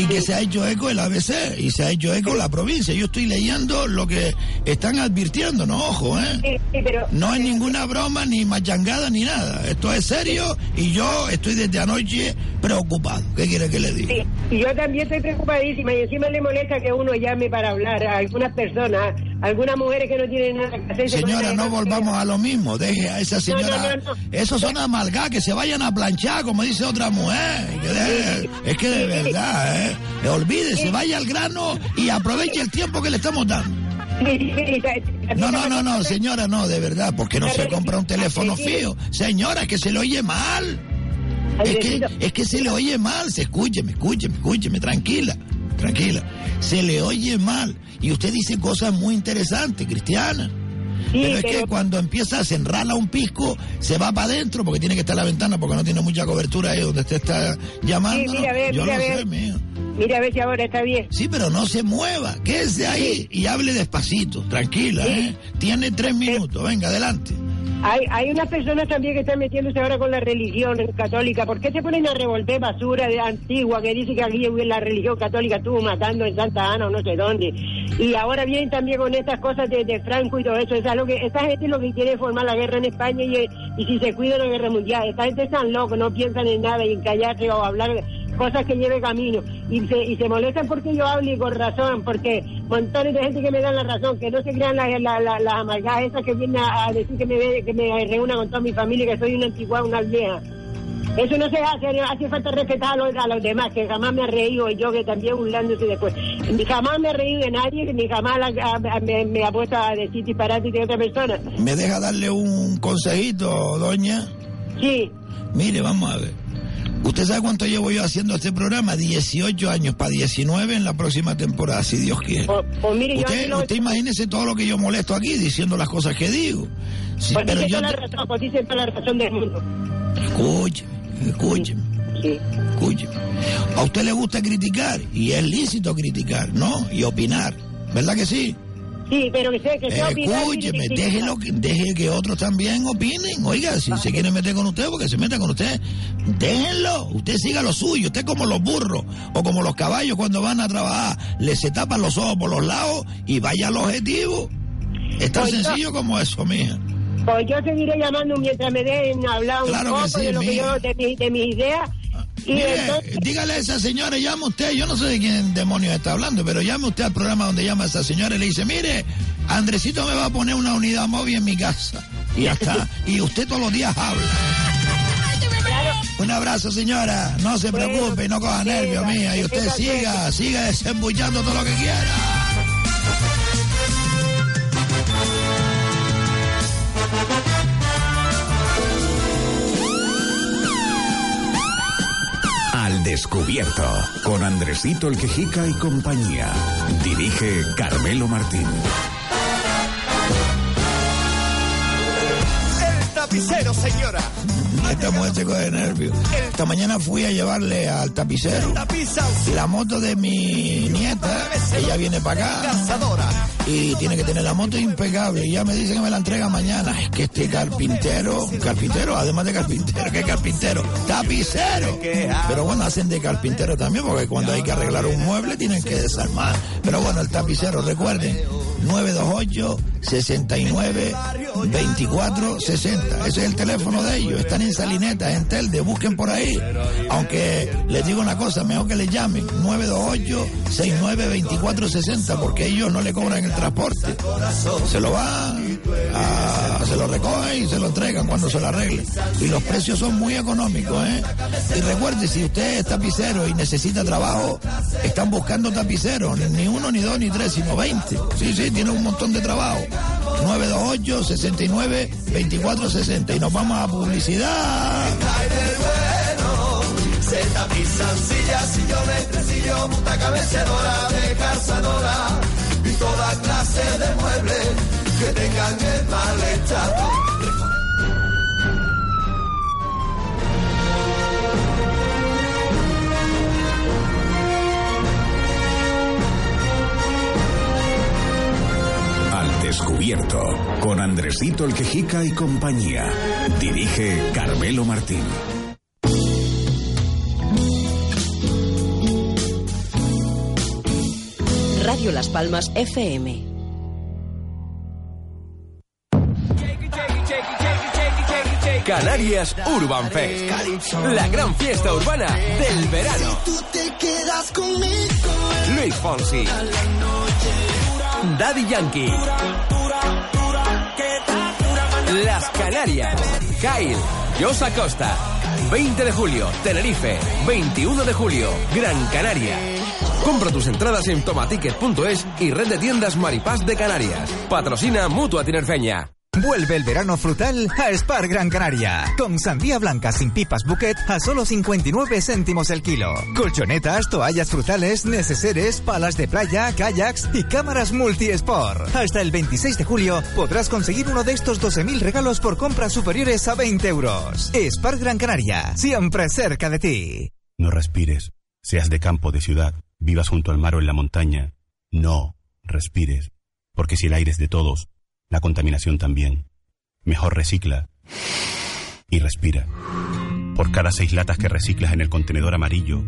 y 0.00 0.06
que 0.06 0.22
se 0.22 0.32
ha 0.32 0.40
hecho 0.40 0.66
eco 0.66 0.88
el 0.88 0.98
ABC 0.98 1.58
y 1.58 1.70
se 1.70 1.84
ha 1.84 1.90
hecho 1.90 2.14
eco 2.14 2.34
la 2.34 2.48
provincia. 2.48 2.94
Yo 2.94 3.04
estoy 3.04 3.26
leyendo 3.26 3.86
lo 3.86 4.06
que 4.06 4.34
están 4.64 4.98
advirtiendo, 4.98 5.66
no, 5.66 5.76
ojo, 5.76 6.18
¿eh? 6.18 6.58
Pero... 6.72 7.06
No 7.12 7.34
es 7.34 7.40
ninguna 7.40 7.84
broma, 7.84 8.24
ni 8.24 8.46
machangada, 8.46 9.10
ni 9.10 9.24
nada. 9.24 9.62
Esto 9.68 9.92
es 9.92 10.06
serio 10.06 10.56
y 10.74 10.92
yo 10.92 11.28
estoy 11.28 11.54
desde 11.54 11.80
anoche 11.80 12.34
preocupado. 12.62 13.22
¿Qué 13.36 13.46
quiere 13.46 13.68
que 13.68 13.78
le 13.78 13.92
diga? 13.92 14.14
Sí, 14.14 14.56
y 14.56 14.58
yo 14.60 14.74
también 14.74 15.02
estoy 15.02 15.20
preocupadísima 15.20 15.92
y 15.92 16.00
encima 16.00 16.30
le 16.30 16.40
molesta 16.40 16.80
que 16.80 16.92
uno 16.92 17.14
llame 17.14 17.50
para 17.50 17.70
hablar 17.70 18.02
a 18.06 18.18
algunas 18.18 18.54
personas, 18.54 19.14
algunas 19.42 19.76
mujeres 19.76 20.08
que 20.08 20.18
no 20.18 20.28
tienen 20.28 20.56
nada 20.58 20.70
que 20.70 20.92
hacer. 20.92 21.10
se 21.10 21.18
Señora, 21.18 21.52
no 21.54 21.70
volvamos 21.70 22.14
a 22.16 22.24
lo 22.24 22.38
mismo. 22.38 22.76
Deje 22.78 23.08
a 23.08 23.20
esa 23.20 23.40
señora. 23.40 23.96
no, 24.04 24.14
no. 24.14 24.20
Esos 24.32 24.60
son 24.60 24.76
amalgadas, 24.76 25.30
que 25.30 25.40
se 25.40 25.52
vayan 25.52 25.82
a 25.82 25.92
planchar, 25.92 26.42
como 26.44 26.62
dice 26.62 26.84
otra 26.84 27.10
mujer. 27.10 27.66
Que 27.80 27.88
deje- 27.88 28.50
es 28.66 28.76
que 28.76 28.88
de 28.90 29.06
verdad, 29.06 29.86
¿eh? 29.90 29.96
Olvídese, 30.28 30.90
vaya 30.90 31.16
al 31.16 31.24
grano 31.26 31.78
y 31.96 32.08
aproveche 32.10 32.60
el 32.60 32.70
tiempo 32.70 33.00
que 33.02 33.10
le 33.10 33.16
estamos 33.16 33.46
dando. 33.46 33.80
No, 35.36 35.50
no, 35.50 35.68
no, 35.68 35.82
no, 35.82 36.04
señora, 36.04 36.46
no, 36.46 36.68
de 36.68 36.78
verdad, 36.80 37.14
porque 37.16 37.40
no 37.40 37.48
se 37.48 37.68
compra 37.68 37.98
un 37.98 38.06
teléfono 38.06 38.54
fío. 38.56 38.96
Señora, 39.10 39.66
que 39.66 39.78
se 39.78 39.90
le 39.90 39.98
oye 40.00 40.22
mal. 40.22 40.78
Es 41.64 41.76
que, 41.78 42.00
es 42.20 42.32
que 42.32 42.44
se 42.44 42.60
le 42.62 42.70
oye 42.70 42.96
mal, 42.98 43.30
se 43.30 43.42
escúcheme, 43.42 43.92
escúcheme, 43.92 44.34
escúcheme, 44.34 44.80
tranquila, 44.80 45.36
tranquila. 45.80 46.22
Se 46.60 46.82
le 46.82 47.02
oye 47.02 47.38
mal. 47.38 47.76
Y 48.00 48.12
usted 48.12 48.32
dice 48.32 48.58
cosas 48.58 48.92
muy 48.94 49.14
interesantes, 49.14 49.86
Cristiana. 49.86 50.50
Sí, 51.12 51.18
pero 51.22 51.36
es 51.38 51.42
pero- 51.42 51.60
que 51.60 51.66
cuando 51.66 51.98
empieza 51.98 52.40
a 52.40 52.44
cerrarla 52.44 52.94
un 52.94 53.08
pisco, 53.08 53.56
se 53.80 53.98
va 53.98 54.12
para 54.12 54.26
adentro 54.26 54.64
porque 54.64 54.78
tiene 54.80 54.94
que 54.94 55.00
estar 55.00 55.14
en 55.14 55.18
la 55.18 55.24
ventana 55.24 55.58
porque 55.58 55.74
no 55.76 55.82
tiene 55.82 56.00
mucha 56.02 56.24
cobertura 56.26 56.70
ahí 56.72 56.80
donde 56.82 57.00
usted 57.00 57.16
está 57.16 57.56
llamando. 57.82 58.30
Sí, 58.32 58.38
mira, 58.38 58.50
a 58.50 58.54
ver, 58.54 58.74
Yo 58.74 58.82
mira, 58.82 58.96
lo 58.98 59.02
a 59.02 59.06
ver. 59.08 59.18
sé, 59.18 59.24
mío. 59.24 59.54
Mira 59.98 60.16
a 60.18 60.20
ver 60.20 60.32
si 60.32 60.40
ahora 60.40 60.64
está 60.64 60.82
bien. 60.82 61.08
Sí, 61.10 61.28
pero 61.28 61.50
no 61.50 61.66
se 61.66 61.82
mueva, 61.82 62.36
quédese 62.44 62.86
ahí 62.86 63.26
y 63.30 63.46
hable 63.46 63.72
despacito, 63.72 64.42
tranquila, 64.44 65.04
¿eh? 65.06 65.34
Tiene 65.58 65.90
tres 65.90 66.14
minutos, 66.14 66.62
venga, 66.62 66.88
adelante. 66.88 67.34
Hay, 67.82 68.04
hay 68.10 68.30
unas 68.30 68.48
personas 68.48 68.88
también 68.88 69.14
que 69.14 69.20
están 69.20 69.38
metiéndose 69.38 69.80
ahora 69.80 69.98
con 69.98 70.10
la 70.10 70.20
religión 70.20 70.76
católica. 70.96 71.46
¿Por 71.46 71.60
qué 71.60 71.72
se 71.72 71.82
ponen 71.82 72.06
a 72.06 72.14
revolver 72.14 72.60
basura 72.60 73.06
de 73.08 73.18
antigua 73.18 73.80
que 73.80 73.94
dice 73.94 74.14
que 74.14 74.22
aquí 74.22 74.46
la 74.64 74.80
religión 74.80 75.16
católica 75.16 75.56
estuvo 75.56 75.80
matando 75.80 76.24
en 76.26 76.36
Santa 76.36 76.72
Ana 76.72 76.88
o 76.88 76.90
no 76.90 77.00
sé 77.00 77.16
dónde? 77.16 77.54
Y 77.98 78.14
ahora 78.14 78.44
vienen 78.44 78.70
también 78.70 78.98
con 78.98 79.14
estas 79.14 79.40
cosas 79.40 79.68
de, 79.70 80.00
Franco 80.04 80.38
y 80.38 80.44
todo 80.44 80.56
eso. 80.56 80.74
Es 80.74 80.86
algo 80.86 81.06
que, 81.06 81.16
esta 81.24 81.40
gente 81.40 81.68
lo 81.68 81.80
que 81.80 81.92
quiere 81.92 82.12
es 82.12 82.18
formar 82.18 82.44
la 82.44 82.54
guerra 82.54 82.78
en 82.78 82.86
España 82.86 83.24
y, 83.24 83.48
y 83.78 83.84
si 83.86 83.98
se 83.98 84.14
cuida 84.14 84.38
la 84.38 84.46
guerra 84.46 84.70
mundial. 84.70 85.08
Esta 85.08 85.24
gente 85.24 85.44
están 85.44 85.72
locos, 85.72 85.98
no 85.98 86.12
piensan 86.12 86.46
en 86.46 86.62
nada 86.62 86.84
y 86.84 86.92
en 86.92 87.00
callarse 87.02 87.50
o 87.50 87.64
hablar 87.64 87.90
cosas 88.40 88.64
que 88.64 88.74
lleve 88.74 89.00
camino. 89.00 89.42
Y 89.70 89.86
se, 89.86 90.02
y 90.04 90.16
se 90.16 90.28
molestan 90.28 90.66
porque 90.66 90.94
yo 90.96 91.06
hablo 91.06 91.30
y 91.30 91.36
con 91.36 91.54
razón, 91.54 92.02
porque 92.02 92.42
montones 92.68 93.12
de 93.14 93.20
gente 93.22 93.42
que 93.42 93.50
me 93.50 93.60
dan 93.60 93.76
la 93.76 93.82
razón, 93.84 94.18
que 94.18 94.30
no 94.30 94.42
se 94.42 94.52
crean 94.52 94.76
las 94.76 94.88
la, 95.00 95.20
la, 95.20 95.38
las 95.38 95.54
amargadas 95.54 96.04
esas 96.04 96.24
que 96.24 96.34
vienen 96.34 96.56
a, 96.62 96.86
a 96.86 96.92
decir 96.92 97.16
que 97.18 97.26
me, 97.26 97.36
ve- 97.36 97.62
que 97.64 97.74
me 97.74 98.04
reúna 98.06 98.34
con 98.36 98.48
toda 98.48 98.60
mi 98.60 98.72
familia, 98.72 99.06
que 99.12 99.18
soy 99.18 99.34
una 99.34 99.46
antigua, 99.46 99.82
una 99.84 100.00
vieja. 100.00 100.40
Eso 101.16 101.36
no 101.36 101.50
se 101.50 101.58
hace, 101.58 102.00
hace 102.00 102.28
falta 102.28 102.50
respetar 102.52 102.92
a 102.92 102.96
los, 102.96 103.14
a 103.16 103.26
los 103.26 103.42
demás, 103.42 103.68
que 103.74 103.86
jamás 103.86 104.12
me 104.14 104.22
ha 104.22 104.26
reído 104.28 104.70
yo 104.70 104.92
que 104.92 105.04
también 105.04 105.36
burlándose 105.36 105.84
después. 105.84 106.14
Ni 106.50 106.64
jamás 106.64 106.98
me 107.00 107.10
he 107.10 107.12
reído 107.12 107.40
de 107.42 107.50
nadie, 107.50 107.92
ni 107.92 108.08
jamás 108.08 108.38
la- 108.38 108.64
a- 108.64 108.96
a- 108.96 109.00
me, 109.00 109.24
me 109.26 109.44
ha 109.44 109.50
puesto 109.52 109.76
a 109.76 109.90
decir 109.94 110.24
disparate 110.24 110.70
de 110.70 110.82
otra 110.84 110.96
persona. 110.96 111.38
¿Me 111.58 111.74
deja 111.76 111.98
darle 112.00 112.30
un 112.30 112.78
consejito, 112.78 113.76
doña? 113.78 114.24
Sí, 114.80 115.10
Mire, 115.52 115.80
vamos 115.82 116.08
a 116.14 116.16
ver. 116.16 116.30
¿Usted 117.02 117.24
sabe 117.24 117.40
cuánto 117.40 117.66
llevo 117.66 117.90
yo 117.90 118.04
haciendo 118.04 118.34
este 118.34 118.52
programa? 118.52 118.94
18 118.96 119.70
años, 119.70 119.94
para 119.94 120.10
19 120.10 120.74
en 120.76 120.84
la 120.84 120.92
próxima 120.94 121.36
temporada, 121.36 121.82
si 121.82 121.96
Dios 121.96 122.20
quiere. 122.20 122.44
pues, 122.46 122.64
pues 122.80 122.96
mire, 122.96 123.16
yo... 123.16 123.58
Usted, 123.58 123.76
imagínese 123.76 124.26
todo 124.26 124.44
lo 124.44 124.54
que 124.54 124.66
yo 124.66 124.76
molesto 124.78 125.14
aquí 125.14 125.34
diciendo 125.38 125.76
las 125.76 125.88
cosas 125.88 126.14
que 126.16 126.30
digo. 126.30 126.68
Sí, 127.18 127.34
pues 127.34 127.46
pero 127.46 127.60
dice 127.60 127.70
yo... 127.72 127.78
toda 127.80 127.90
la 127.92 127.96
razón, 128.06 128.28
pues 128.28 128.40
dice 128.42 128.62
toda 128.64 128.76
la 128.76 128.86
razón 128.86 129.18
del 129.18 129.32
mundo. 129.32 129.62
Escúcheme, 130.22 130.90
escúcheme, 131.26 131.82
Sí. 132.22 132.38
escúcheme. 132.74 133.14
A 133.76 133.82
usted 133.82 134.02
le 134.04 134.12
gusta 134.12 134.42
criticar 134.42 135.00
y 135.14 135.32
es 135.32 135.42
lícito 135.44 135.94
criticar, 135.94 136.52
¿no? 136.52 136.86
Y 136.92 137.02
opinar. 137.04 137.54
¿Verdad 137.94 138.14
que 138.14 138.26
sí? 138.26 138.54
Sí, 139.10 139.28
pero 139.32 139.50
que 139.50 139.58
sé 139.58 139.78
que 139.80 139.90
sea 139.90 140.08
Escúcheme, 140.08 140.88
que, 140.88 141.52
deje 141.52 141.94
que 141.94 142.08
otros 142.10 142.38
también 142.38 142.86
opinen. 142.86 143.44
Oiga, 143.44 143.78
si 143.80 143.90
se 143.96 144.12
quiere 144.12 144.30
meter 144.30 144.54
con 144.54 144.66
usted, 144.66 144.86
porque 144.88 145.08
se 145.08 145.16
meta 145.18 145.38
con 145.38 145.50
usted, 145.50 145.80
déjenlo. 146.38 147.06
Usted 147.12 147.36
siga 147.36 147.62
lo 147.62 147.72
suyo. 147.72 148.06
Usted 148.06 148.24
como 148.24 148.46
los 148.46 148.60
burros 148.62 149.02
o 149.34 149.42
como 149.42 149.62
los 149.62 149.74
caballos 149.74 150.16
cuando 150.16 150.40
van 150.42 150.60
a 150.60 150.68
trabajar, 150.68 151.18
le 151.40 151.56
se 151.56 151.70
tapan 151.70 152.00
los 152.02 152.16
ojos 152.18 152.36
por 152.36 152.50
los 152.50 152.64
lados 152.64 153.04
y 153.26 153.40
vaya 153.40 153.68
al 153.68 153.76
objetivo. 153.76 154.48
Es 155.18 155.32
tan 155.32 155.42
Pues 155.48 155.54
sencillo 155.62 155.92
como 155.92 156.18
eso, 156.18 156.44
mija. 156.46 156.78
Pues 157.24 157.46
yo 157.48 157.56
seguiré 157.64 157.98
llamando 157.98 158.34
mientras 158.36 158.72
me 158.72 158.82
dejen 158.82 159.28
hablar 159.28 159.62
un 159.64 159.68
Claro 159.68 159.90
poco 159.90 160.08
sí, 160.08 160.20
de 160.26 160.32
lo 160.32 160.40
que 160.40 160.56
yo, 160.56 160.78
de, 160.78 160.94
mi- 160.94 161.16
de 161.16 161.30
mis 161.30 161.54
ideas. 161.54 161.90
Y 162.46 162.52
Mire, 162.52 162.80
entonces, 162.80 163.16
dígale 163.20 163.52
a 163.54 163.56
esa 163.58 163.78
señora, 163.78 164.18
llame 164.18 164.44
usted, 164.44 164.72
yo 164.72 164.86
no 164.86 164.96
sé 164.96 165.06
de 165.06 165.18
quién 165.18 165.54
demonios 165.54 165.94
está 165.94 166.12
hablando, 166.12 166.44
pero 166.44 166.62
llame 166.62 166.88
usted 166.88 167.04
al 167.04 167.12
programa 167.12 167.46
donde 167.46 167.64
llama 167.64 167.84
a 167.84 167.86
esa 167.86 168.02
señora 168.02 168.34
y 168.36 168.38
le 168.38 168.46
dice, 168.46 168.64
mire, 168.64 169.04
Andresito 169.48 170.06
me 170.06 170.14
va 170.14 170.26
a 170.26 170.30
poner 170.30 170.54
una 170.54 170.74
unidad 170.74 171.08
móvil 171.08 171.36
en 171.36 171.44
mi 171.44 171.56
casa. 171.56 172.04
Y 172.36 172.42
ya 172.42 172.52
está. 172.52 172.88
y 173.06 173.20
usted 173.20 173.46
todos 173.48 173.60
los 173.60 173.72
días 173.72 173.96
habla. 173.96 174.22
Un 176.18 176.30
abrazo, 176.30 176.70
señora. 176.70 177.36
No 177.40 177.58
se 177.58 177.72
preocupe, 177.72 178.28
no 178.28 178.40
coja 178.40 178.62
nervios, 178.62 179.06
mía. 179.06 179.36
Y 179.36 179.44
usted 179.44 179.68
siga, 179.70 180.30
siga 180.30 180.62
desembuchando 180.62 181.40
todo 181.42 181.54
lo 181.54 181.64
que 181.64 181.74
quiera. 181.74 182.39
Descubierto, 193.10 193.82
con 194.22 194.44
Andresito 194.44 195.08
el 195.08 195.18
Quejica 195.18 195.66
y 195.66 195.72
compañía. 195.74 196.52
Dirige 197.02 197.64
Carmelo 197.76 198.28
Martín. 198.28 198.64
El 202.86 203.08
tapicero, 203.12 203.74
señora. 203.74 204.20
Esta 204.92 205.10
mujer 205.10 205.34
se 205.34 205.44
coge 205.44 205.58
de 205.58 205.70
nervios. 205.72 206.16
Esta 206.50 206.64
mañana 206.64 207.00
fui 207.00 207.24
a 207.24 207.32
llevarle 207.32 207.88
al 207.88 208.12
tapicero 208.12 208.72
la 209.54 209.66
moto 209.66 209.98
de 209.98 210.14
mi 210.14 210.88
nieta. 210.90 211.48
Ella 211.76 211.96
viene 211.96 212.20
para 212.20 212.60
acá. 212.60 213.59
Y 213.66 213.94
tiene 213.96 214.16
que 214.16 214.24
tener 214.24 214.42
la 214.42 214.54
moto 214.54 214.78
impecable. 214.78 215.46
Y 215.46 215.52
ya 215.52 215.64
me 215.64 215.74
dice 215.74 215.94
que 215.94 216.00
me 216.00 216.10
la 216.10 216.18
entrega 216.18 216.48
mañana. 216.48 216.98
Es 217.00 217.10
que 217.10 217.24
este 217.24 217.48
carpintero, 217.48 218.48
carpintero, 218.62 219.16
además 219.16 219.44
de 219.44 219.52
carpintero, 219.52 220.10
¿qué 220.12 220.22
carpintero? 220.22 220.82
Tapicero. 221.06 221.98
Pero 222.48 222.64
bueno, 222.64 222.84
hacen 222.84 223.08
de 223.08 223.20
carpintero 223.20 223.76
también, 223.76 224.04
porque 224.04 224.26
cuando 224.26 224.52
hay 224.52 224.62
que 224.62 224.72
arreglar 224.72 225.06
un 225.06 225.24
mueble 225.24 225.56
tienen 225.56 225.82
que 225.82 225.96
desarmar. 225.96 226.54
Pero 226.82 227.00
bueno, 227.00 227.20
el 227.20 227.28
tapicero, 227.28 227.82
recuerden, 227.82 228.38
928 228.82 229.78
69 230.00 231.14
24 231.66 232.60
60. 232.60 233.26
Ese 233.26 233.28
es 233.28 233.46
el 233.46 233.54
teléfono 233.54 234.02
de 234.02 234.16
ellos. 234.16 234.40
Están 234.40 234.62
en 234.62 234.72
Salineta, 234.72 235.32
en 235.32 235.44
Telde, 235.46 235.80
busquen 235.80 236.16
por 236.16 236.30
ahí. 236.30 236.58
Aunque 237.10 237.70
les 237.88 238.06
digo 238.06 238.20
una 238.20 238.36
cosa, 238.36 238.64
mejor 238.64 238.88
que 238.88 238.96
les 238.96 239.10
llamen 239.10 239.46
928 239.62 240.46
69 240.70 241.28
24 241.28 241.88
60, 241.88 242.40
porque 242.40 242.66
ellos 242.66 242.92
no 242.92 243.02
le 243.02 243.12
cobran 243.12 243.44
el 243.44 243.49
transporte. 243.54 244.16
Se 244.90 245.00
lo 245.00 245.12
van 245.12 245.80
a 246.14 246.60
se 246.90 246.96
lo 246.96 247.06
recogen 247.06 247.64
y 247.64 247.68
se 247.68 247.78
lo 247.78 247.86
entregan 247.86 248.26
cuando 248.26 248.50
se 248.50 248.58
lo 248.60 248.66
arregle. 248.66 249.04
Y 249.40 249.46
los 249.46 249.62
precios 249.62 249.98
son 249.98 250.18
muy 250.18 250.34
económicos, 250.34 251.06
¿eh? 251.06 251.22
Y 251.76 251.80
recuerde, 251.80 252.26
si 252.26 252.44
usted 252.44 252.78
es 252.78 252.86
tapicero 252.86 253.46
y 253.46 253.54
necesita 253.54 254.02
trabajo, 254.02 254.58
están 255.04 255.30
buscando 255.30 255.70
tapiceros, 255.70 256.38
ni 256.38 256.66
uno, 256.66 256.90
ni 256.90 257.00
dos, 257.00 257.18
ni 257.18 257.30
tres, 257.30 257.52
sino 257.52 257.76
20. 257.76 258.18
Sí, 258.36 258.52
sí, 258.52 258.70
tiene 258.70 258.90
un 258.90 259.04
montón 259.04 259.32
de 259.32 259.40
trabajo. 259.40 259.80
928 260.42 261.24
69 261.24 262.10
24 262.32 262.90
60 262.90 263.34
y 263.34 263.40
nos 263.40 263.52
vamos 263.52 263.78
a 263.78 263.86
publicidad. 263.86 265.06
Se 267.20 267.36
tapizan 267.36 268.18
sillas, 268.18 268.66
sillones, 268.74 269.30
tresillos, 269.30 269.90
de 271.10 271.36
calzadora 271.36 272.40
y 272.84 272.92
toda 272.94 273.34
clase 273.42 273.98
de 273.98 274.14
muebles 274.14 274.68
que 275.18 275.26
tengan 275.32 275.78
el 275.80 276.08
malestar. 276.08 276.96
Al 289.32 289.62
descubierto, 289.62 290.40
con 290.80 291.00
Andresito 291.00 291.64
el 291.64 291.74
Quejica 291.74 292.24
y 292.24 292.32
compañía. 292.32 293.10
Dirige 293.60 294.30
Carmelo 294.34 294.84
Martín. 294.84 295.24
Radio 302.10 302.14
Las 302.14 302.28
Palmas 302.28 302.72
FM. 302.74 303.44
Canarias 308.84 309.54
Urban 309.66 310.10
Fest. 310.10 310.94
La 311.12 311.28
gran 311.28 311.54
fiesta 311.54 311.94
urbana 311.94 312.26
del 312.34 312.88
verano. 312.88 313.38
conmigo. 314.52 314.86
Luis 315.76 315.94
Fonsi. 315.96 316.44
Daddy 318.38 318.66
Yankee. 318.66 319.12
Las 322.24 322.50
Canarias. 322.50 323.20
Kyle. 323.60 323.96
Jos 324.40 324.62
Acosta. 324.62 325.16
20 325.70 326.04
de 326.04 326.12
julio, 326.12 326.48
Tenerife. 326.64 327.18
21 327.46 328.04
de 328.04 328.12
julio, 328.12 328.50
Gran 328.74 329.06
Canaria. 329.12 329.56
Compra 330.30 330.52
tus 330.52 330.68
entradas 330.68 331.08
en 331.08 331.22
tomaticket.es 331.22 332.24
y 332.38 332.52
red 332.52 332.68
de 332.68 332.78
tiendas 332.78 333.16
Maripaz 333.16 333.66
de 333.66 333.74
Canarias. 333.74 334.30
Patrocina 334.48 335.08
Mutua 335.08 335.42
Tinerfeña. 335.42 336.08
Vuelve 336.40 336.76
el 336.76 336.84
verano 336.84 337.16
frutal 337.16 337.68
a 337.76 337.92
Spar 337.92 338.28
Gran 338.28 338.48
Canaria. 338.48 339.06
Con 339.18 339.40
sandía 339.40 339.80
blanca 339.80 340.12
sin 340.12 340.30
pipas 340.30 340.62
bouquet 340.64 340.96
a 341.08 341.18
solo 341.18 341.44
59 341.44 342.22
céntimos 342.22 342.70
el 342.70 342.80
kilo. 342.80 343.12
Colchonetas, 343.34 344.08
toallas 344.08 344.48
frutales, 344.48 345.04
neceseres, 345.04 345.80
palas 345.80 346.16
de 346.16 346.28
playa, 346.28 346.72
kayaks 346.76 347.30
y 347.32 347.42
cámaras 347.42 347.90
multi-sport. 347.90 348.94
Hasta 348.94 349.20
el 349.20 349.32
26 349.32 349.78
de 349.78 349.84
julio 349.84 350.22
podrás 350.36 350.68
conseguir 350.68 351.08
uno 351.08 351.24
de 351.24 351.32
estos 351.32 351.60
12.000 351.60 351.98
regalos 351.98 352.38
por 352.38 352.56
compras 352.56 352.92
superiores 352.92 353.48
a 353.48 353.56
20 353.56 353.88
euros. 353.88 354.52
Spar 354.54 354.96
Gran 354.96 355.18
Canaria, 355.18 355.76
siempre 355.76 356.28
cerca 356.28 356.70
de 356.70 356.78
ti. 356.78 357.32
No 357.58 357.72
respires. 357.72 358.30
Seas 358.62 358.90
de 358.90 359.00
campo, 359.00 359.32
de 359.32 359.40
ciudad, 359.40 359.74
vivas 360.00 360.28
junto 360.28 360.50
al 360.50 360.58
mar 360.58 360.74
o 360.74 360.80
en 360.80 360.86
la 360.86 360.92
montaña. 360.92 361.52
No 361.92 362.36
respires. 362.64 363.30
Porque 363.74 363.96
si 363.96 364.06
el 364.06 364.14
aire 364.14 364.30
es 364.30 364.38
de 364.38 364.48
todos, 364.48 364.88
la 365.28 365.40
contaminación 365.40 365.98
también. 365.98 366.46
Mejor 367.04 367.36
recicla 367.36 367.88
y 369.08 369.18
respira. 369.18 369.66
Por 370.56 370.72
cada 370.72 370.90
seis 370.90 371.12
latas 371.12 371.38
que 371.38 371.48
reciclas 371.48 371.92
en 371.92 372.00
el 372.00 372.10
contenedor 372.10 372.54
amarillo, 372.54 373.02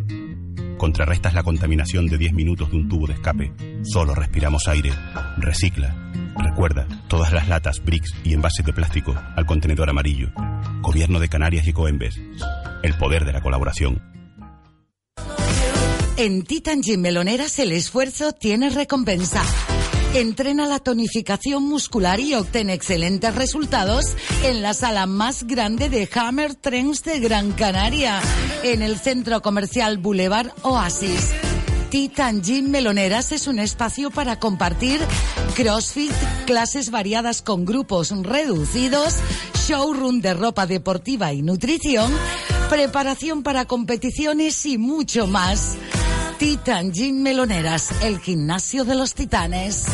contrarrestas 0.78 1.34
la 1.34 1.42
contaminación 1.42 2.06
de 2.06 2.18
10 2.18 2.32
minutos 2.32 2.70
de 2.70 2.76
un 2.76 2.88
tubo 2.88 3.06
de 3.06 3.14
escape. 3.14 3.52
Solo 3.82 4.14
respiramos 4.14 4.68
aire. 4.68 4.92
Recicla. 5.38 6.12
Recuerda, 6.36 6.86
todas 7.08 7.32
las 7.32 7.48
latas, 7.48 7.84
bricks 7.84 8.14
y 8.24 8.32
envases 8.32 8.64
de 8.64 8.72
plástico 8.72 9.14
al 9.36 9.46
contenedor 9.46 9.90
amarillo. 9.90 10.32
Gobierno 10.80 11.20
de 11.20 11.28
Canarias 11.28 11.66
y 11.66 11.72
Coembes. 11.72 12.20
El 12.82 12.94
poder 12.94 13.24
de 13.24 13.32
la 13.32 13.42
colaboración. 13.42 14.11
En 16.18 16.42
Titan 16.42 16.82
Gym 16.82 17.00
Meloneras 17.00 17.58
el 17.58 17.72
esfuerzo 17.72 18.32
tiene 18.32 18.68
recompensa. 18.68 19.42
Entrena 20.14 20.66
la 20.66 20.78
tonificación 20.78 21.62
muscular 21.64 22.20
y 22.20 22.34
obtén 22.34 22.68
excelentes 22.68 23.34
resultados 23.34 24.04
en 24.44 24.60
la 24.60 24.74
sala 24.74 25.06
más 25.06 25.44
grande 25.44 25.88
de 25.88 26.06
Hammer 26.14 26.54
Trends 26.54 27.02
de 27.02 27.18
Gran 27.18 27.52
Canaria, 27.52 28.20
en 28.62 28.82
el 28.82 28.98
centro 28.98 29.40
comercial 29.40 29.96
Boulevard 29.96 30.52
Oasis. 30.62 31.30
Titan 31.88 32.42
Gym 32.42 32.70
Meloneras 32.70 33.32
es 33.32 33.46
un 33.46 33.58
espacio 33.58 34.10
para 34.10 34.38
compartir 34.38 35.00
CrossFit, 35.56 36.12
clases 36.46 36.90
variadas 36.90 37.40
con 37.40 37.64
grupos 37.64 38.10
reducidos, 38.22 39.14
showroom 39.66 40.20
de 40.20 40.34
ropa 40.34 40.66
deportiva 40.66 41.32
y 41.32 41.40
nutrición, 41.40 42.12
preparación 42.68 43.42
para 43.42 43.64
competiciones 43.64 44.66
y 44.66 44.76
mucho 44.76 45.26
más. 45.26 45.76
Titan 46.42 46.90
Gym 46.90 47.22
Meloneras, 47.22 47.92
el 48.02 48.18
gimnasio 48.18 48.84
de 48.84 48.96
los 48.96 49.14
titanes. 49.14 49.86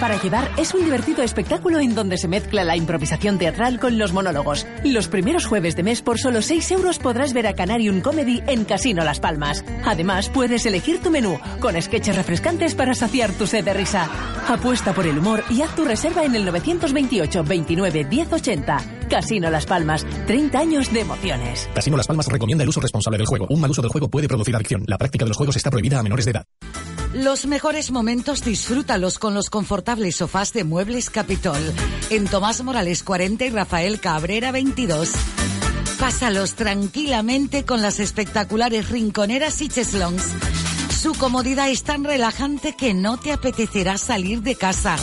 Para 0.00 0.20
llevar 0.20 0.50
es 0.56 0.74
un 0.74 0.82
divertido 0.82 1.22
espectáculo 1.22 1.78
en 1.78 1.94
donde 1.94 2.16
se 2.16 2.26
mezcla 2.26 2.64
la 2.64 2.76
improvisación 2.76 3.38
teatral 3.38 3.78
con 3.78 3.98
los 3.98 4.12
monólogos. 4.12 4.66
Los 4.82 5.08
primeros 5.08 5.44
jueves 5.46 5.76
de 5.76 5.82
mes 5.82 6.02
por 6.02 6.18
solo 6.18 6.42
6 6.42 6.70
euros 6.72 6.98
podrás 6.98 7.32
ver 7.32 7.46
a 7.46 7.54
Canarium 7.54 8.00
Comedy 8.00 8.42
en 8.46 8.64
Casino 8.64 9.04
Las 9.04 9.20
Palmas. 9.20 9.64
Además, 9.84 10.30
puedes 10.30 10.64
elegir 10.66 11.00
tu 11.00 11.10
menú 11.10 11.38
con 11.60 11.80
sketches 11.80 12.16
refrescantes 12.16 12.74
para 12.74 12.94
saciar 12.94 13.32
tu 13.32 13.46
sed 13.46 13.64
de 13.64 13.74
risa. 13.74 14.08
Apuesta 14.48 14.94
por 14.94 15.06
el 15.06 15.18
humor 15.18 15.44
y 15.50 15.62
haz 15.62 15.76
tu 15.76 15.84
reserva 15.84 16.24
en 16.24 16.34
el 16.34 16.44
928 16.46 17.44
29 17.44 18.04
1080. 18.04 18.78
Casino 19.10 19.50
Las 19.50 19.66
Palmas, 19.66 20.06
30 20.26 20.58
años 20.58 20.92
de 20.92 21.00
emociones. 21.00 21.68
Casino 21.74 21.96
Las 21.96 22.06
Palmas 22.06 22.26
recomienda 22.26 22.62
el 22.62 22.70
uso 22.70 22.80
responsable 22.80 23.18
del 23.18 23.26
juego. 23.26 23.46
Un 23.50 23.60
mal 23.60 23.70
uso 23.70 23.82
del 23.82 23.90
juego 23.90 24.08
puede 24.08 24.28
producir 24.28 24.54
adicción. 24.54 24.84
La 24.86 24.96
práctica 24.96 25.24
de 25.24 25.28
los 25.28 25.36
juegos 25.36 25.56
está 25.56 25.70
prohibida 25.70 25.98
a 25.98 26.02
menores 26.02 26.24
de 26.24 26.30
edad. 26.30 26.44
Los 27.12 27.46
mejores 27.46 27.90
momentos 27.90 28.44
disfrútalos 28.44 29.18
con 29.18 29.34
los 29.34 29.50
confortables 29.50 30.14
sofás 30.16 30.52
de 30.52 30.62
Muebles 30.62 31.10
Capitol. 31.10 31.60
En 32.08 32.28
Tomás 32.28 32.62
Morales 32.62 33.02
40 33.02 33.46
y 33.46 33.50
Rafael 33.50 33.98
Cabrera 33.98 34.52
22. 34.52 35.10
Pásalos 35.98 36.54
tranquilamente 36.54 37.64
con 37.64 37.82
las 37.82 37.98
espectaculares 37.98 38.90
rinconeras 38.90 39.60
y 39.60 39.68
cheslongs. 39.68 40.24
Su 41.02 41.12
comodidad 41.14 41.68
es 41.68 41.82
tan 41.82 42.04
relajante 42.04 42.76
que 42.76 42.94
no 42.94 43.18
te 43.18 43.32
apetecerá 43.32 43.98
salir 43.98 44.42
de 44.42 44.54
casa. 44.54 44.96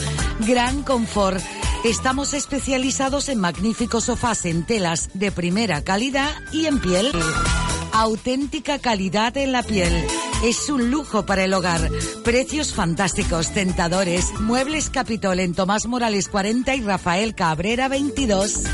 Gran 0.47 0.83
confort. 0.83 1.43
Estamos 1.83 2.33
especializados 2.33 3.27
en 3.27 3.39
magníficos 3.39 4.05
sofás 4.05 4.45
en 4.45 4.65
telas 4.65 5.09
de 5.13 5.31
primera 5.33 5.83
calidad 5.83 6.31
y 6.53 6.67
en 6.67 6.79
piel. 6.79 7.11
Auténtica 7.97 8.77
calidad 8.77 9.35
en 9.37 9.51
la 9.51 9.63
piel. 9.63 9.91
Es 10.43 10.69
un 10.69 10.91
lujo 10.91 11.25
para 11.25 11.45
el 11.45 11.53
hogar. 11.55 11.89
Precios 12.23 12.71
fantásticos, 12.71 13.51
tentadores. 13.55 14.39
Muebles 14.39 14.91
Capitol 14.91 15.39
en 15.39 15.55
Tomás 15.55 15.87
Morales 15.87 16.27
40 16.27 16.75
y 16.75 16.81
Rafael 16.81 17.33
Cabrera 17.33 17.87
22. 17.87 18.65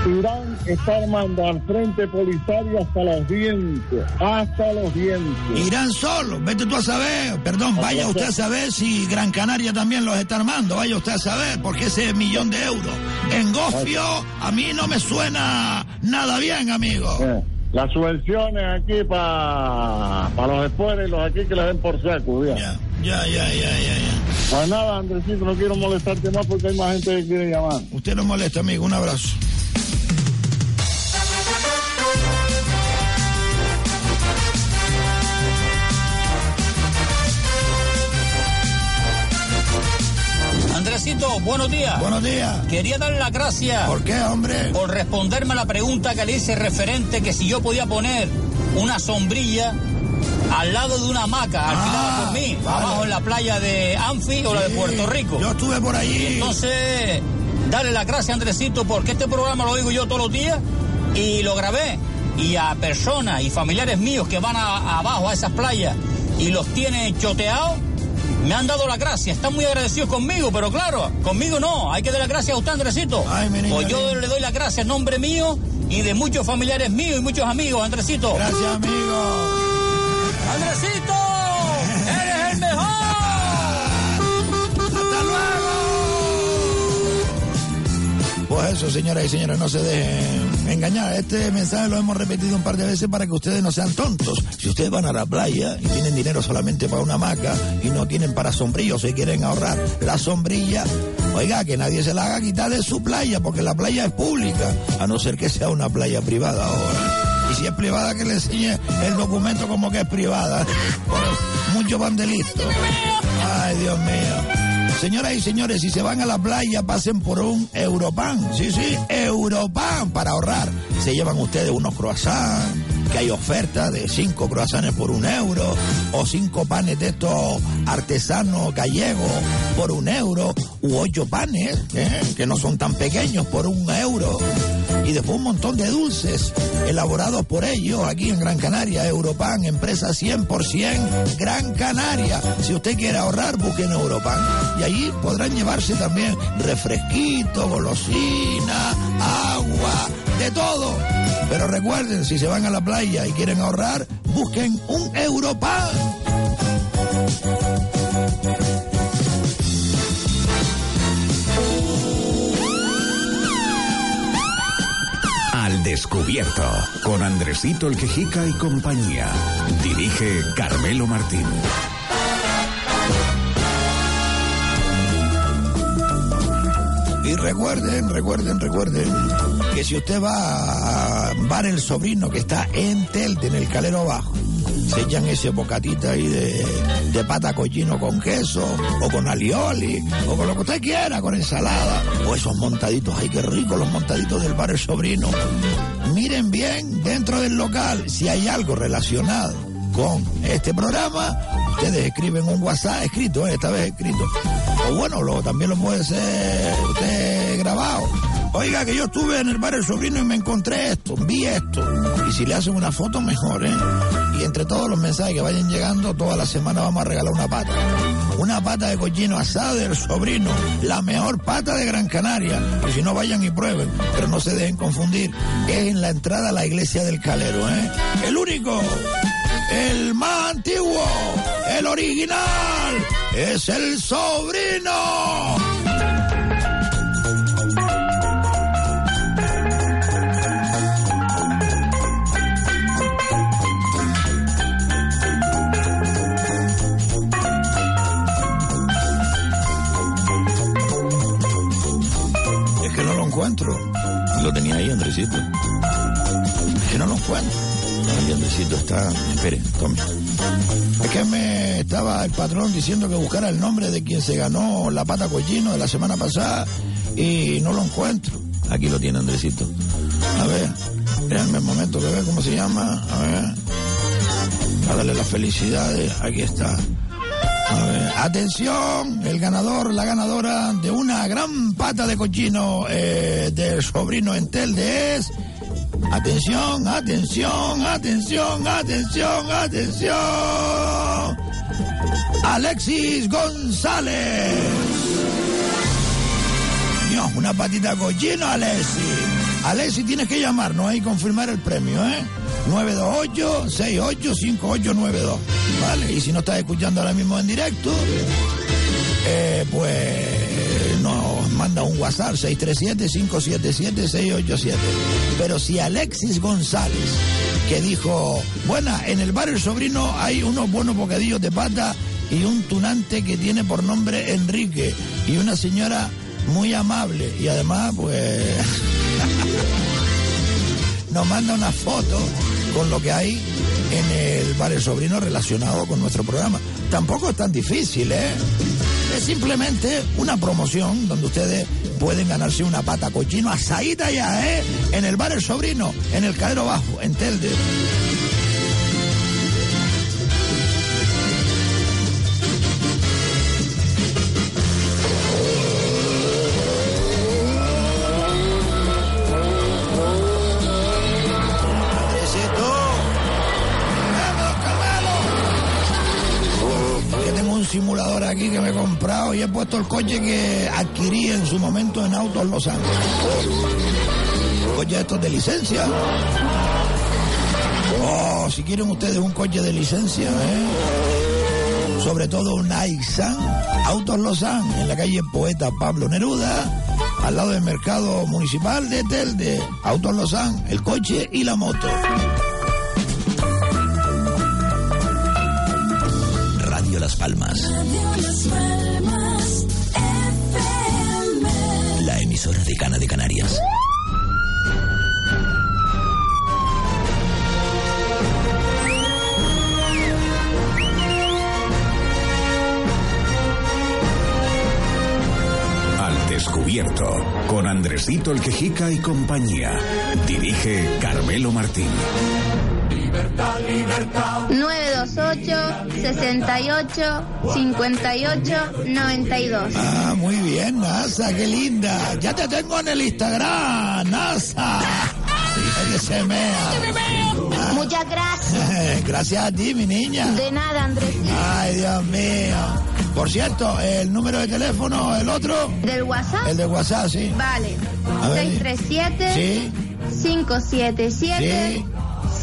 Irán 0.07 0.59
está 0.67 0.97
armando 0.99 1.47
al 1.47 1.63
frente 1.63 2.07
polisario 2.09 2.81
hasta 2.83 3.05
los 3.05 3.27
dientes, 3.29 4.05
hasta 4.21 4.73
los 4.75 4.93
dientes. 4.95 5.67
Irán 5.67 5.91
solo, 5.93 6.39
vete 6.41 6.67
tú 6.67 6.77
a 6.77 6.83
saber, 6.83 7.39
perdón, 7.43 7.77
vaya 7.77 8.07
usted 8.09 8.25
a 8.29 8.33
saber 8.33 8.71
si 8.71 9.07
Gran 9.07 9.31
Canaria 9.31 9.73
también 9.73 10.05
los 10.05 10.17
está 10.19 10.37
armando, 10.37 10.77
vaya 10.77 10.97
usted 10.97 11.13
a 11.13 11.19
saber, 11.19 11.61
porque 11.63 11.87
ese 11.87 12.13
millón 12.15 12.51
de 12.51 12.63
euros 12.65 12.95
en 13.33 13.53
Gofio 13.53 14.03
a 14.43 14.53
mí 14.53 14.67
no 14.75 14.87
me 14.87 14.99
suena 15.01 15.87
nada 16.03 16.39
bien, 16.39 16.71
amigo. 16.71 17.09
Eh, 17.21 17.43
Las 17.73 17.91
subvenciones 17.93 18.63
aquí 18.83 19.03
para 19.09 20.29
los 20.47 20.63
después 20.65 20.99
y 21.07 21.11
los 21.11 21.21
aquí 21.21 21.45
que 21.47 21.55
les 21.55 21.67
den 21.67 21.79
por 21.79 22.01
saco, 22.03 22.45
ya. 22.45 22.55
Ya, 22.57 22.79
ya, 23.03 23.27
ya, 23.27 23.49
ya, 23.49 23.99
ya. 23.99 24.15
Pues 24.51 24.69
nada, 24.69 24.99
Andresito, 24.99 25.45
no 25.47 25.55
quiero 25.55 25.75
molestarte 25.77 26.31
más 26.31 26.47
porque 26.47 26.69
hay 26.69 26.77
más 26.77 26.93
gente 26.93 27.17
que 27.23 27.27
quiere 27.27 27.51
llamar. 27.51 27.81
Usted 27.91 28.15
no 28.15 28.25
molesta, 28.25 28.61
amigo, 28.61 28.85
un 28.85 28.93
abrazo. 28.93 29.31
Andresito, 40.95 41.41
buenos 41.41 41.69
días. 41.73 41.99
Buenos 41.99 42.23
días. 42.23 42.67
Quería 42.69 42.99
darle 42.99 43.19
las 43.19 43.33
gracias. 43.33 43.83
¿Por 43.89 44.05
qué, 44.05 44.15
hombre? 44.23 44.55
Por 44.73 44.89
responderme 44.89 45.55
a 45.55 45.57
la 45.57 45.67
pregunta 45.67 46.15
que 46.15 46.25
le 46.25 46.37
hice 46.37 46.55
referente 46.55 47.21
que 47.21 47.33
si 47.33 47.49
yo 47.49 47.61
podía 47.61 47.85
poner 47.87 48.29
una 48.77 49.01
sombrilla 49.01 49.75
al 50.57 50.73
lado 50.73 50.97
de 50.97 51.11
una 51.11 51.25
hamaca 51.25 51.69
alquilada 51.69 52.25
por 52.27 52.35
mí, 52.35 52.57
abajo 52.65 53.03
en 53.03 53.11
la 53.11 53.19
playa 53.21 53.59
de 53.59 53.97
Anfi 53.97 54.45
o 54.47 54.55
la 54.55 54.69
de 54.69 54.71
Puerto 54.71 55.05
Rico. 55.09 55.41
Yo 55.41 55.51
estuve 55.51 55.81
por 55.81 55.97
allí. 55.97 56.27
Entonces, 56.35 57.21
dale 57.73 57.91
las 57.91 58.07
gracias, 58.07 58.33
Andresito, 58.33 58.85
porque 58.85 59.13
este 59.13 59.27
programa 59.27 59.65
lo 59.65 59.73
oigo 59.73 59.91
yo 59.91 60.07
todos 60.07 60.21
los 60.23 60.31
días 60.33 60.61
y 61.17 61.43
lo 61.43 61.57
grabé. 61.57 61.99
Y 62.39 62.55
a 62.55 62.73
personas 62.81 63.43
y 63.43 63.51
familiares 63.51 63.99
míos 63.99 64.29
que 64.29 64.39
van 64.39 64.55
a- 64.55 65.01
abajo 65.01 65.29
a 65.29 65.33
esas 65.33 65.51
playas 65.51 65.97
y 66.39 66.51
los 66.51 66.69
tienen 66.69 67.19
choteados, 67.19 67.73
me 68.45 68.55
han 68.55 68.67
dado 68.67 68.87
las 68.87 68.99
gracias. 68.99 69.37
Están 69.37 69.55
muy 69.55 69.65
agradecidos 69.65 70.09
conmigo, 70.09 70.51
pero 70.53 70.71
claro, 70.71 71.11
conmigo 71.23 71.59
no. 71.61 71.93
Hay 71.93 72.03
que 72.03 72.11
dar 72.11 72.21
las 72.21 72.29
gracias 72.29 72.55
a 72.55 72.59
usted, 72.59 72.73
Andresito. 72.73 73.25
Pues 73.71 73.89
yo 73.89 74.15
le 74.15 74.27
doy 74.27 74.41
las 74.41 74.53
gracias 74.53 74.79
en 74.79 74.89
nombre 74.89 75.19
mío 75.19 75.59
y 75.89 76.03
de 76.03 76.15
muchos 76.15 76.47
familiares 76.47 76.91
míos 76.91 77.19
y 77.19 77.23
muchos 77.23 77.47
amigos, 77.47 77.83
Andresito. 77.83 78.35
Gracias, 78.35 78.63
amigo. 78.63 79.25
¡Andresito! 80.53 81.34
Pues 88.55 88.75
eso, 88.75 88.89
señoras 88.89 89.25
y 89.25 89.29
señores, 89.31 89.59
no 89.59 89.69
se 89.69 89.83
dejen 89.83 90.69
engañar. 90.69 91.13
Este 91.15 91.51
mensaje 91.51 91.89
lo 91.89 91.97
hemos 91.97 92.17
repetido 92.17 92.55
un 92.55 92.63
par 92.63 92.77
de 92.77 92.87
veces 92.87 93.09
para 93.09 93.27
que 93.27 93.33
ustedes 93.33 93.61
no 93.65 93.73
sean 93.73 93.93
tontos. 93.95 94.45
Si 94.57 94.69
ustedes 94.69 94.91
van 94.91 95.05
a 95.07 95.13
la 95.13 95.27
playa 95.27 95.77
y 95.81 95.87
tienen 95.89 96.15
dinero 96.15 96.41
solamente 96.41 96.89
para 96.89 97.03
una 97.03 97.15
hamaca 97.15 97.53
y 97.83 97.89
no 97.89 98.07
tienen 98.07 98.33
para 98.33 98.53
sombrillos 98.53 99.03
y 99.03 99.13
quieren 99.13 99.43
ahorrar 99.43 99.77
la 100.01 100.19
sombrilla, 100.19 100.85
oiga, 101.35 101.65
que 101.65 101.77
nadie 101.77 102.05
se 102.05 102.15
la 102.15 102.27
haga 102.27 102.41
quitar 102.41 102.71
de 102.71 102.81
su 102.81 103.03
playa, 103.03 103.41
porque 103.41 103.61
la 103.61 103.75
playa 103.75 104.05
es 104.05 104.13
pública, 104.13 104.73
a 105.01 105.09
no 105.09 105.19
ser 105.19 105.37
que 105.37 105.49
sea 105.49 105.69
una 105.69 105.89
playa 105.89 106.23
privada 106.23 106.65
ahora. 106.65 107.49
Y 107.51 107.55
si 107.57 107.67
es 107.67 107.73
privada, 107.73 108.15
que 108.15 108.25
le 108.25 108.35
enseñe 108.35 108.79
el 109.05 109.17
documento 109.17 109.67
como 109.67 109.91
que 109.91 110.03
es 110.03 110.09
privada. 110.09 110.65
Por 111.09 111.19
mucho. 111.83 111.99
Ay, 113.43 113.77
Dios 113.79 113.99
mío. 113.99 114.74
Señoras 115.01 115.35
y 115.35 115.41
señores, 115.41 115.81
si 115.81 115.91
se 115.91 116.03
van 116.03 116.21
a 116.21 116.27
la 116.27 116.39
playa, 116.39 116.83
pasen 116.83 117.21
por 117.21 117.41
un 117.41 117.69
Europan. 117.73 118.55
Sí, 118.55 118.71
sí, 118.71 118.97
Europan 119.09 120.11
para 120.11 120.31
ahorrar. 120.31 120.71
Se 121.03 121.13
llevan 121.13 121.39
ustedes 121.39 121.71
unos 121.71 121.95
croissants 121.95 122.94
que 123.15 123.19
hay 123.21 123.31
ofertas 123.31 123.93
de 123.93 124.09
cinco 124.09 124.49
croissants 124.49 124.93
por 124.97 125.13
un 125.13 125.25
euro, 125.25 125.77
o 126.11 126.27
cinco 126.27 126.67
panes 126.67 126.99
de 126.99 127.11
estos 127.11 127.63
artesanos 127.87 128.75
gallegos 128.75 129.31
por 129.77 129.93
un 129.93 130.09
euro, 130.09 130.53
u 130.83 130.97
ocho 130.97 131.25
panes, 131.25 131.79
¿eh? 131.95 132.21
que 132.37 132.45
no 132.45 132.57
son 132.57 132.77
tan 132.77 132.93
pequeños, 132.95 133.47
por 133.47 133.69
un 133.69 133.89
euro. 133.89 134.37
Y 135.07 135.13
después 135.13 135.37
un 135.37 135.45
montón 135.45 135.77
de 135.77 135.87
dulces 135.87 136.53
elaborados 136.89 137.47
por 137.47 137.65
ellos 137.65 138.03
aquí 138.05 138.31
en 138.31 138.41
Gran 138.41 138.59
Canaria, 138.59 139.07
Europan, 139.07 139.63
empresa 139.65 140.09
100% 140.09 141.37
Gran 141.39 141.73
Canaria. 141.75 142.43
Si 142.63 142.75
usted 142.75 142.97
quiere 142.97 143.19
ahorrar, 143.19 143.57
busquen 143.59 143.93
Europan. 143.93 144.41
Y 144.81 144.83
allí 144.83 145.13
podrán 145.23 145.55
llevarse 145.55 145.95
también 145.95 146.37
refresquito, 146.59 147.69
golosina, 147.69 148.91
agua, 149.55 150.09
de 150.41 150.51
todo. 150.51 151.24
Pero 151.49 151.67
recuerden, 151.67 152.25
si 152.25 152.39
se 152.39 152.47
van 152.47 152.65
a 152.67 152.71
la 152.71 152.81
playa 152.81 153.27
y 153.27 153.33
quieren 153.33 153.61
ahorrar, 153.61 154.07
busquen 154.35 154.79
un 154.89 155.17
Europan. 155.17 155.91
Al 165.53 165.83
descubierto, 165.83 166.63
con 167.03 167.23
Andresito 167.23 167.87
el 167.89 167.97
Quejica 167.97 168.47
y 168.47 168.53
compañía. 168.53 169.31
Dirige 169.83 170.41
Carmelo 170.57 171.07
Martín. 171.07 171.47
Recuerden, 177.45 178.09
recuerden, 178.09 178.59
recuerden 178.59 179.13
que 179.75 179.85
si 179.85 179.97
usted 179.97 180.19
va 180.23 181.29
a 181.29 181.35
Bar 181.47 181.67
El 181.67 181.79
Sobrino, 181.79 182.31
que 182.31 182.39
está 182.39 182.67
en 182.73 183.07
Telde, 183.09 183.49
en 183.49 183.55
el 183.55 183.69
Calero 183.69 184.01
Abajo, 184.01 184.33
se 184.89 185.03
echan 185.03 185.27
ese 185.27 185.51
bocatita 185.51 186.13
ahí 186.13 186.27
de, 186.27 186.65
de 187.13 187.25
pata 187.25 187.55
cochino 187.55 188.01
con 188.01 188.19
queso, 188.19 188.67
o 189.03 189.11
con 189.11 189.29
alioli, 189.29 190.03
o 190.27 190.37
con 190.37 190.47
lo 190.47 190.55
que 190.55 190.61
usted 190.61 190.81
quiera, 190.81 191.21
con 191.21 191.35
ensalada, 191.35 192.03
o 192.27 192.35
esos 192.35 192.57
montaditos, 192.57 193.15
ay, 193.19 193.29
qué 193.29 193.43
rico 193.43 193.77
los 193.77 193.91
montaditos 193.91 194.43
del 194.43 194.55
Bar 194.55 194.71
El 194.71 194.79
Sobrino. 194.79 195.29
Miren 196.15 196.51
bien 196.51 197.03
dentro 197.03 197.41
del 197.43 197.57
local 197.57 198.09
si 198.09 198.27
hay 198.27 198.49
algo 198.49 198.75
relacionado 198.75 199.55
con 199.95 200.25
este 200.45 200.73
programa, 200.73 201.39
ustedes 201.73 202.07
escriben 202.07 202.49
un 202.49 202.63
WhatsApp 202.63 203.05
escrito, 203.05 203.47
eh, 203.47 203.55
esta 203.55 203.71
vez 203.71 203.93
escrito. 203.93 204.25
O 204.91 204.95
bueno, 204.97 205.23
lo, 205.23 205.43
también 205.43 205.71
lo 205.71 205.77
puede 205.77 206.03
ser 206.03 206.75
usted 206.91 207.34
Oiga, 208.53 208.85
que 208.85 208.95
yo 208.95 209.05
estuve 209.05 209.41
en 209.41 209.49
el 209.49 209.59
bar 209.59 209.75
Sobrino 209.83 210.21
y 210.21 210.25
me 210.25 210.37
encontré 210.37 210.93
esto, 210.93 211.17
vi 211.17 211.45
esto. 211.45 211.83
Y 212.29 212.33
si 212.33 212.47
le 212.47 212.55
hacen 212.55 212.75
una 212.75 212.93
foto, 212.93 213.21
mejor, 213.21 213.67
¿eh? 213.67 213.73
Y 214.39 214.45
entre 214.45 214.65
todos 214.65 214.89
los 214.89 214.99
mensajes 214.99 215.35
que 215.35 215.41
vayan 215.41 215.69
llegando, 215.69 216.15
toda 216.15 216.37
la 216.37 216.47
semana 216.47 216.83
vamos 216.83 217.03
a 217.03 217.05
regalar 217.05 217.33
una 217.33 217.49
pata. 217.49 217.73
Una 218.39 218.63
pata 218.63 218.89
de 218.89 218.97
cochino 218.97 219.39
asado 219.39 219.77
del 219.77 219.97
sobrino, 219.97 220.51
la 220.83 221.03
mejor 221.03 221.43
pata 221.43 221.75
de 221.77 221.87
Gran 221.87 222.07
Canaria. 222.07 222.61
Y 222.89 222.93
si 222.93 223.03
no, 223.03 223.15
vayan 223.15 223.43
y 223.43 223.51
prueben, 223.51 223.91
pero 224.15 224.29
no 224.29 224.39
se 224.41 224.55
dejen 224.55 224.77
confundir. 224.77 225.31
Es 225.69 225.89
en 225.89 226.01
la 226.01 226.11
entrada 226.11 226.51
a 226.51 226.53
la 226.53 226.67
iglesia 226.67 227.03
del 227.03 227.21
Calero, 227.21 227.69
¿eh? 227.69 227.91
El 228.27 228.37
único 228.37 228.81
el 229.71 230.15
más 230.15 230.51
antiguo, 230.51 231.05
el 231.79 231.87
original, 231.87 233.07
es 233.35 233.69
el 233.69 234.01
sobrino. 234.01 235.64
Lo 254.45 254.53
tenía 254.53 254.75
ahí, 254.75 254.91
Andresito. 254.91 255.39
Es 255.39 256.93
que 256.93 256.99
no 256.99 257.07
lo 257.07 257.15
encuentro. 257.15 257.59
Ahí, 258.11 258.33
Andresito 258.33 258.77
está. 258.77 259.11
Espere, 259.35 259.57
tome. 259.81 259.97
Es 261.03 261.11
que 261.11 261.25
me 261.25 261.81
estaba 261.81 262.23
el 262.27 262.31
patrón 262.31 262.71
diciendo 262.75 263.09
que 263.09 263.15
buscara 263.15 263.49
el 263.49 263.59
nombre 263.59 263.91
de 263.91 264.05
quien 264.05 264.21
se 264.21 264.37
ganó 264.37 264.91
la 264.91 265.07
pata 265.07 265.29
cochino 265.29 265.73
de 265.73 265.79
la 265.79 265.89
semana 265.89 266.19
pasada 266.19 266.67
y 267.17 267.61
no 267.63 267.73
lo 267.73 267.85
encuentro. 267.85 268.39
Aquí 268.69 268.91
lo 268.91 269.01
tiene, 269.01 269.21
Andresito. 269.21 269.67
A 270.39 270.47
ver, 270.47 270.69
déjame 271.27 271.61
un 271.61 271.65
momento 271.65 271.99
que 271.99 272.11
vea 272.11 272.23
cómo 272.25 272.43
se 272.43 272.55
llama. 272.55 273.03
A 273.11 273.23
ver. 273.23 273.45
A 274.91 274.95
darle 274.95 275.15
las 275.15 275.27
felicidades. 275.27 276.13
Aquí 276.21 276.43
está. 276.43 276.77
Atención, 278.17 279.21
el 279.27 279.39
ganador, 279.39 279.93
la 279.93 280.05
ganadora 280.05 280.73
de 280.75 280.91
una 280.91 281.27
gran 281.29 281.75
pata 281.75 282.07
de 282.07 282.17
cochino 282.17 282.87
eh, 282.89 283.51
del 283.53 283.83
sobrino 283.83 284.35
Entelde 284.35 285.17
es. 285.17 285.31
Atención, 286.13 286.87
atención, 286.87 287.83
atención, 287.85 288.67
atención, 288.67 289.51
atención. 289.51 290.17
Alexis 292.45 293.29
González. 293.29 294.55
Dios, 297.11 297.31
una 297.37 297.53
patita 297.53 297.97
cochino, 297.97 298.47
Alexis. 298.47 299.34
Alexis, 299.65 300.05
tienes 300.05 300.29
que 300.29 300.41
llamarnos 300.41 300.95
y 300.95 301.01
confirmar 301.01 301.49
el 301.49 301.59
premio, 301.59 302.07
¿eh? 302.07 302.23
928-685892. 302.71 305.37
¿Vale? 305.81 306.13
Y 306.13 306.21
si 306.21 306.33
no 306.33 306.41
estás 306.41 306.59
escuchando 306.59 307.01
ahora 307.01 307.15
mismo 307.15 307.39
en 307.39 307.47
directo, 307.47 307.91
eh, 309.27 309.65
pues 309.71 311.01
nos 311.03 311.51
manda 311.53 311.83
un 311.83 311.99
WhatsApp 311.99 312.35
637-577-687. 312.35 314.75
Pero 315.39 315.59
si 315.59 315.79
Alexis 315.79 316.41
González, 316.41 317.11
que 317.69 317.81
dijo, 317.81 318.43
bueno, 318.67 318.91
en 319.07 319.21
el 319.21 319.33
bar 319.33 319.49
El 319.49 319.61
Sobrino 319.61 320.15
hay 320.19 320.43
unos 320.43 320.71
buenos 320.71 320.97
bocadillos 320.97 321.41
de 321.41 321.51
pata 321.51 321.95
y 322.31 322.45
un 322.45 322.63
tunante 322.65 323.23
que 323.23 323.37
tiene 323.37 323.65
por 323.65 323.83
nombre 323.83 324.35
Enrique 324.35 324.95
y 325.27 325.37
una 325.37 325.57
señora 325.57 326.09
muy 326.49 326.75
amable 326.75 327.33
y 327.41 327.49
además 327.49 327.95
pues 327.97 328.43
nos 331.13 331.27
manda 331.29 331.55
una 331.55 331.71
foto 331.71 332.19
con 332.75 332.91
lo 332.91 333.01
que 333.01 333.13
hay 333.13 333.41
en 333.93 334.11
el 334.11 334.55
bar 334.55 334.73
El 334.73 334.83
Sobrino 334.83 335.21
relacionado 335.21 335.87
con 335.87 336.01
nuestro 336.01 336.25
programa. 336.25 336.59
Tampoco 336.91 337.31
es 337.31 337.37
tan 337.37 337.53
difícil, 337.53 338.11
¿eh? 338.11 338.35
Es 339.17 339.25
simplemente 339.25 340.03
una 340.17 340.37
promoción 340.37 341.07
donde 341.07 341.27
ustedes 341.27 341.67
pueden 342.01 342.29
ganarse 342.29 342.65
una 342.65 342.83
pata 342.83 343.11
cochino 343.11 343.51
asadita 343.51 344.11
ya, 344.11 344.59
¿eh? 344.59 344.63
En 344.93 345.05
el 345.05 345.17
bar 345.17 345.33
El 345.33 345.43
Sobrino, 345.43 345.95
en 346.13 346.25
el 346.25 346.37
Calero 346.37 346.67
Bajo, 346.67 347.01
en 347.01 347.15
Telde. 347.15 347.51
Aquí 368.35 368.51
que 368.51 368.61
me 368.61 368.71
he 368.71 368.73
comprado 368.73 369.33
y 369.35 369.43
he 369.43 369.49
puesto 369.49 369.79
el 369.79 369.87
coche 369.87 370.21
que 370.21 370.69
adquirí 370.69 371.31
en 371.31 371.47
su 371.47 371.59
momento 371.59 372.05
en 372.05 372.15
Autos 372.15 372.45
Los 372.47 372.67
Ángeles. 372.67 372.99
Coche 374.77 375.01
estos 375.01 375.21
de 375.21 375.31
licencia. 375.31 375.87
Oh, 378.03 378.49
si 378.51 378.63
quieren 378.65 378.91
ustedes 378.91 379.19
un 379.19 379.31
coche 379.31 379.63
de 379.63 379.73
licencia, 379.73 380.29
¿eh? 380.29 380.67
Sobre 382.03 382.29
todo 382.29 382.57
un 382.57 382.69
Nissan 382.69 383.37
Autos 383.87 384.19
Lozán, 384.19 384.63
en 384.81 384.89
la 384.89 384.97
calle 384.97 385.21
Poeta 385.33 385.71
Pablo 385.79 386.09
Neruda, 386.09 386.85
al 387.23 387.37
lado 387.37 387.51
del 387.51 387.63
mercado 387.63 388.27
municipal 388.27 388.91
de 388.91 389.05
Telde. 389.05 389.63
Autos 389.85 390.15
Lozán, 390.15 390.65
el 390.69 390.83
coche 390.83 391.29
y 391.33 391.45
la 391.45 391.55
moto. 391.55 391.89
Palmas. 397.25 397.59
La 402.03 402.21
emisora 402.21 402.59
de 402.59 402.77
Cana 402.77 402.99
de 402.99 403.07
Canarias. 403.07 403.59
Al 415.99 416.29
descubierto, 416.29 417.07
con 417.47 417.67
Andresito 417.67 418.33
el 418.33 418.43
Quejica 418.43 418.91
y 418.91 418.99
compañía. 418.99 419.79
Dirige 420.27 420.99
Carmelo 421.01 421.53
Martín. 421.53 421.89
928 423.25 424.13
68 424.51 424.64
58 427.55 428.73
92. 428.87 429.73
Ah, 429.77 430.15
muy 430.17 430.37
bien, 430.37 430.81
NASA, 430.81 431.33
qué 431.35 431.47
linda. 431.47 432.15
Ya 432.21 432.35
te 432.35 432.49
tengo 432.49 432.81
en 432.81 432.89
el 432.89 433.03
Instagram, 433.03 434.11
NASA. 434.11 434.81
Sí, 435.55 435.93
que 435.93 435.99
se 435.99 436.25
mea. 436.25 436.73
Muchas 437.75 438.05
gracias. 438.09 439.05
Gracias 439.07 439.45
a 439.45 439.53
ti, 439.53 439.75
mi 439.75 439.87
niña. 439.87 440.27
De 440.33 440.51
nada, 440.51 440.85
Andrés. 440.85 441.15
Ay, 441.57 441.77
Dios 441.77 442.05
mío. 442.05 442.57
Por 443.15 443.31
cierto, 443.31 443.79
el 443.81 444.13
número 444.13 444.41
de 444.41 444.49
teléfono, 444.49 445.15
el 445.17 445.29
otro. 445.29 445.71
¿Del 445.83 446.03
WhatsApp? 446.03 446.49
El 446.49 446.57
de 446.57 446.67
WhatsApp, 446.67 447.09
sí. 447.09 447.33
Vale. 447.37 447.77
A 448.23 448.29
ver. 448.31 448.45
637 448.63 449.35
Sí. 449.35 449.73
577 450.23 451.85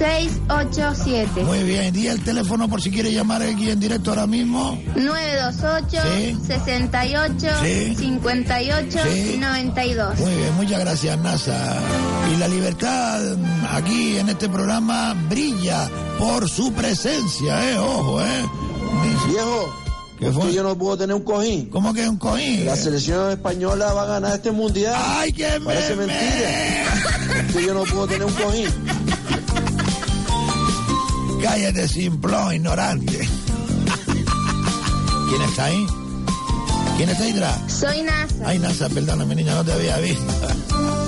687. 0.01 1.43
Muy 1.43 1.61
bien. 1.63 1.93
Di 1.93 2.07
el 2.07 2.23
teléfono 2.23 2.67
por 2.67 2.81
si 2.81 2.89
quiere 2.89 3.11
llamar 3.13 3.43
aquí 3.43 3.69
en 3.69 3.79
directo 3.79 4.09
ahora 4.09 4.25
mismo. 4.25 4.75
928 4.95 6.01
Sí. 6.17 6.37
68 6.47 7.47
Sí. 7.63 7.95
58 7.97 8.99
Sí. 9.03 9.37
92. 9.39 10.19
Muy 10.19 10.33
bien, 10.35 10.55
muchas 10.55 10.79
gracias, 10.79 11.19
NASA. 11.19 11.77
Y 12.33 12.37
la 12.37 12.47
libertad 12.47 13.21
mm, 13.37 13.65
aquí 13.75 14.17
en 14.17 14.29
este 14.29 14.49
programa 14.49 15.13
brilla 15.29 15.87
por 16.17 16.49
su 16.49 16.73
presencia, 16.73 17.71
¿eh? 17.71 17.77
Ojo, 17.77 18.21
¿eh? 18.21 18.45
Viejo, 19.27 19.73
¿Qué 20.19 20.31
fue? 20.31 20.47
que 20.47 20.53
yo 20.53 20.63
no 20.63 20.75
puedo 20.77 20.97
tener 20.97 21.15
un 21.15 21.23
cojín. 21.23 21.69
¿Cómo 21.69 21.93
que 21.93 22.09
un 22.09 22.17
cojín? 22.17 22.65
La 22.65 22.75
selección 22.75 23.29
española 23.31 23.93
va 23.93 24.01
a 24.03 24.05
ganar 24.05 24.33
este 24.33 24.49
mundial. 24.51 24.95
¡Ay, 24.97 25.31
qué 25.31 25.59
Parece 25.63 25.95
meme! 25.95 26.13
mentira. 26.13 27.53
que 27.53 27.65
yo 27.65 27.73
no 27.75 27.83
puedo 27.83 28.07
tener 28.07 28.25
un 28.25 28.33
cojín. 28.33 28.67
Cállate, 31.41 31.87
simplón, 31.87 32.53
ignorante. 32.55 33.19
¿Quién 35.29 35.41
está 35.43 35.65
ahí? 35.65 35.85
¿Quién 36.97 37.09
está 37.09 37.23
ahí 37.23 37.31
atrás? 37.31 37.59
Soy 37.67 38.01
NASA. 38.03 38.35
Ay, 38.45 38.59
NASA, 38.59 38.89
perdóname, 38.89 39.35
niña, 39.35 39.55
no 39.55 39.63
te 39.63 39.71
había 39.73 39.97
visto. 39.97 40.47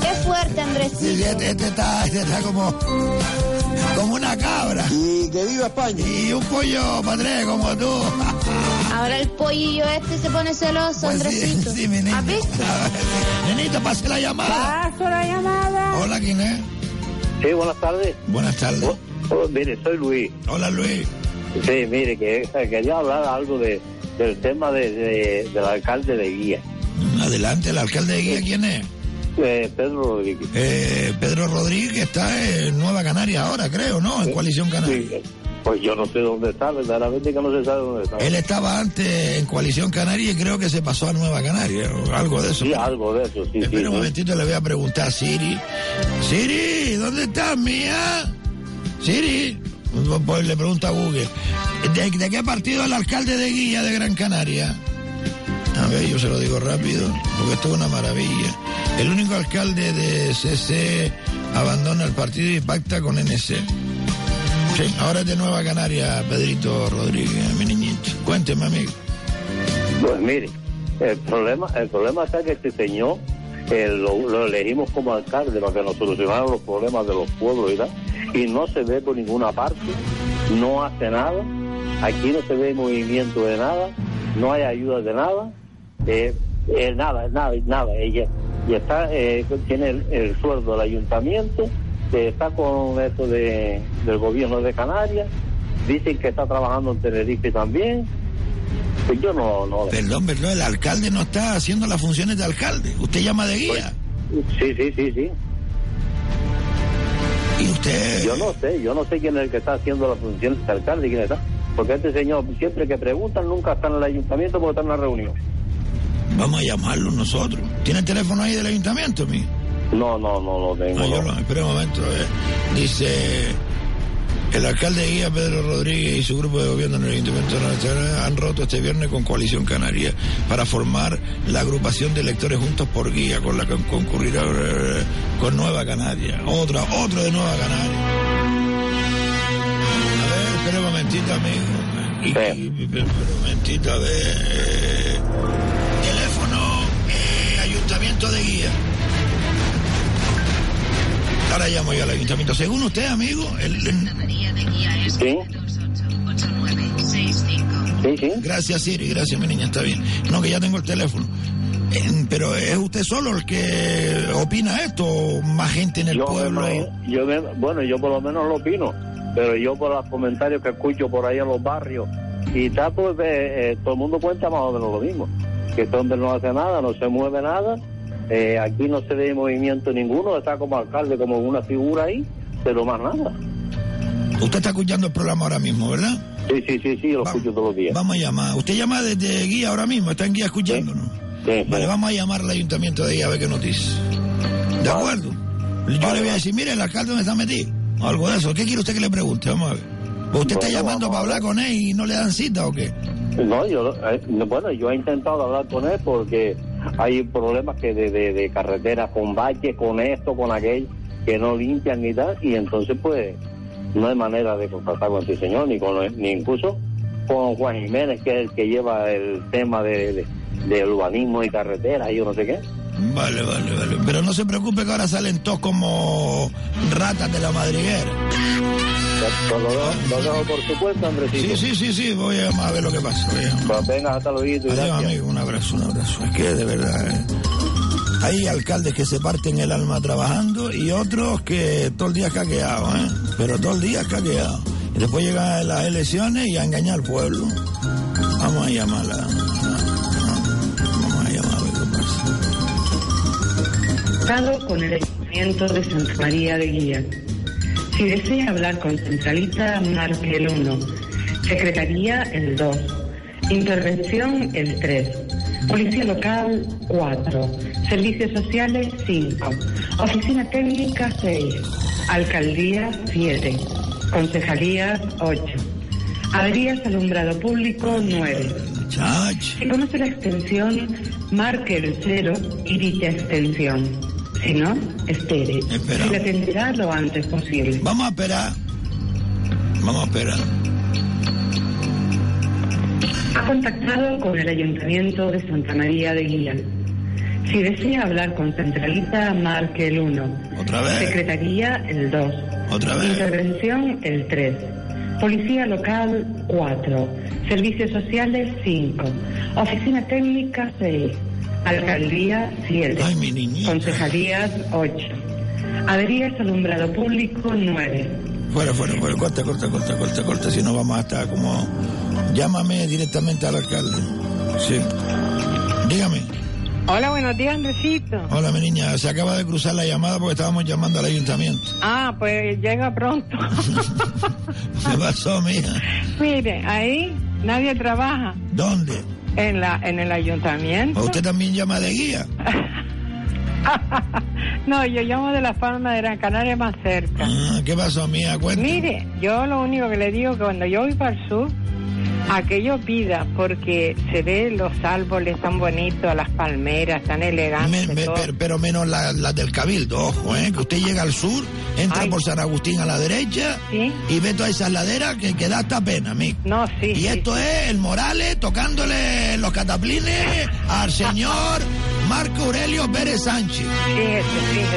Qué 0.02 0.14
fuerte, 0.26 0.62
Andrés. 0.62 0.94
Este, 0.94 1.50
este 1.52 1.68
está, 1.68 2.06
este 2.06 2.22
está 2.22 2.40
como, 2.42 2.74
como 3.96 4.16
una 4.16 4.36
cabra. 4.38 4.86
Y 4.90 5.30
que 5.30 5.46
viva 5.46 5.68
España. 5.68 6.06
Y 6.08 6.34
un 6.34 6.44
pollo, 6.46 7.02
padre, 7.04 7.46
como 7.46 7.76
tú. 7.78 7.88
Ahora 8.96 9.20
el 9.20 9.30
pollillo 9.32 9.86
este 9.86 10.18
se 10.18 10.30
pone 10.30 10.54
celoso, 10.54 11.02
Pues 11.08 11.20
sí, 11.22 11.28
Andresito. 11.28 11.72
sí, 11.74 11.88
mi 11.88 11.98
niña. 12.02 12.18
¿Has 12.20 12.26
visto? 12.26 12.48
Nenito, 13.56 13.82
pase 13.84 14.08
la 14.08 14.20
llamada. 14.20 14.90
Paso 14.92 15.04
la 15.10 15.26
llamada. 15.26 15.98
Hola, 16.00 16.20
¿quién 16.20 16.40
es? 16.42 16.60
Sí, 17.42 17.54
buenas 17.54 17.76
tardes. 17.82 18.16
Buenas 18.28 18.56
tardes. 18.56 18.84
Oh, 18.84 18.98
oh, 19.30 19.48
mire, 19.50 19.78
soy 19.84 19.98
Luis. 19.98 20.32
Hola, 20.48 20.70
Luis. 20.70 21.08
Sí, 21.66 21.86
mire, 21.90 22.18
que 22.18 22.48
quería 22.70 22.98
hablar 22.98 23.24
algo 23.26 23.58
de, 23.60 23.80
del 24.18 24.38
tema 24.38 24.72
de, 24.72 24.92
de- 24.92 25.50
del 25.54 25.64
alcalde 25.66 26.18
de 26.18 26.30
Guía, 26.30 26.62
Adelante, 27.22 27.70
el 27.70 27.78
alcalde 27.78 28.14
de 28.16 28.22
Guía, 28.22 28.42
¿quién 28.42 28.64
es? 28.66 28.86
eh, 29.38 29.72
Pedro 29.76 30.04
Rodríguez. 30.04 30.48
Eh, 30.54 31.14
Pedro 31.20 31.48
Rodríguez 31.48 31.98
está 32.04 32.58
en 32.60 32.78
Nueva 32.78 33.04
Canaria 33.04 33.46
ahora, 33.46 33.70
creo, 33.70 34.00
¿no? 34.02 34.24
En 34.24 34.32
Coalición 34.32 34.70
Canaria. 34.70 34.98
Sí, 35.10 35.22
pues 35.64 35.82
yo 35.82 35.96
no 35.96 36.06
sé 36.06 36.20
dónde 36.20 36.50
está, 36.52 36.72
verdaderamente 36.72 37.34
que 37.34 37.42
no 37.42 37.52
se 37.52 37.64
sabe 37.66 37.82
dónde 37.82 38.04
está. 38.04 38.18
Él 38.18 38.36
estaba 38.36 38.80
antes 38.80 39.38
en 39.40 39.46
Coalición 39.46 39.90
Canaria 39.92 40.32
y 40.32 40.36
creo 40.36 40.60
que 40.60 40.70
se 40.70 40.82
pasó 40.82 41.10
a 41.10 41.14
Nueva 41.14 41.42
Canaria, 41.42 41.90
o 41.92 42.14
algo 42.14 42.42
de 42.42 42.52
eso. 42.52 42.66
Sí, 42.66 42.74
algo 42.74 43.14
de 43.14 43.24
eso, 43.24 43.44
sí, 43.46 43.52
sí. 43.54 43.60
Espera 43.60 43.90
un 43.90 43.96
sí. 43.96 43.98
momentito, 43.98 44.36
le 44.36 44.44
voy 44.44 44.54
a 44.54 44.62
preguntar 44.62 45.08
a 45.08 45.12
Siri. 45.12 45.58
Siri, 46.30 46.96
¿dónde 46.96 47.24
estás, 47.24 47.58
mía? 47.58 48.34
Siri. 49.04 49.60
Pues 50.26 50.48
le 50.48 50.58
pregunta 50.58 50.88
a 50.88 50.92
Google. 50.92 51.28
¿De, 51.94 52.30
qué 52.30 52.44
partido 52.44 52.86
el 52.86 52.94
alcalde 52.94 53.38
de 53.38 53.50
Guía 53.50 53.84
de 53.84 53.94
Gran 53.94 54.16
Canaria? 54.16 54.76
A 55.78 55.88
ver, 55.88 56.08
yo 56.08 56.18
se 56.18 56.30
lo 56.30 56.40
digo 56.40 56.60
rápido, 56.60 57.08
porque 57.38 57.54
esto 57.54 57.68
es 57.70 57.74
una 57.76 57.88
maravilla. 57.90 58.56
El 58.98 59.10
único 59.10 59.36
alcalde 59.36 59.92
de 59.92 60.34
CC 60.34 61.12
abandona 61.54 62.06
el 62.06 62.12
partido 62.14 62.52
y 62.52 62.62
pacta 62.62 63.02
con 63.02 63.18
NC. 63.18 63.58
Sí, 64.78 64.96
ahora 65.00 65.20
es 65.20 65.28
de 65.28 65.36
Nueva 65.36 65.64
Canaria, 65.64 66.24
Pedrito 66.30 66.90
Rodríguez, 66.90 67.54
mi 67.60 67.66
niñito. 67.66 68.12
Cuénteme, 68.26 68.66
amigo. 68.66 68.92
Pues 70.02 70.20
mire, 70.20 70.50
el 71.00 71.18
problema, 71.20 71.68
el 71.76 71.90
problema 71.90 72.24
está 72.24 72.44
que 72.44 72.54
este 72.54 72.72
señor 72.72 73.20
eh, 73.72 73.88
lo, 73.88 74.46
elegimos 74.46 74.90
como 74.92 75.14
alcalde 75.14 75.60
para 75.60 75.74
que 75.74 75.84
nos 75.84 75.96
solucionara 75.96 76.42
los 76.42 76.62
problemas 76.62 77.08
de 77.08 77.14
los 77.14 77.30
pueblos 77.32 77.72
y 77.72 77.78
y 78.34 78.48
no 78.48 78.68
se 78.68 78.84
ve 78.84 79.00
por 79.00 79.16
ninguna 79.16 79.52
parte, 79.52 79.78
no 80.60 80.84
hace 80.84 81.10
nada, 81.10 81.44
aquí 82.02 82.32
no 82.32 82.42
se 82.42 82.56
ve 82.56 82.74
movimiento 82.74 83.46
de 83.46 83.58
nada, 83.58 83.90
no 84.40 84.52
hay 84.52 84.64
ayuda 84.64 85.02
de 85.02 85.14
nada, 85.14 85.52
eh, 86.08 86.34
eh, 86.68 86.94
nada, 86.96 87.28
nada, 87.30 87.54
nada, 87.66 87.94
ella 87.96 88.28
y 88.68 88.74
está, 88.74 89.14
eh, 89.14 89.46
tiene 89.68 89.90
el, 89.90 90.06
el 90.12 90.36
sueldo 90.40 90.72
del 90.72 90.82
ayuntamiento, 90.82 91.70
está 92.14 92.50
con 92.52 93.02
eso 93.02 93.28
de, 93.28 93.82
del 94.06 94.18
gobierno 94.18 94.62
de 94.62 94.74
Canarias, 94.74 95.28
dicen 95.88 96.18
que 96.18 96.30
está 96.30 96.46
trabajando 96.46 96.92
en 96.92 97.00
Tenerife 97.00 97.52
también, 97.52 98.08
pues 99.08 99.22
yo 99.22 99.34
no, 99.34 99.66
no, 99.66 99.86
Perdón, 99.88 100.26
perdón, 100.26 100.52
el 100.52 100.62
alcalde 100.62 101.12
no 101.12 101.22
está 101.22 101.56
haciendo 101.56 101.88
las 101.88 102.00
funciones 102.02 102.38
de 102.38 102.44
alcalde. 102.46 102.94
Usted 103.00 103.22
llama 103.22 103.46
de 103.46 103.58
guía. 103.58 103.94
Sí, 104.60 104.74
sí, 104.76 104.92
sí, 104.96 105.12
sí. 105.12 105.30
¿Y 107.60 107.68
usted? 107.70 108.26
Yo 108.26 108.36
no 108.38 108.54
sé, 108.60 108.82
yo 108.82 108.94
no 108.94 109.06
sé 109.06 109.20
quién 109.20 109.38
es 109.38 109.44
el 109.44 109.50
que 109.52 109.58
está 109.58 109.74
haciendo 109.76 110.08
las 110.10 110.18
funciones 110.20 110.66
de 110.66 110.72
alcalde, 110.72 111.08
quién 111.10 111.22
está. 111.22 111.40
Porque 111.76 111.94
este 111.94 112.12
señor, 112.14 112.46
siempre 112.58 112.88
que 112.88 112.98
preguntan, 112.98 113.48
nunca 113.48 113.74
está 113.74 113.88
en 113.88 113.96
el 113.96 114.04
ayuntamiento 114.04 114.60
porque 114.60 114.72
está 114.72 114.82
en 114.82 114.88
una 114.88 114.98
reunión. 114.98 115.34
Vamos 116.38 116.60
a 116.60 116.64
llamarlo 116.64 117.12
nosotros. 117.12 117.62
¿Tiene 117.84 118.00
el 118.00 118.06
teléfono 118.06 118.44
ahí 118.44 118.54
del 118.56 118.66
ayuntamiento, 118.66 119.26
mi? 119.28 119.44
No, 119.92 120.18
no, 120.18 120.40
no 120.42 120.60
lo 120.60 120.76
tengo. 120.76 121.00
No, 121.00 121.08
yo 121.08 121.22
no. 121.22 121.32
lo, 121.32 121.40
espera 121.40 121.66
un 121.66 121.74
momento. 121.74 122.02
eh. 122.02 122.26
Dice, 122.76 123.08
el 124.54 124.66
alcalde 124.66 125.02
de 125.02 125.12
Guía, 125.12 125.30
Pedro 125.32 125.62
Rodríguez, 125.64 126.18
y 126.20 126.24
su 126.24 126.38
grupo 126.38 126.62
de 126.62 126.70
gobierno 126.70 126.98
en 126.98 127.04
el 127.06 127.12
Ayuntamiento 127.14 127.56
Canaria 127.56 128.26
han 128.26 128.38
roto 128.38 128.64
este 128.64 128.82
viernes 128.82 129.10
con 129.10 129.24
Coalición 129.24 129.66
Canaria 129.66 130.14
para 130.48 130.66
formar 130.66 131.20
la 131.48 131.62
agrupación 131.62 132.14
de 132.14 132.22
electores 132.22 132.60
juntos 132.60 132.88
por 132.94 133.12
Guía, 133.12 133.40
con 133.42 133.58
la 133.58 133.66
que 133.66 133.76
concurrirá 133.90 134.44
eh, 134.44 135.04
con 135.40 135.58
Nueva 135.58 135.86
Canaria. 135.86 136.42
Otra, 136.46 136.84
otro 136.84 137.24
de 137.24 137.32
Nueva 137.32 137.56
Canaria. 137.58 138.00
A 140.22 140.28
ver, 140.30 140.56
espera 140.60 140.80
un 140.80 140.86
momentito, 140.86 141.34
amigo. 141.34 141.66
Y, 142.24 142.28
espera 142.84 143.06
un 143.06 143.42
momentito, 143.42 143.92
a 143.92 143.98
ver. 143.98 144.38
eh, 144.52 145.20
Teléfono, 146.04 146.82
eh, 147.10 147.60
Ayuntamiento 147.60 148.32
de 148.32 148.44
Guía. 148.44 148.72
Ahora 151.54 151.68
llamo 151.68 151.94
yo 151.94 152.04
al 152.04 152.10
ayuntamiento. 152.10 152.54
Según 152.56 152.82
usted, 152.84 153.06
amigo, 153.06 153.44
el, 153.62 153.80
Sí. 155.10 155.38
Sí, 158.02 158.18
sí. 158.18 158.32
Gracias, 158.42 158.82
Siri. 158.82 159.10
Gracias, 159.10 159.40
mi 159.40 159.48
niña. 159.48 159.66
Está 159.66 159.82
bien. 159.82 160.04
No, 160.32 160.42
que 160.42 160.50
ya 160.50 160.60
tengo 160.60 160.78
el 160.78 160.84
teléfono. 160.84 161.26
Eh, 161.94 162.26
Pero 162.30 162.56
¿es 162.56 162.76
usted 162.76 163.04
solo 163.04 163.38
el 163.38 163.46
que 163.46 164.26
opina 164.34 164.84
esto 164.84 165.06
o 165.06 165.42
más 165.44 165.72
gente 165.72 166.02
en 166.02 166.08
el 166.10 166.18
Yo, 166.18 166.26
pueblo? 166.26 166.68
yo 167.08 167.26
me- 167.26 167.40
bueno, 167.40 167.84
yo 167.84 168.00
por 168.00 168.10
lo 168.10 168.20
menos 168.20 168.48
lo 168.48 168.56
opino, 168.56 168.92
pero 169.36 169.56
yo 169.56 169.76
por 169.76 169.92
los 169.92 170.06
comentarios 170.10 170.62
que 170.64 170.70
escucho 170.70 171.08
por 171.08 171.24
ahí 171.26 171.38
en 171.38 171.48
los 171.48 171.62
barrios 171.62 172.08
y 172.54 172.70
tal, 172.72 172.94
pues 172.94 173.12
eh, 173.20 173.72
eh, 173.74 173.78
todo 173.84 173.94
el 173.94 174.00
mundo 174.00 174.20
cuenta 174.20 174.50
más 174.50 174.62
o 174.62 174.72
menos 174.72 174.92
lo 174.92 175.00
mismo. 175.02 175.30
Que 175.76 175.84
este 175.84 175.96
hombre 175.96 176.18
no 176.18 176.32
hace 176.34 176.52
nada, 176.52 176.82
no 176.82 176.94
se 176.96 177.08
mueve 177.08 177.42
nada, 177.44 177.76
eh, 178.36 178.58
aquí 178.58 178.88
no 178.88 179.00
se 179.02 179.14
ve 179.14 179.32
movimiento 179.32 179.94
ninguno, 179.94 180.36
está 180.40 180.58
como 180.58 180.76
alcalde, 180.76 181.16
como 181.20 181.38
una 181.38 181.62
figura 181.62 182.06
ahí, 182.06 182.26
pero 182.64 182.84
más 182.84 183.00
nada. 183.00 183.32
Usted 184.42 184.58
está 184.58 184.70
escuchando 184.70 185.06
el 185.06 185.14
programa 185.14 185.44
ahora 185.44 185.60
mismo, 185.60 185.92
¿verdad? 185.92 186.18
Sí, 186.50 186.64
sí, 186.68 186.80
sí, 186.82 186.98
sí, 187.00 187.12
lo 187.12 187.24
escucho 187.26 187.52
todos 187.52 187.68
los 187.68 187.76
días. 187.76 187.94
Vamos 187.94 188.16
a 188.16 188.20
llamar. 188.20 188.58
Usted 188.58 188.74
llama 188.74 189.04
desde 189.04 189.44
Guía 189.46 189.70
ahora 189.70 189.86
mismo, 189.86 190.10
está 190.10 190.26
en 190.26 190.34
Guía 190.34 190.46
escuchándonos. 190.46 191.06
Vale, 191.46 191.86
vamos 191.86 192.10
a 192.10 192.14
llamar 192.14 192.42
al 192.42 192.50
ayuntamiento 192.50 193.06
de 193.06 193.14
Guía 193.14 193.28
a 193.28 193.30
ver 193.30 193.40
qué 193.40 193.48
nos 193.48 193.62
dice. 193.62 193.92
¿De 194.82 194.90
acuerdo? 194.90 195.30
Yo 195.88 196.14
le 196.14 196.20
voy 196.22 196.30
a 196.30 196.34
decir, 196.34 196.56
mire, 196.56 196.74
el 196.74 196.82
alcalde 196.82 197.10
dónde 197.10 197.22
está 197.22 197.36
metido. 197.36 197.70
O 198.02 198.08
algo 198.08 198.32
de 198.32 198.38
eso. 198.38 198.52
¿Qué 198.56 198.64
quiere 198.64 198.80
usted 198.80 198.96
que 198.96 199.00
le 199.00 199.12
pregunte? 199.12 199.50
Vamos 199.52 199.70
a 199.70 199.74
ver. 199.76 199.84
¿O 200.34 200.40
¿Usted 200.40 200.56
está 200.56 200.70
llamando 200.70 201.08
para 201.08 201.20
hablar 201.20 201.40
con 201.40 201.60
él 201.60 201.72
y 201.72 201.94
no 201.94 202.08
le 202.08 202.16
dan 202.16 202.32
cita 202.32 202.66
o 202.66 202.72
qué? 202.72 202.92
No, 203.46 203.68
yo, 203.68 203.94
eh, 204.10 204.20
bueno, 204.48 204.72
yo 204.72 204.90
he 204.90 204.96
intentado 204.96 205.44
hablar 205.44 205.68
con 205.68 205.86
él 205.88 206.00
porque 206.04 206.58
hay 206.98 207.24
problemas 207.24 207.76
que 207.78 207.94
de, 207.94 208.12
de, 208.12 208.34
de 208.34 208.50
carretera 208.50 209.08
con 209.08 209.36
baches, 209.36 209.76
con 209.76 210.00
esto, 210.00 210.36
con 210.36 210.52
aquello, 210.52 210.88
que 211.26 211.38
no 211.38 211.56
limpian 211.56 212.02
ni 212.02 212.14
tal, 212.14 212.38
y 212.42 212.56
entonces 212.56 212.98
pues 213.02 213.36
no 213.94 214.08
hay 214.08 214.16
manera 214.16 214.58
de 214.58 214.68
contactar 214.68 215.10
con 215.10 215.22
este 215.22 215.38
señor, 215.38 215.68
ni 215.68 215.80
con 215.80 216.00
ni 216.18 216.32
incluso 216.32 216.78
con 217.28 217.56
Juan 217.56 217.82
Jiménez, 217.82 218.22
que 218.22 218.32
es 218.32 218.50
el 218.50 218.52
que 218.52 218.68
lleva 218.68 219.12
el 219.12 219.42
tema 219.52 219.82
de, 219.84 220.14
de, 220.14 220.26
de 220.68 220.86
urbanismo 220.86 221.44
y 221.44 221.50
carreteras 221.50 222.12
y 222.12 222.16
yo 222.16 222.26
no 222.26 222.34
sé 222.34 222.46
qué. 222.46 222.60
Vale, 223.16 223.42
vale, 223.42 223.76
vale. 223.76 223.98
Pero 224.06 224.22
no 224.22 224.34
se 224.34 224.46
preocupe 224.46 224.86
que 224.86 224.92
ahora 224.92 225.08
salen 225.08 225.40
todos 225.40 225.60
como 225.60 226.52
ratas 226.92 227.32
de 227.32 227.40
la 227.40 227.52
madriguera. 227.52 228.12
Lo, 229.50 229.60
lo 229.60 229.70
dejo, 229.70 229.92
lo 230.10 230.22
dejo 230.22 230.44
por 230.44 230.62
su 230.68 230.80
cuenta, 230.80 231.08
Andresito. 231.08 231.56
Sí, 231.56 231.76
sí, 231.76 231.76
sí, 231.76 231.94
sí, 231.94 232.14
voy 232.14 232.38
a 232.40 232.50
llamar 232.50 232.68
a 232.68 232.72
ver 232.72 232.84
lo 232.84 232.92
que 232.92 233.00
pasa. 233.00 233.28
Pues 233.68 233.88
venga, 233.88 234.16
hasta 234.16 234.32
luego. 234.32 234.72
Adiós, 234.72 234.92
amigo, 235.04 235.28
un 235.28 235.38
abrazo, 235.38 235.76
un 235.76 235.84
abrazo. 235.84 236.24
Es 236.26 236.32
que 236.32 236.54
de 236.54 236.66
verdad, 236.66 237.08
eh, 237.10 237.26
hay 238.22 238.48
alcaldes 238.48 238.94
que 238.94 239.06
se 239.06 239.20
parten 239.20 239.60
el 239.60 239.72
alma 239.72 240.00
trabajando 240.02 240.72
y 240.74 240.92
otros 240.92 241.42
que 241.42 241.92
todo 241.98 242.08
el 242.10 242.14
día 242.14 242.30
caqueados, 242.30 242.96
¿eh? 242.96 243.08
Pero 243.38 243.60
todo 243.60 243.76
el 243.76 243.82
día 243.82 244.04
caqueados. 244.04 244.62
Y 244.96 245.00
después 245.00 245.26
llegan 245.26 245.68
las 245.68 245.86
elecciones 245.86 246.48
y 246.48 246.58
a 246.58 246.64
engañar 246.66 246.96
al 246.96 247.04
pueblo. 247.04 247.46
Vamos 248.40 248.68
a 248.68 248.70
llamarla. 248.70 249.18
Vamos 250.78 251.26
a 251.26 251.30
llamar 251.30 251.54
a 251.54 251.62
ver 251.64 251.74
qué 251.74 251.86
pasa. 251.98 252.24
Estado 254.22 254.68
con 254.68 254.84
el 254.84 254.94
Ayuntamiento 254.94 255.68
de 255.68 255.84
Santa 255.84 256.14
María 256.16 256.58
de 256.58 256.68
Guía. 256.68 257.04
Si 257.96 258.06
desea 258.06 258.50
hablar 258.50 258.80
con 258.80 258.98
Centralita, 258.98 259.80
marque 259.82 260.38
el 260.38 260.50
1. 260.50 260.80
Secretaría 261.48 262.24
el 262.24 262.56
2. 262.56 262.78
Intervención 263.50 264.50
el 264.54 264.80
3. 264.80 265.10
Policía 265.68 266.04
local 266.06 266.66
4. 266.88 267.52
Servicios 267.90 268.32
sociales 268.32 268.88
5. 269.06 269.50
Oficina 270.00 270.50
técnica 270.50 271.12
6. 271.22 271.56
Alcaldía 272.10 272.90
7. 273.12 273.58
Concejalías 274.12 275.00
8. 275.20 275.44
Averías 276.34 276.84
alumbrado 276.86 277.40
público 277.40 277.98
9. 278.02 278.74
Si 279.40 279.68
conoce 279.68 279.98
la 280.00 280.08
extensión, 280.08 280.88
marque 281.32 281.78
el 281.78 281.96
0 282.04 282.34
y 282.66 282.78
dicha 282.78 283.10
extensión. 283.10 284.13
Si 284.44 284.54
no, 284.54 284.76
espere. 285.08 285.62
Se 285.62 286.10
le 286.10 286.18
atenderá 286.18 286.72
lo 286.74 286.92
antes 286.92 287.28
posible. 287.28 287.80
Vamos 287.82 288.06
a 288.06 288.10
esperar. 288.10 288.52
Vamos 289.82 290.04
a 290.04 290.06
esperar. 290.06 290.38
Ha 293.36 293.48
contactado 293.48 294.20
con 294.20 294.38
el 294.38 294.48
Ayuntamiento 294.48 295.32
de 295.32 295.48
Santa 295.48 295.74
María 295.76 296.14
de 296.14 296.24
Guía. 296.24 296.56
Si 297.52 297.62
desea 297.62 298.04
hablar 298.04 298.36
con 298.36 298.54
Centralita, 298.54 299.34
marque 299.34 299.88
el 299.88 300.00
1. 300.00 300.24
Otra 300.60 300.82
vez. 300.82 301.00
Secretaría 301.00 301.76
el 301.88 302.12
2. 302.12 302.34
Otra 302.72 302.96
vez. 302.96 303.06
Intervención 303.10 304.00
el 304.04 304.28
3. 304.28 304.56
Policía 305.20 305.66
local 305.66 306.26
4. 306.48 307.10
Servicios 307.48 307.92
sociales 307.92 308.54
5. 308.64 309.06
Oficina 309.56 310.02
técnica 310.08 310.72
6. 310.80 311.12
Alcaldía 311.66 312.52
7. 312.68 313.02
Concejalías 313.66 314.52
8. 314.72 314.94
Averías 315.88 316.40
alumbrado 316.40 316.92
público 316.94 317.54
9. 317.56 318.10
Fuera, 318.52 318.74
fuera, 318.74 318.94
fuera. 319.00 319.16
Corta, 319.16 319.44
corta, 319.44 319.70
corta, 319.70 319.98
corta, 319.98 320.24
corta. 320.24 320.52
Si 320.52 320.62
no 320.62 320.74
vamos 320.74 320.98
a 320.98 321.02
estar 321.02 321.28
como... 321.28 321.68
Llámame 322.34 322.88
directamente 322.88 323.48
al 323.48 323.56
alcalde. 323.56 323.98
Sí. 324.60 324.80
Dígame. 325.90 326.22
Hola, 326.86 327.12
buenos 327.12 327.38
días, 327.38 327.56
Andresito. 327.56 328.22
Hola, 328.30 328.52
mi 328.52 328.60
niña. 328.60 328.98
Se 328.98 329.10
acaba 329.10 329.38
de 329.38 329.46
cruzar 329.46 329.74
la 329.74 329.86
llamada 329.86 330.20
porque 330.20 330.34
estábamos 330.34 330.66
llamando 330.66 331.00
al 331.00 331.06
ayuntamiento. 331.06 331.64
Ah, 331.82 332.14
pues 332.20 332.60
llega 332.60 332.94
pronto. 332.94 333.38
¿Qué 334.92 334.98
pasó, 334.98 335.42
mija? 335.42 335.82
Mire, 336.20 336.62
ahí 336.66 337.16
nadie 337.44 337.74
trabaja. 337.76 338.36
¿Dónde? 338.52 339.02
En 339.36 339.60
la 339.60 339.80
en 339.84 340.00
el 340.00 340.12
ayuntamiento. 340.12 341.04
¿Usted 341.04 341.24
también 341.24 341.54
llama 341.54 341.80
de 341.80 341.90
guía? 341.92 342.26
no, 344.68 344.86
yo 344.86 345.02
llamo 345.02 345.32
de 345.32 345.42
la 345.42 345.54
Palma 345.54 345.94
de 345.94 346.02
Gran 346.02 346.18
Canaria 346.18 346.56
más 346.56 346.76
cerca. 346.84 347.26
Ah, 347.28 347.62
¿Qué 347.64 347.76
pasó, 347.76 348.08
mija? 348.08 348.38
Cuéntame. 348.38 348.68
Mire, 348.68 349.08
yo 349.22 349.46
lo 349.46 349.62
único 349.62 349.90
que 349.90 349.98
le 349.98 350.12
digo 350.12 350.34
que 350.34 350.44
cuando 350.44 350.66
yo 350.66 350.82
voy 350.82 350.94
para 350.94 351.12
el 351.12 351.30
sur, 351.30 351.50
aquello 352.30 352.80
pida, 352.80 353.26
porque 353.36 353.96
se 354.12 354.22
ven 354.22 354.58
los 354.58 354.72
árboles 354.84 355.40
tan 355.42 355.60
bonitos, 355.60 356.16
las 356.16 356.30
palmeras 356.32 357.04
tan 357.04 357.22
elegantes. 357.24 357.88
Me- 357.90 358.04
todo. 358.06 358.16
pero, 358.16 358.34
pero 358.38 358.60
menos 358.60 358.88
las 358.88 359.16
la 359.16 359.34
del 359.34 359.52
Cabildo, 359.52 360.00
ojo, 360.08 360.36
¿eh? 360.36 360.52
Que 360.52 360.60
usted 360.60 360.78
llega 360.80 361.02
al 361.02 361.14
sur, 361.14 361.44
entra 361.78 362.06
por 362.10 362.22
San 362.24 362.40
Agustín 362.40 362.80
a 362.80 362.86
la 362.86 362.98
derecha 363.00 363.58
y 364.10 364.20
ve 364.20 364.34
todas 364.34 364.52
esas 364.52 364.72
laderas 364.72 365.16
que, 365.18 365.34
que 365.34 365.48
da 365.50 365.60
hasta 365.60 365.82
pena, 365.82 366.12
amigo. 366.12 366.38
No, 366.46 366.66
sí. 366.80 366.94
Y 366.96 367.08
esto 367.08 367.38
es 367.38 367.70
el 367.70 367.78
Morales 367.78 368.40
tocándole 368.40 369.38
los 369.38 369.52
cataplines 369.52 370.48
al 370.70 370.92
señor 370.92 371.62
Marco 372.10 372.44
Aurelio 372.44 372.92
Pérez 372.92 373.22
Sánchez. 373.24 373.66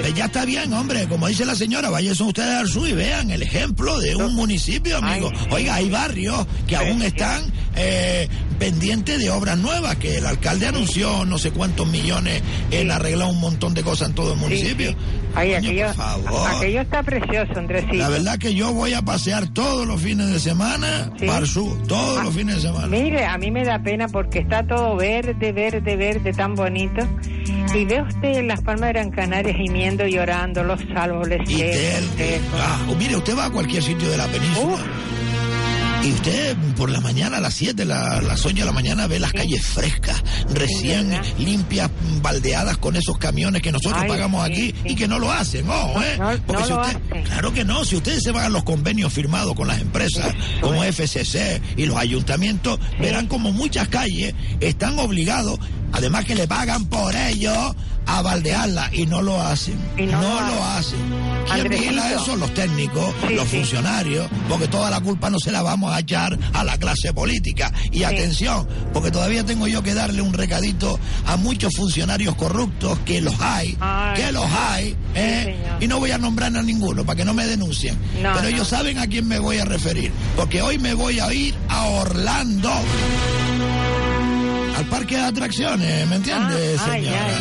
Pues 0.01 0.15
ya 0.15 0.27
está 0.27 0.45
bien, 0.45 0.73
hombre. 0.73 1.07
Como 1.09 1.27
dice 1.29 1.45
la 1.45 1.55
señora, 1.55 1.91
váyanse 1.91 2.23
ustedes 2.23 2.55
al 2.55 2.69
sur 2.69 2.89
y 2.89 2.93
vean 2.93 3.31
el 3.31 3.43
ejemplo 3.43 3.99
de 3.99 4.17
un 4.17 4.35
municipio, 4.35 4.99
amigo. 4.99 5.31
Oiga, 5.51 5.75
hay 5.77 5.89
barrios 5.91 6.47
que 6.67 6.77
aún 6.77 7.03
están 7.03 7.43
eh, 7.77 8.29
pendientes 8.59 9.19
de 9.19 9.31
obras 9.31 9.59
nuevas, 9.59 9.97
que 9.97 10.17
el 10.17 10.27
alcalde 10.27 10.67
anunció 10.67 11.25
no 11.25 11.39
sé 11.39 11.51
cuántos 11.51 11.87
millones 11.87 12.43
en 12.71 12.91
arreglar 12.91 13.29
un 13.29 13.41
montón 13.41 13.75
de 13.75 13.83
cosas 13.83 14.09
en 14.09 14.15
todo 14.15 14.33
el 14.33 14.39
municipio. 14.39 14.95
Ay, 15.35 15.53
Coño, 15.55 15.59
aquello, 15.69 15.87
por 15.87 15.95
favor. 15.97 16.51
aquello 16.57 16.81
está 16.81 17.03
precioso, 17.03 17.53
Andresito. 17.59 17.95
La 17.95 18.09
verdad 18.09 18.39
que 18.39 18.55
yo 18.55 18.73
voy 18.73 18.95
a 18.95 19.03
pasear 19.03 19.49
todos 19.49 19.87
los 19.87 20.01
fines 20.01 20.31
de 20.31 20.41
semana 20.41 21.13
para 21.19 21.39
el 21.39 21.47
sur, 21.47 21.77
todos 21.87 22.25
los 22.25 22.35
fines 22.35 22.57
de 22.57 22.63
semana. 22.63 22.87
Mire, 22.87 23.27
a 23.27 23.37
mí 23.37 23.51
me 23.51 23.65
da 23.65 23.79
pena 23.83 24.09
porque 24.09 24.39
está 24.39 24.67
todo 24.67 24.97
verde, 24.97 25.53
verde, 25.53 25.97
verde, 25.97 26.33
tan 26.33 26.55
bonito. 26.55 27.07
Y 27.75 27.85
ve 27.85 28.03
usted 28.03 28.45
las 28.47 28.61
palmas 28.63 28.89
de 28.89 28.93
Gran 28.95 29.11
Canaria 29.11 29.55
gimiendo, 29.55 30.07
llorando, 30.07 30.63
los 30.65 30.81
árboles 30.95 31.41
Y 31.49 31.57
secos, 31.57 32.17
del- 32.17 32.41
ah, 32.59 32.87
o 32.89 32.95
mire, 32.95 33.17
usted 33.17 33.37
va 33.37 33.47
a 33.47 33.51
cualquier 33.51 33.83
sitio 33.83 34.09
de 34.11 34.17
la 34.17 34.27
península. 34.29 34.79
Y 36.03 36.13
usted 36.13 36.57
por 36.77 36.89
la 36.91 37.01
mañana, 37.01 37.39
a 37.39 37.41
las 37.41 37.55
7, 37.55 37.85
la- 37.85 38.21
las 38.23 38.45
8 38.47 38.55
de 38.61 38.65
la 38.65 38.71
mañana, 38.73 39.07
ve 39.09 39.19
las 39.19 39.33
calles 39.33 39.67
frescas, 39.67 40.23
recién 40.55 41.11
limpias, 41.39 41.91
baldeadas 42.23 42.77
con 42.79 42.95
esos 42.97 43.19
camiones 43.19 43.61
que 43.61 43.73
nosotros 43.73 44.03
Ay, 44.03 44.09
pagamos 44.09 44.47
sí, 44.47 44.53
aquí 44.53 44.75
y 44.85 44.95
que 44.95 45.09
no 45.09 45.19
lo 45.19 45.33
hacen, 45.33 45.69
ojo, 45.69 46.01
¿eh? 46.03 46.17
No, 46.19 46.31
Porque 46.47 46.63
no 46.63 46.65
si 46.67 46.73
lo 46.75 46.81
usted, 46.83 47.25
claro 47.25 47.53
que 47.53 47.65
no, 47.65 47.85
si 47.85 47.97
ustedes 47.97 48.23
se 48.23 48.31
van 48.31 48.45
a 48.45 48.49
los 48.51 48.63
convenios 48.63 49.13
firmados 49.13 49.55
con 49.55 49.67
las 49.67 49.81
empresas 49.81 50.33
como 50.61 50.85
FCC 50.85 51.61
y 51.77 51.87
los 51.87 51.97
ayuntamientos, 51.97 52.79
verán 53.01 53.27
como 53.27 53.51
muchas 53.53 53.89
calles 53.89 54.33
están 54.61 54.99
obligados, 55.01 55.59
además 55.93 56.25
que 56.25 56.35
le 56.35 56.47
pagan 56.49 56.87
por 56.87 57.15
ello, 57.15 57.75
a 58.09 58.23
baldearla 58.23 58.89
y 58.93 59.05
no 59.05 59.21
lo 59.21 59.41
hacen. 59.43 59.77
no 59.97 60.41
lo 60.41 60.65
hacen. 60.65 60.99
¿Quién 61.53 61.69
vigila 61.69 62.13
eso? 62.13 62.37
Los 62.37 62.55
técnicos, 62.55 63.13
Sí, 63.27 63.35
los 63.35 63.49
sí. 63.49 63.57
funcionarios, 63.57 64.29
porque 64.49 64.69
toda 64.69 64.91
la 64.91 65.01
culpa 65.01 65.29
no 65.29 65.41
se 65.41 65.51
la 65.51 65.63
vamos 65.63 65.93
a 65.93 65.99
echar 66.01 66.39
a 66.53 66.63
la 66.63 66.79
clase 66.79 67.13
política. 67.13 67.73
Y 67.91 68.05
atención, 68.05 68.69
porque 68.93 69.11
todavía 69.11 69.45
tengo 69.45 69.67
yo 69.67 69.83
que 69.83 69.93
darle 69.95 70.23
un 70.23 70.33
recadito 70.33 71.01
a 71.27 71.37
muchos 71.37 71.75
funcionarios 71.75 72.37
corruptos, 72.37 72.97
que 73.01 73.21
los 73.21 73.35
hay, 73.41 73.77
Ay. 73.81 74.15
que 74.23 74.31
los 74.33 74.47
hay, 74.53 74.97
¿eh? 75.17 75.57
y 75.81 75.89
no 75.89 75.99
voy 75.99 76.13
a 76.13 76.19
nombrar 76.19 76.57
a 76.57 76.63
ninguno 76.63 77.05
para 77.05 77.17
que 77.17 77.25
no 77.25 77.35
me 77.35 77.45
denuncien. 77.47 77.97
No, 78.23 78.31
Pero 78.35 78.43
no. 78.43 78.49
ellos 78.49 78.69
saben 78.69 78.99
a 78.99 79.09
quién 79.09 79.27
me 79.27 79.41
voy 79.41 79.59
a 79.59 79.65
referir, 79.65 80.13
porque 80.37 80.63
hoy 80.63 80.79
me 80.79 80.95
voy 80.95 81.19
a 81.19 81.33
ir 81.35 81.57
a 81.69 81.87
Orlando. 81.87 82.71
Al 84.77 84.85
parque 84.87 85.17
de 85.17 85.23
atracciones, 85.23 86.07
¿me 86.09 86.17
entiendes, 86.17 86.81
Ah, 86.81 86.89
ay, 86.91 87.03
señora? 87.05 87.27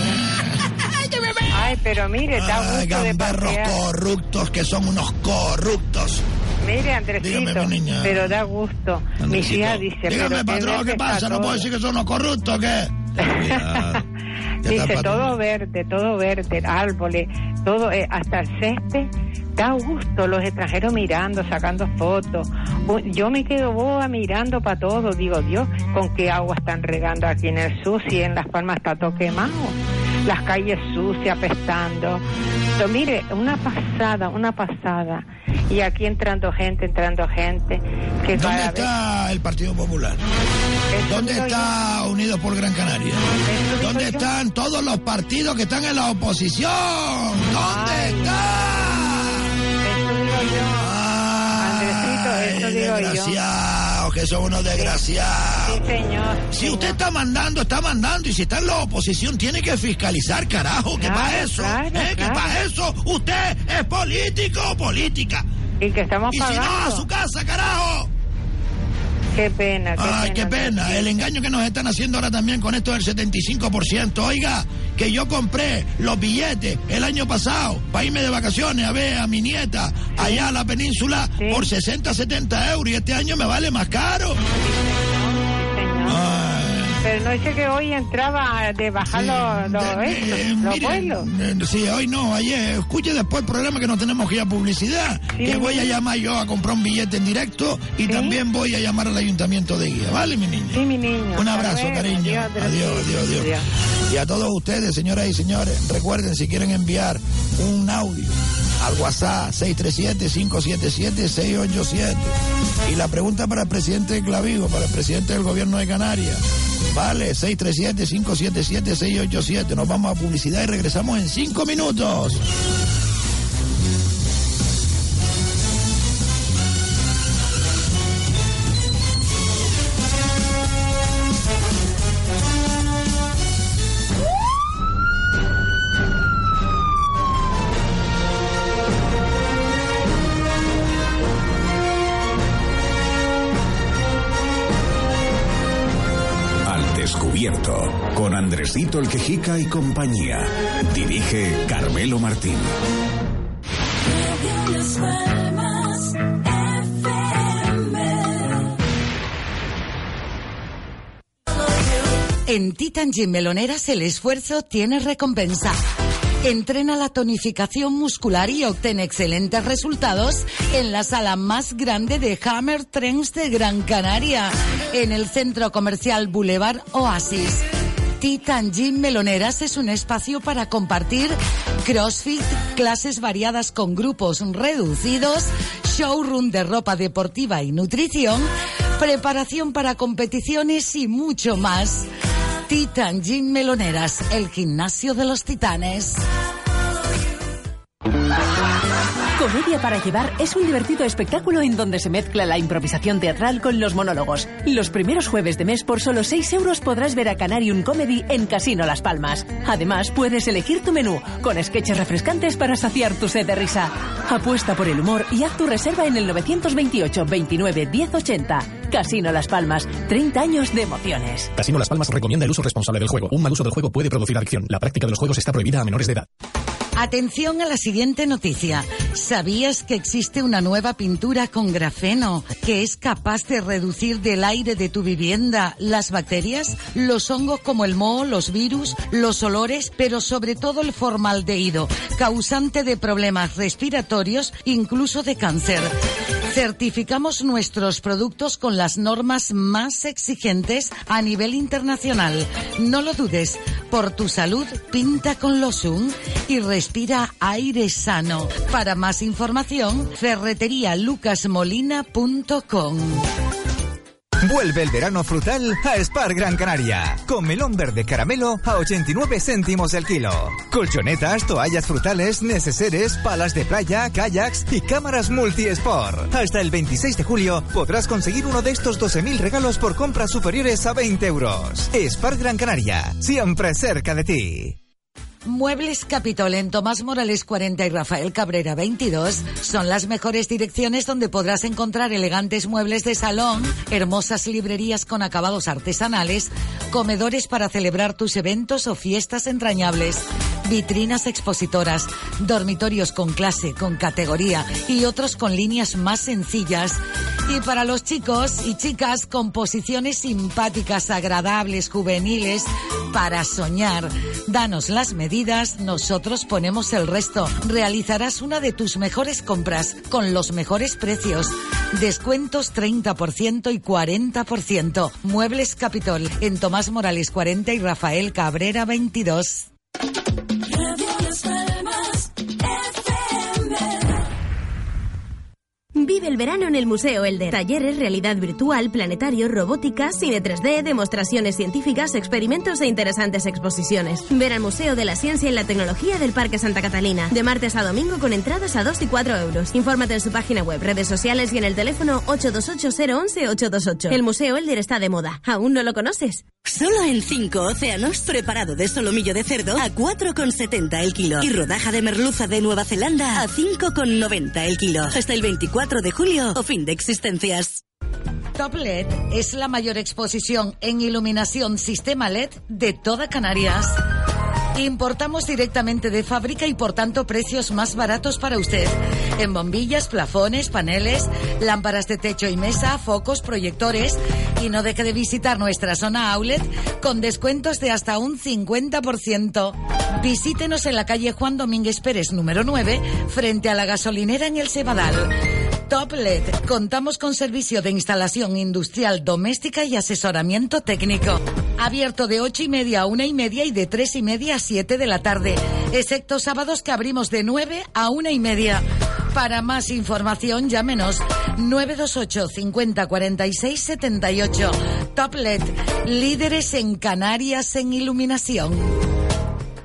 Ay, 1.58 1.78
pero 1.84 2.08
mire, 2.10 2.38
da 2.40 2.58
Ay, 2.60 2.64
gusto 2.64 2.78
de 2.80 2.88
gamberros 2.88 3.56
pasear. 3.56 3.70
corruptos 3.72 4.52
que 4.52 4.64
son 4.64 4.88
unos 4.88 5.12
corruptos. 5.14 6.22
Mire, 6.68 6.94
Andresito, 6.94 7.40
Dígame, 7.40 7.66
mi 7.68 7.80
niña. 7.80 8.00
pero 8.04 8.28
da 8.28 8.44
gusto. 8.44 9.02
Mi 9.20 9.24
Andresito. 9.24 9.56
hija 9.60 9.78
dice, 9.78 10.10
Dígame, 10.10 10.30
pero 10.30 10.38
qué 10.40 10.46
patrón, 10.46 10.86
¿qué 10.86 10.92
está 10.92 11.06
pasa? 11.06 11.30
¿No 11.30 11.42
puedo 11.42 11.54
decir 11.54 11.72
que 11.72 11.80
son 11.80 11.90
unos 11.92 12.06
corruptos 12.06 12.60
qué? 12.60 12.88
Dice, 14.70 14.96
todo 15.04 15.38
verde, 15.38 15.86
todo 15.90 16.18
verde, 16.18 16.62
árboles, 16.66 17.28
todo, 17.64 17.92
eh, 17.92 18.08
hasta 18.10 18.40
el 18.42 18.48
césped. 18.60 19.08
Da 19.56 19.72
gusto 19.72 20.28
los 20.28 20.44
extranjeros 20.44 20.92
mirando, 20.94 21.44
sacando 21.48 21.88
fotos. 21.98 22.50
Yo 23.06 23.30
me 23.30 23.44
quedo 23.46 23.72
boba 23.72 24.08
mirando 24.08 24.60
para 24.62 24.78
todo. 24.80 25.12
Digo, 25.14 25.42
Dios, 25.42 25.68
¿con 25.94 26.14
qué 26.14 26.30
agua 26.30 26.56
están 26.58 26.84
regando 26.84 27.26
aquí 27.28 27.48
en 27.48 27.58
el 27.58 27.84
sur? 27.84 28.02
Si 28.10 28.22
en 28.22 28.36
Las 28.36 28.48
Palmas 28.48 28.78
está 28.78 28.96
todo 28.96 29.16
quemado. 29.16 29.52
Las 30.28 30.42
calles 30.42 30.78
sucias, 30.94 31.38
apestando. 31.38 32.20
Pero 32.78 32.90
mire, 32.90 33.24
una 33.32 33.56
pasada, 33.58 34.28
una 34.30 34.52
pasada. 34.52 35.24
Y 35.70 35.80
aquí 35.80 36.06
entrando 36.06 36.52
gente, 36.52 36.86
entrando 36.86 37.26
gente. 37.28 37.80
Que 38.26 38.36
¿Dónde 38.38 38.58
vez- 38.58 38.68
está 38.68 39.32
el 39.32 39.40
Partido 39.40 39.74
Popular? 39.74 40.16
¿Dónde 41.10 41.32
está 41.32 42.04
Unidos 42.10 42.40
por 42.40 42.56
Gran 42.56 42.74
Canaria? 42.74 43.14
¿Dónde 43.82 44.10
están 44.10 44.52
todos 44.52 44.84
los 44.84 45.00
partidos 45.00 45.56
que 45.56 45.64
están 45.64 45.84
en 45.86 45.96
la 45.96 46.12
oposición? 46.12 46.72
¿Dónde 47.54 48.10
están? 48.10 48.85
Eso 52.50 52.68
digo 52.68 52.86
yo. 52.86 52.96
Desgraciados, 52.96 54.14
que 54.14 54.28
son 54.28 54.44
unos 54.44 54.64
desgraciados. 54.64 55.78
Sí, 55.80 55.88
señor. 55.88 56.38
Si 56.52 56.70
usted 56.70 56.90
está 56.90 57.12
mandando, 57.12 57.62
está 57.62 57.82
mandando. 57.82 58.30
Y 58.30 58.34
si 58.34 58.44
está 58.44 58.60
en 58.60 58.68
la 58.68 58.78
oposición, 58.78 59.38
tiene 59.38 59.62
que 59.62 59.78
fiscalizar, 59.78 60.48
carajo. 60.48 60.96
Que 60.98 61.08
Claro, 61.08 61.16
para 61.16 61.42
eso, 61.42 61.62
claro, 61.64 61.88
¿eh? 62.00 62.14
que 62.18 62.26
para 62.28 62.62
eso 62.64 62.96
usted 63.06 63.58
es 63.68 63.84
político 63.86 64.62
o 64.72 64.78
política. 64.78 65.46
Y 65.80 65.92
que 65.92 66.02
estamos 66.02 66.34
Y 66.34 66.38
si 66.38 66.44
pagando. 66.44 66.62
no, 66.64 66.86
a 66.86 66.92
su 66.92 67.08
casa, 67.08 67.46
carajo. 67.46 68.10
Qué 69.36 69.50
pena, 69.50 69.96
qué 69.96 70.02
Ay, 70.02 70.32
qué 70.34 70.46
pena. 70.46 70.96
El 70.96 71.08
engaño 71.08 71.42
que 71.42 71.50
nos 71.50 71.62
están 71.64 71.88
haciendo 71.88 72.18
ahora 72.18 72.32
también 72.32 72.62
con 72.62 72.74
esto 72.74 72.94
del 72.94 73.04
75%. 73.04 74.18
Oiga, 74.20 74.66
que 74.96 75.12
yo 75.12 75.28
compré 75.28 75.86
los 76.00 76.18
billetes 76.18 76.78
el 76.88 77.04
año 77.04 77.28
pasado 77.28 77.82
para 77.92 78.06
irme 78.06 78.22
de 78.22 78.30
vacaciones 78.30 78.86
a 78.86 78.94
ver 78.94 79.18
a 79.18 79.28
mi 79.28 79.42
nieta 79.42 79.92
allá 80.18 80.48
a 80.48 80.52
la 80.54 80.64
península 80.64 81.30
por 81.52 81.66
60, 81.66 82.14
70 82.14 82.72
euros 82.72 82.94
y 82.94 82.96
este 82.96 83.14
año 83.14 83.36
me 83.36 83.46
vale 83.46 83.72
más 83.72 83.90
caro. 83.90 84.36
Pero 87.06 87.24
no 87.24 87.30
dice 87.32 87.54
que 87.54 87.68
hoy 87.68 87.94
entraba 87.94 88.74
de 88.74 88.90
bajar 88.90 89.24
los, 89.24 89.72
los, 89.72 89.84
estos, 90.04 90.40
los 90.64 90.74
Mire, 90.74 90.88
vuelos. 90.88 91.28
eh, 91.40 91.56
sí, 91.70 91.88
hoy 91.88 92.08
no, 92.08 92.34
ayer. 92.34 92.80
Escuche 92.80 93.14
después 93.14 93.42
el 93.42 93.46
problema 93.46 93.80
que 93.80 93.86
no 93.86 93.96
tenemos 93.96 94.28
que 94.28 94.34
ir 94.36 94.42
a 94.42 94.46
publicidad. 94.48 95.22
que 95.38 95.56
voy 95.58 95.78
a 95.78 95.84
llamar 95.84 96.18
yo 96.18 96.36
a 96.36 96.48
comprar 96.48 96.74
un 96.74 96.82
billete 96.82 97.18
en 97.18 97.26
directo 97.26 97.78
y 98.00 98.08
también 98.08 98.52
voy 98.52 98.74
a 98.74 98.80
llamar 98.80 99.08
al 99.08 99.16
ayuntamiento 99.18 99.78
de 99.78 99.92
Guía. 99.92 100.10
¿Vale, 100.12 100.36
mi 100.36 100.48
niña? 100.48 100.66
Sí, 100.74 100.80
mi 100.80 100.98
niño. 100.98 101.40
Un 101.40 101.48
abrazo, 101.48 101.82
luego. 101.84 101.96
cariño. 101.96 102.42
Adiós, 102.42 102.64
Adiós, 102.66 102.92
adiós, 103.06 103.30
adiós. 103.42 103.60
Y 104.12 104.18
a 104.18 104.26
todos 104.26 104.50
ustedes, 104.52 104.96
señoras 104.96 105.28
y 105.28 105.34
señores, 105.36 105.88
recuerden 105.90 106.36
si 106.36 106.48
quieren 106.48 106.72
enviar 106.72 107.20
un 107.60 107.88
audio 107.88 108.26
al 108.84 108.96
WhatsApp 109.00 109.52
637-577-687. 109.52 112.16
Y 112.92 112.96
la 112.96 113.08
pregunta 113.08 113.48
para 113.48 113.64
el 113.64 113.68
presidente 113.68 114.14
de 114.16 114.24
Clavigo, 114.24 114.68
para 114.68 114.86
el 114.86 114.92
presidente 114.92 115.34
del 115.34 115.44
gobierno 115.44 115.78
de 115.78 115.88
Canarias. 115.88 116.38
Vale, 116.96 117.36
637-577-687. 117.36 119.76
Nos 119.76 119.88
vamos 119.88 120.16
a 120.16 120.20
publicidad 120.20 120.64
y 120.64 120.68
regresamos 120.68 121.20
en 121.20 121.28
cinco 121.28 121.66
minutos. 121.66 122.40
Andresito 148.76 149.00
el 149.00 149.08
Quejica 149.08 149.58
y 149.58 149.66
compañía. 149.68 150.46
Dirige 150.94 151.66
Carmelo 151.66 152.20
Martín. 152.20 152.58
En 162.48 162.74
Titan 162.74 163.12
Gym 163.14 163.32
Meloneras 163.32 163.88
el 163.88 164.02
esfuerzo 164.02 164.62
tiene 164.64 165.00
recompensa. 165.00 165.72
Entrena 166.44 166.98
la 166.98 167.08
tonificación 167.08 167.94
muscular 167.94 168.50
y 168.50 168.66
obtén 168.66 169.00
excelentes 169.00 169.64
resultados 169.64 170.46
en 170.74 170.92
la 170.92 171.06
sala 171.06 171.38
más 171.38 171.78
grande 171.78 172.20
de 172.20 172.38
Hammer 172.44 172.84
Trends 172.84 173.32
de 173.32 173.50
Gran 173.50 173.84
Canaria, 173.84 174.52
en 174.92 175.14
el 175.14 175.30
centro 175.30 175.72
comercial 175.72 176.28
Boulevard 176.28 176.82
Oasis. 176.92 177.75
Titan 178.26 178.72
Gym 178.72 179.02
Meloneras 179.02 179.62
es 179.62 179.78
un 179.78 179.88
espacio 179.88 180.42
para 180.42 180.68
compartir 180.68 181.30
CrossFit, 181.86 182.42
clases 182.76 183.22
variadas 183.22 183.72
con 183.72 183.94
grupos 183.94 184.40
reducidos, 184.52 185.44
showroom 185.96 186.50
de 186.50 186.64
ropa 186.64 186.96
deportiva 186.96 187.62
y 187.62 187.72
nutrición, 187.72 188.42
preparación 189.00 189.74
para 189.74 189.94
competiciones 189.94 190.96
y 190.96 191.08
mucho 191.08 191.56
más. 191.56 192.06
Titan 192.68 193.22
Gym 193.22 193.52
Meloneras, 193.52 194.24
el 194.32 194.50
gimnasio 194.50 195.14
de 195.14 195.26
los 195.26 195.44
titanes. 195.44 196.16
Comedia 199.46 199.80
para 199.80 200.04
llevar 200.04 200.34
es 200.40 200.56
un 200.56 200.66
divertido 200.66 201.04
espectáculo 201.06 201.62
en 201.62 201.78
donde 201.78 202.00
se 202.00 202.10
mezcla 202.10 202.48
la 202.48 202.58
improvisación 202.58 203.20
teatral 203.20 203.62
con 203.62 203.80
los 203.80 203.94
monólogos. 203.94 204.48
Los 204.66 204.90
primeros 204.90 205.28
jueves 205.28 205.56
de 205.60 205.66
mes 205.66 205.84
por 205.84 206.02
solo 206.02 206.24
6 206.24 206.54
euros 206.54 206.80
podrás 206.80 207.14
ver 207.14 207.30
a 207.30 207.36
Canarium 207.36 207.84
Comedy 207.84 208.26
en 208.28 208.48
Casino 208.48 208.88
Las 208.88 209.04
Palmas. 209.04 209.46
Además, 209.68 210.10
puedes 210.10 210.48
elegir 210.48 210.84
tu 210.84 210.92
menú 210.92 211.22
con 211.44 211.64
sketches 211.64 211.96
refrescantes 211.96 212.58
para 212.58 212.76
saciar 212.76 213.14
tu 213.14 213.28
sed 213.28 213.46
de 213.46 213.54
risa. 213.54 213.92
Apuesta 214.32 214.74
por 214.74 214.88
el 214.88 215.00
humor 215.00 215.24
y 215.32 215.44
haz 215.44 215.56
tu 215.58 215.68
reserva 215.68 216.08
en 216.08 216.18
el 216.18 216.26
928 216.26 217.26
29 217.26 217.86
1080. 217.86 218.60
Casino 218.92 219.32
Las 219.32 219.48
Palmas, 219.48 219.88
30 220.10 220.42
años 220.42 220.74
de 220.74 220.82
emociones. 220.82 221.52
Casino 221.56 221.78
Las 221.78 221.90
Palmas 221.90 222.10
recomienda 222.10 222.46
el 222.46 222.52
uso 222.52 222.64
responsable 222.64 223.00
del 223.00 223.10
juego. 223.10 223.30
Un 223.32 223.44
mal 223.44 223.52
uso 223.52 223.64
del 223.64 223.74
juego 223.74 223.92
puede 223.92 224.10
producir 224.10 224.36
adicción. 224.36 224.66
La 224.70 224.80
práctica 224.80 225.06
de 225.06 225.12
los 225.12 225.20
juegos 225.20 225.38
está 225.38 225.52
prohibida 225.52 225.82
a 225.82 225.86
menores 225.86 226.08
de 226.08 226.14
edad. 226.14 226.26
Atención 226.98 227.62
a 227.62 227.66
la 227.66 227.76
siguiente 227.76 228.26
noticia. 228.26 228.84
¿Sabías 229.14 229.84
que 229.84 229.96
existe 229.96 230.42
una 230.42 230.62
nueva 230.62 230.94
pintura 230.94 231.48
con 231.48 231.74
grafeno 231.74 232.44
que 232.66 232.84
es 232.84 232.96
capaz 232.96 233.46
de 233.48 233.60
reducir 233.60 234.22
del 234.22 234.46
aire 234.46 234.76
de 234.76 234.88
tu 234.88 235.04
vivienda 235.04 235.76
las 235.78 236.12
bacterias, 236.12 236.78
los 236.96 237.30
hongos 237.30 237.60
como 237.60 237.84
el 237.84 237.96
moho, 237.96 238.24
los 238.24 238.52
virus, 238.52 238.96
los 239.12 239.44
olores, 239.44 239.92
pero 239.98 240.22
sobre 240.22 240.56
todo 240.56 240.82
el 240.82 240.94
formaldehído, 240.94 241.90
causante 242.18 242.84
de 242.84 242.96
problemas 242.96 243.58
respiratorios, 243.58 244.54
incluso 244.64 245.22
de 245.22 245.36
cáncer? 245.36 245.82
Certificamos 246.54 247.44
nuestros 247.44 248.00
productos 248.00 248.58
con 248.58 248.78
las 248.78 248.98
normas 248.98 249.52
más 249.52 250.06
exigentes 250.06 250.92
a 251.08 251.22
nivel 251.22 251.54
internacional. 251.54 252.48
No 252.80 253.02
lo 253.02 253.14
dudes. 253.14 253.60
Por 253.92 254.12
tu 254.12 254.30
salud, 254.30 254.66
pinta 254.92 255.36
con 255.36 255.60
Losun 255.60 256.14
y 256.48 256.60
respira 256.86 257.34
aire 257.40 257.90
sano. 257.90 258.48
Para 258.72 258.94
más 258.94 259.24
información, 259.24 260.12
ferreterialucasmolina.com. 260.16 262.98
Vuelve 264.54 264.84
el 264.84 264.92
verano 264.92 265.24
frutal 265.24 265.76
a 265.84 265.96
Spar 266.04 266.36
Gran 266.36 266.58
Canaria, 266.58 267.16
con 267.26 267.48
melón 267.48 267.76
verde 267.76 268.06
caramelo 268.06 268.60
a 268.64 268.76
89 268.76 269.40
céntimos 269.40 269.96
el 269.96 270.06
kilo. 270.06 270.30
Colchonetas, 270.72 271.48
toallas 271.48 271.88
frutales, 271.88 272.44
neceseres, 272.44 273.18
palas 273.18 273.56
de 273.56 273.66
playa, 273.66 274.12
kayaks 274.12 274.68
y 274.70 274.82
cámaras 274.82 275.32
multi-sport. 275.32 276.36
Hasta 276.36 276.62
el 276.62 276.70
26 276.70 277.18
de 277.18 277.24
julio 277.24 277.64
podrás 277.74 278.08
conseguir 278.08 278.46
uno 278.46 278.62
de 278.62 278.70
estos 278.72 279.00
12.000 279.00 279.40
regalos 279.40 279.80
por 279.80 279.96
compras 279.96 280.30
superiores 280.30 280.86
a 280.86 280.94
20 280.94 281.26
euros. 281.26 281.90
Spar 282.10 282.38
Gran 282.38 282.58
Canaria, 282.58 283.12
siempre 283.22 283.74
cerca 283.74 284.14
de 284.14 284.24
ti. 284.24 284.85
Muebles 285.46 286.06
Capitol 286.06 286.56
en 286.56 286.72
Tomás 286.72 287.04
Morales 287.04 287.46
40 287.46 287.86
y 287.86 287.90
Rafael 287.90 288.34
Cabrera 288.34 288.74
22 288.74 289.44
son 289.62 289.88
las 289.88 290.08
mejores 290.08 290.48
direcciones 290.48 291.06
donde 291.06 291.30
podrás 291.30 291.64
encontrar 291.64 292.12
elegantes 292.14 292.68
muebles 292.68 293.04
de 293.04 293.14
salón, 293.14 293.64
hermosas 293.92 294.48
librerías 294.48 295.06
con 295.06 295.22
acabados 295.22 295.68
artesanales, 295.68 296.52
comedores 296.92 297.48
para 297.48 297.70
celebrar 297.70 298.14
tus 298.16 298.36
eventos 298.38 298.88
o 298.88 298.96
fiestas 298.96 299.46
entrañables, 299.46 300.20
vitrinas 300.70 301.28
expositoras, 301.28 302.08
dormitorios 302.40 303.12
con 303.12 303.32
clase, 303.32 303.74
con 303.74 303.98
categoría 303.98 304.66
y 304.88 305.06
otros 305.06 305.36
con 305.36 305.56
líneas 305.56 305.96
más 305.96 306.22
sencillas. 306.22 306.94
Y 307.48 307.62
para 307.62 307.86
los 307.86 308.04
chicos 308.04 308.66
y 308.66 308.76
chicas, 308.76 309.26
composiciones 309.26 310.18
simpáticas, 310.18 311.10
agradables, 311.10 311.90
juveniles, 311.90 312.64
para 313.14 313.44
soñar. 313.44 314.10
Danos 314.48 314.90
las 314.90 315.14
medidas, 315.14 315.80
nosotros 315.80 316.46
ponemos 316.46 316.92
el 316.94 317.08
resto. 317.08 317.48
Realizarás 317.68 318.42
una 318.42 318.60
de 318.60 318.74
tus 318.74 318.98
mejores 318.98 319.42
compras 319.42 319.96
con 320.10 320.34
los 320.34 320.52
mejores 320.52 320.96
precios. 320.96 321.50
Descuentos 322.00 322.74
30% 322.74 323.74
y 323.74 323.80
40%. 323.80 325.12
Muebles 325.24 325.76
Capitol 325.76 326.30
en 326.42 326.58
Tomás 326.58 326.90
Morales 326.90 327.32
40 327.32 327.74
y 327.74 327.80
Rafael 327.80 328.34
Cabrera 328.34 328.86
22. 328.86 329.68
Vive 335.98 336.28
el 336.28 336.36
verano 336.36 336.68
en 336.68 336.76
el 336.76 336.86
Museo 336.86 337.24
Elder. 337.24 337.52
Talleres, 337.52 337.98
realidad 337.98 338.36
virtual, 338.36 338.92
planetario, 338.92 339.48
robótica, 339.48 340.12
cine 340.12 340.44
3D, 340.44 340.84
demostraciones 340.84 341.56
científicas, 341.56 342.16
experimentos 342.16 342.82
e 342.82 342.88
interesantes 342.88 343.46
exposiciones. 343.46 344.20
Ver 344.30 344.52
al 344.52 344.60
Museo 344.60 344.98
de 344.98 345.06
la 345.06 345.16
Ciencia 345.16 345.50
y 345.50 345.54
la 345.54 345.64
Tecnología 345.64 346.18
del 346.20 346.34
Parque 346.34 346.60
Santa 346.60 346.82
Catalina. 346.82 347.30
De 347.32 347.44
martes 347.44 347.78
a 347.78 347.84
domingo 347.84 348.20
con 348.20 348.34
entradas 348.34 348.76
a 348.76 348.84
2 348.84 349.04
y 349.04 349.08
4 349.08 349.38
euros. 349.38 349.74
Infórmate 349.74 350.16
en 350.16 350.20
su 350.20 350.34
página 350.34 350.64
web, 350.64 350.84
redes 350.84 351.08
sociales 351.08 351.54
y 351.54 351.60
en 351.60 351.64
el 351.64 351.76
teléfono 351.76 352.22
828-011-828. 352.24 354.12
El 354.12 354.24
Museo 354.24 354.58
Elder 354.58 354.78
está 354.78 355.00
de 355.00 355.08
moda. 355.08 355.40
¿Aún 355.46 355.72
no 355.72 355.82
lo 355.82 355.94
conoces? 355.94 356.44
Solo 356.66 357.04
en 357.04 357.22
5 357.22 357.62
océanos, 357.62 358.20
preparado 358.22 358.76
de 358.76 358.90
solomillo 358.90 359.34
de 359.34 359.46
cerdo 359.46 359.78
a 359.78 359.88
4,70 359.88 361.04
el 361.04 361.14
kilo. 361.14 361.42
Y 361.42 361.50
rodaja 361.52 361.94
de 361.94 362.02
merluza 362.02 362.48
de 362.48 362.60
Nueva 362.60 362.84
Zelanda 362.84 363.42
a 363.42 363.48
5,90 363.48 364.66
el 364.66 364.78
kilo. 364.78 365.04
Hasta 365.04 365.34
el 365.34 365.42
24 365.42 365.85
de 365.88 366.12
julio 366.12 366.54
o 366.56 366.64
fin 366.64 366.84
de 366.84 366.92
existencias. 366.92 367.86
Top 368.58 368.74
LED 368.74 369.06
es 369.34 369.54
la 369.54 369.68
mayor 369.68 369.98
exposición 369.98 370.76
en 370.82 371.00
iluminación 371.00 371.78
sistema 371.78 372.30
LED 372.30 372.50
de 372.70 372.94
toda 372.94 373.30
Canarias. 373.30 373.86
Importamos 374.78 375.46
directamente 375.46 376.10
de 376.10 376.24
fábrica 376.24 376.66
y 376.66 376.74
por 376.74 376.94
tanto 376.94 377.28
precios 377.28 377.72
más 377.72 377.96
baratos 377.96 378.40
para 378.40 378.58
usted. 378.58 378.88
En 379.40 379.54
bombillas, 379.54 380.08
plafones, 380.08 380.70
paneles, 380.70 381.30
lámparas 381.62 382.08
de 382.08 382.18
techo 382.18 382.48
y 382.48 382.58
mesa, 382.58 382.98
focos, 382.98 383.42
proyectores. 383.42 384.18
Y 384.64 384.70
no 384.70 384.84
deje 384.84 385.04
de 385.04 385.14
visitar 385.14 385.60
nuestra 385.60 385.96
zona 385.96 386.34
outlet 386.34 386.62
con 387.02 387.22
descuentos 387.22 387.80
de 387.80 387.92
hasta 387.92 388.18
un 388.18 388.40
50%. 388.40 390.22
Visítenos 390.24 390.86
en 390.86 390.96
la 390.96 391.06
calle 391.06 391.32
Juan 391.32 391.58
Domínguez 391.58 392.02
Pérez 392.02 392.32
número 392.32 392.64
9 392.64 393.00
frente 393.30 393.70
a 393.70 393.76
la 393.76 393.86
gasolinera 393.86 394.48
en 394.48 394.58
el 394.58 394.68
Cebadal. 394.68 395.55
Top 395.90 396.14
LED. 396.14 396.42
Contamos 396.68 397.20
con 397.20 397.36
servicio 397.36 397.84
de 397.84 397.92
instalación 397.92 398.58
industrial 398.58 399.24
doméstica 399.24 399.86
y 399.86 399.96
asesoramiento 399.96 400.82
técnico. 400.82 401.40
Abierto 401.78 402.28
de 402.28 402.42
ocho 402.42 402.64
y 402.64 402.70
media 402.70 403.02
a 403.02 403.06
una 403.06 403.28
y 403.28 403.34
media 403.36 403.66
y 403.66 403.72
de 403.72 403.86
tres 403.86 404.16
y 404.16 404.24
media 404.24 404.56
a 404.56 404.60
siete 404.60 404.98
de 404.98 405.06
la 405.06 405.20
tarde. 405.22 405.54
Excepto 405.94 406.40
sábados 406.40 406.82
que 406.82 406.92
abrimos 406.92 407.30
de 407.30 407.44
9 407.44 407.84
a 407.94 408.10
una 408.10 408.32
y 408.32 408.40
media. 408.40 408.82
Para 409.36 409.62
más 409.62 409.92
información, 409.92 410.70
llámenos 410.70 411.22
928 411.58 412.48
50 412.48 413.06
46 413.06 413.80
78. 413.80 414.72
Top 415.14 415.36
LED. 415.36 415.62
Líderes 416.08 416.74
en 416.74 416.96
Canarias 416.96 417.76
en 417.76 417.94
iluminación. 417.94 418.74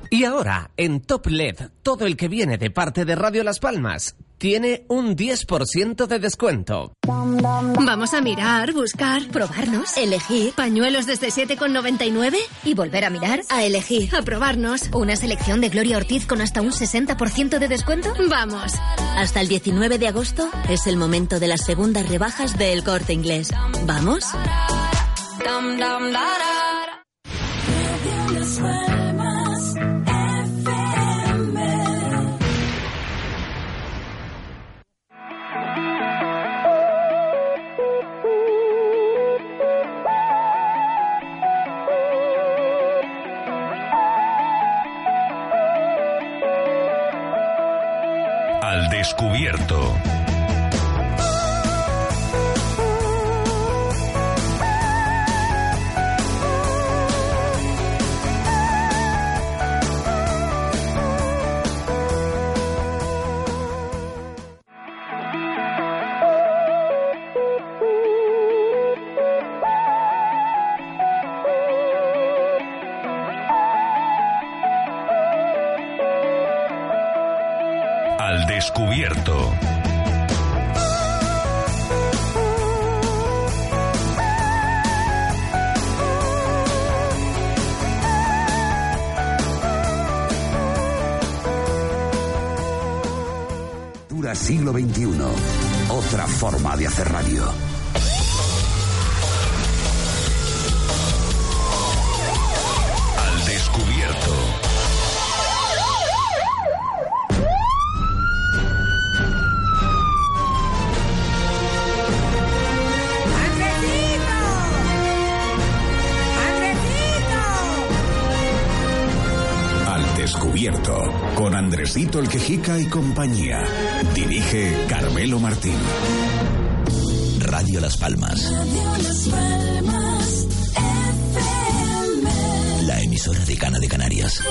Y 0.09 0.23
ahora, 0.25 0.71
en 0.77 1.01
Top 1.01 1.27
LED, 1.27 1.69
todo 1.83 2.07
el 2.07 2.17
que 2.17 2.27
viene 2.27 2.57
de 2.57 2.71
parte 2.71 3.05
de 3.05 3.15
Radio 3.15 3.43
Las 3.43 3.59
Palmas 3.59 4.15
tiene 4.41 4.85
un 4.89 5.15
10% 5.15 6.07
de 6.07 6.17
descuento. 6.17 6.93
Vamos 7.05 8.15
a 8.15 8.21
mirar, 8.21 8.73
buscar, 8.73 9.27
probarnos, 9.27 9.95
elegir. 9.97 10.53
Pañuelos 10.53 11.05
desde 11.05 11.27
7,99 11.27 12.37
y 12.63 12.73
volver 12.73 13.05
a 13.05 13.11
mirar, 13.11 13.41
a 13.49 13.63
elegir, 13.63 14.15
a 14.15 14.23
probarnos. 14.23 14.89
Una 14.93 15.15
selección 15.15 15.61
de 15.61 15.69
Gloria 15.69 15.97
Ortiz 15.97 16.25
con 16.25 16.41
hasta 16.41 16.63
un 16.63 16.71
60% 16.71 17.59
de 17.59 17.67
descuento. 17.67 18.15
Vamos. 18.31 18.73
Hasta 19.15 19.41
el 19.41 19.47
19 19.47 19.99
de 19.99 20.07
agosto 20.07 20.49
es 20.67 20.87
el 20.87 20.97
momento 20.97 21.39
de 21.39 21.47
las 21.47 21.63
segundas 21.63 22.09
rebajas 22.09 22.57
del 22.57 22.83
corte 22.83 23.13
inglés. 23.13 23.51
¿Vamos? 23.85 24.25
Descubierto. 49.01 50.20
Dura 94.09 94.35
siglo 94.35 94.71
XXI. 94.71 95.07
Otra 95.89 96.27
forma 96.27 96.75
de 96.77 96.87
hacer 96.87 97.09
radio. 97.09 97.70
Con 121.35 121.55
Andresito 121.55 122.19
el 122.19 122.27
Quejica 122.27 122.79
y 122.79 122.85
compañía. 122.85 123.63
Dirige 124.15 124.85
Carmelo 124.87 125.39
Martín. 125.39 125.75
Radio 127.39 127.79
Las 127.79 127.97
Palmas. 127.97 128.51
La 132.85 133.01
emisora 133.01 133.45
de 133.45 133.57
Cana 133.57 133.79
de 133.79 133.87
Canarias. 133.87 134.41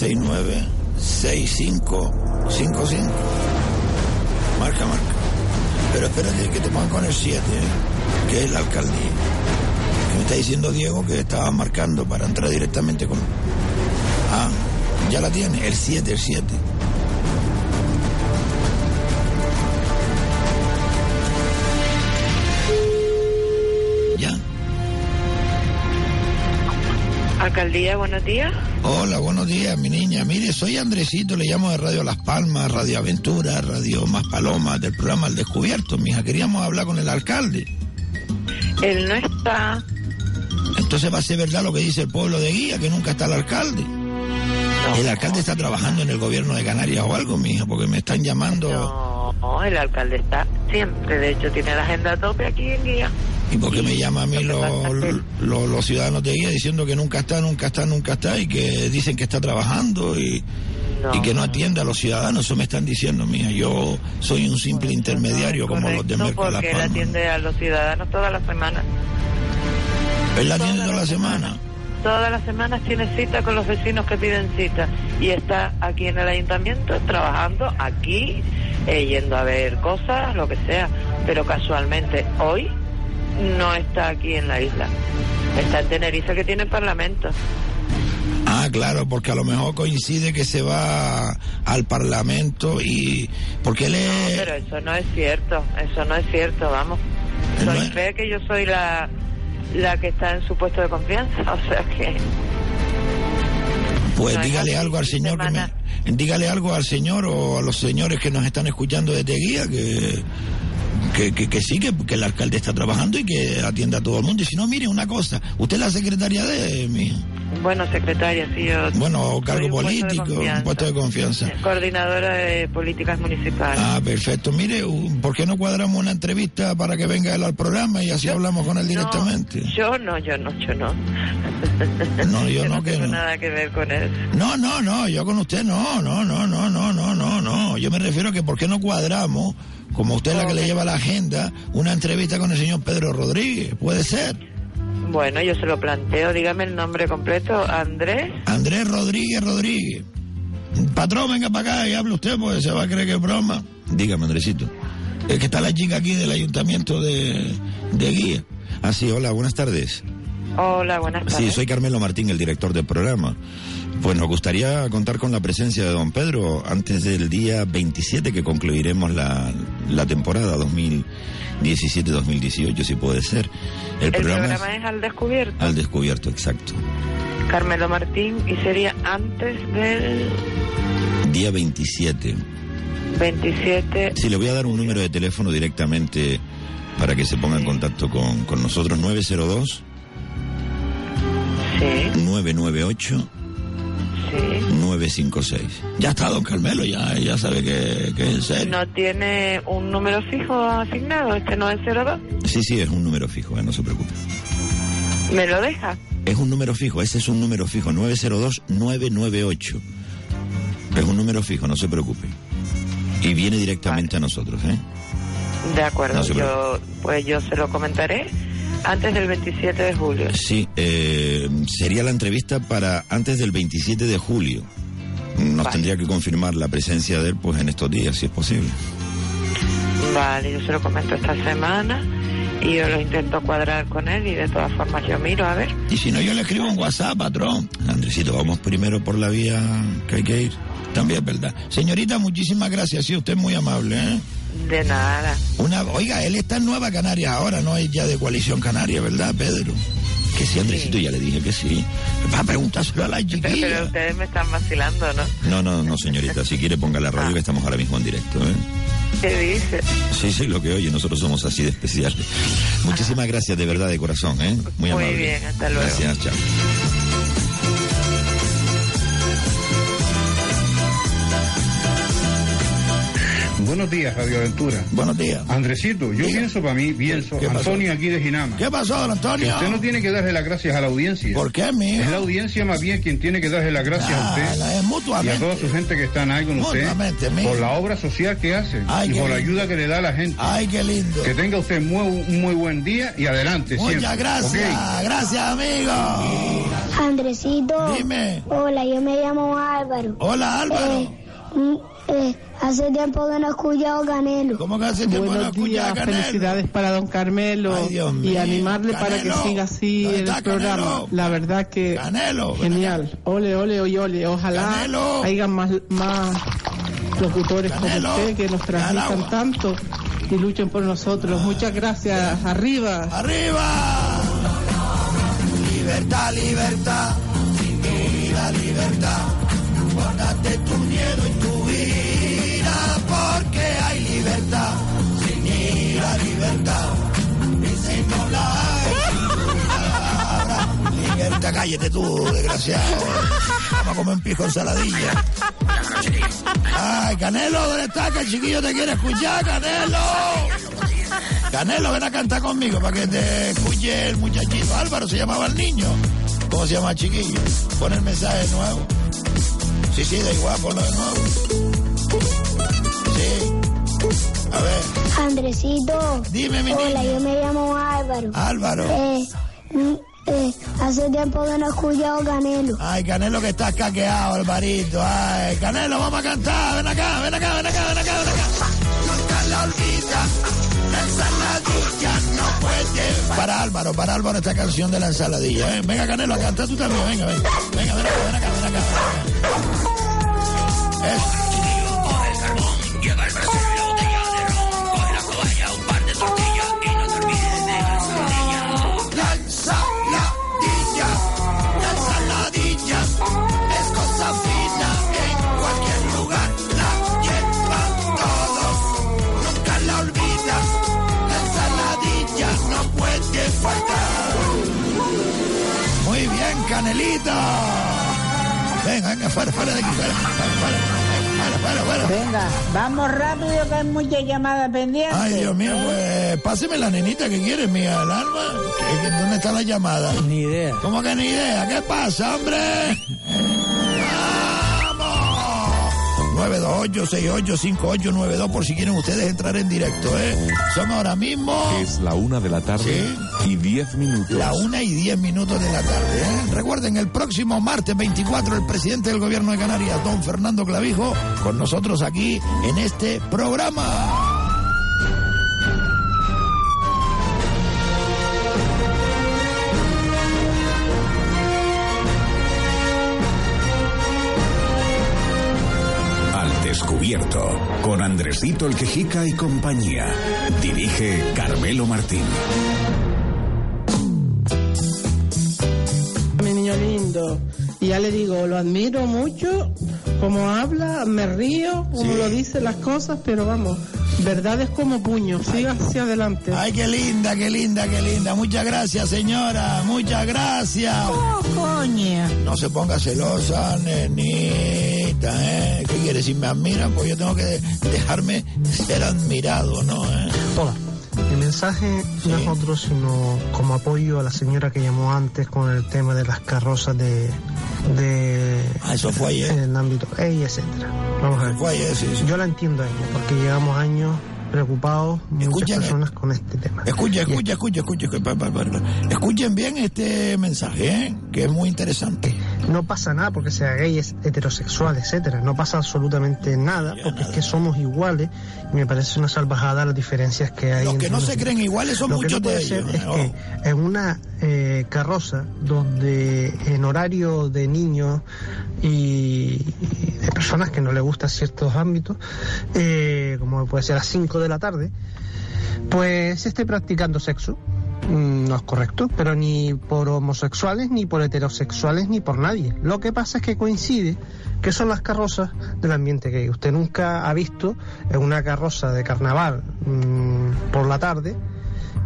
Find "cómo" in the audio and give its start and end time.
304.58-304.78, 356.50-356.66, 430.82-431.02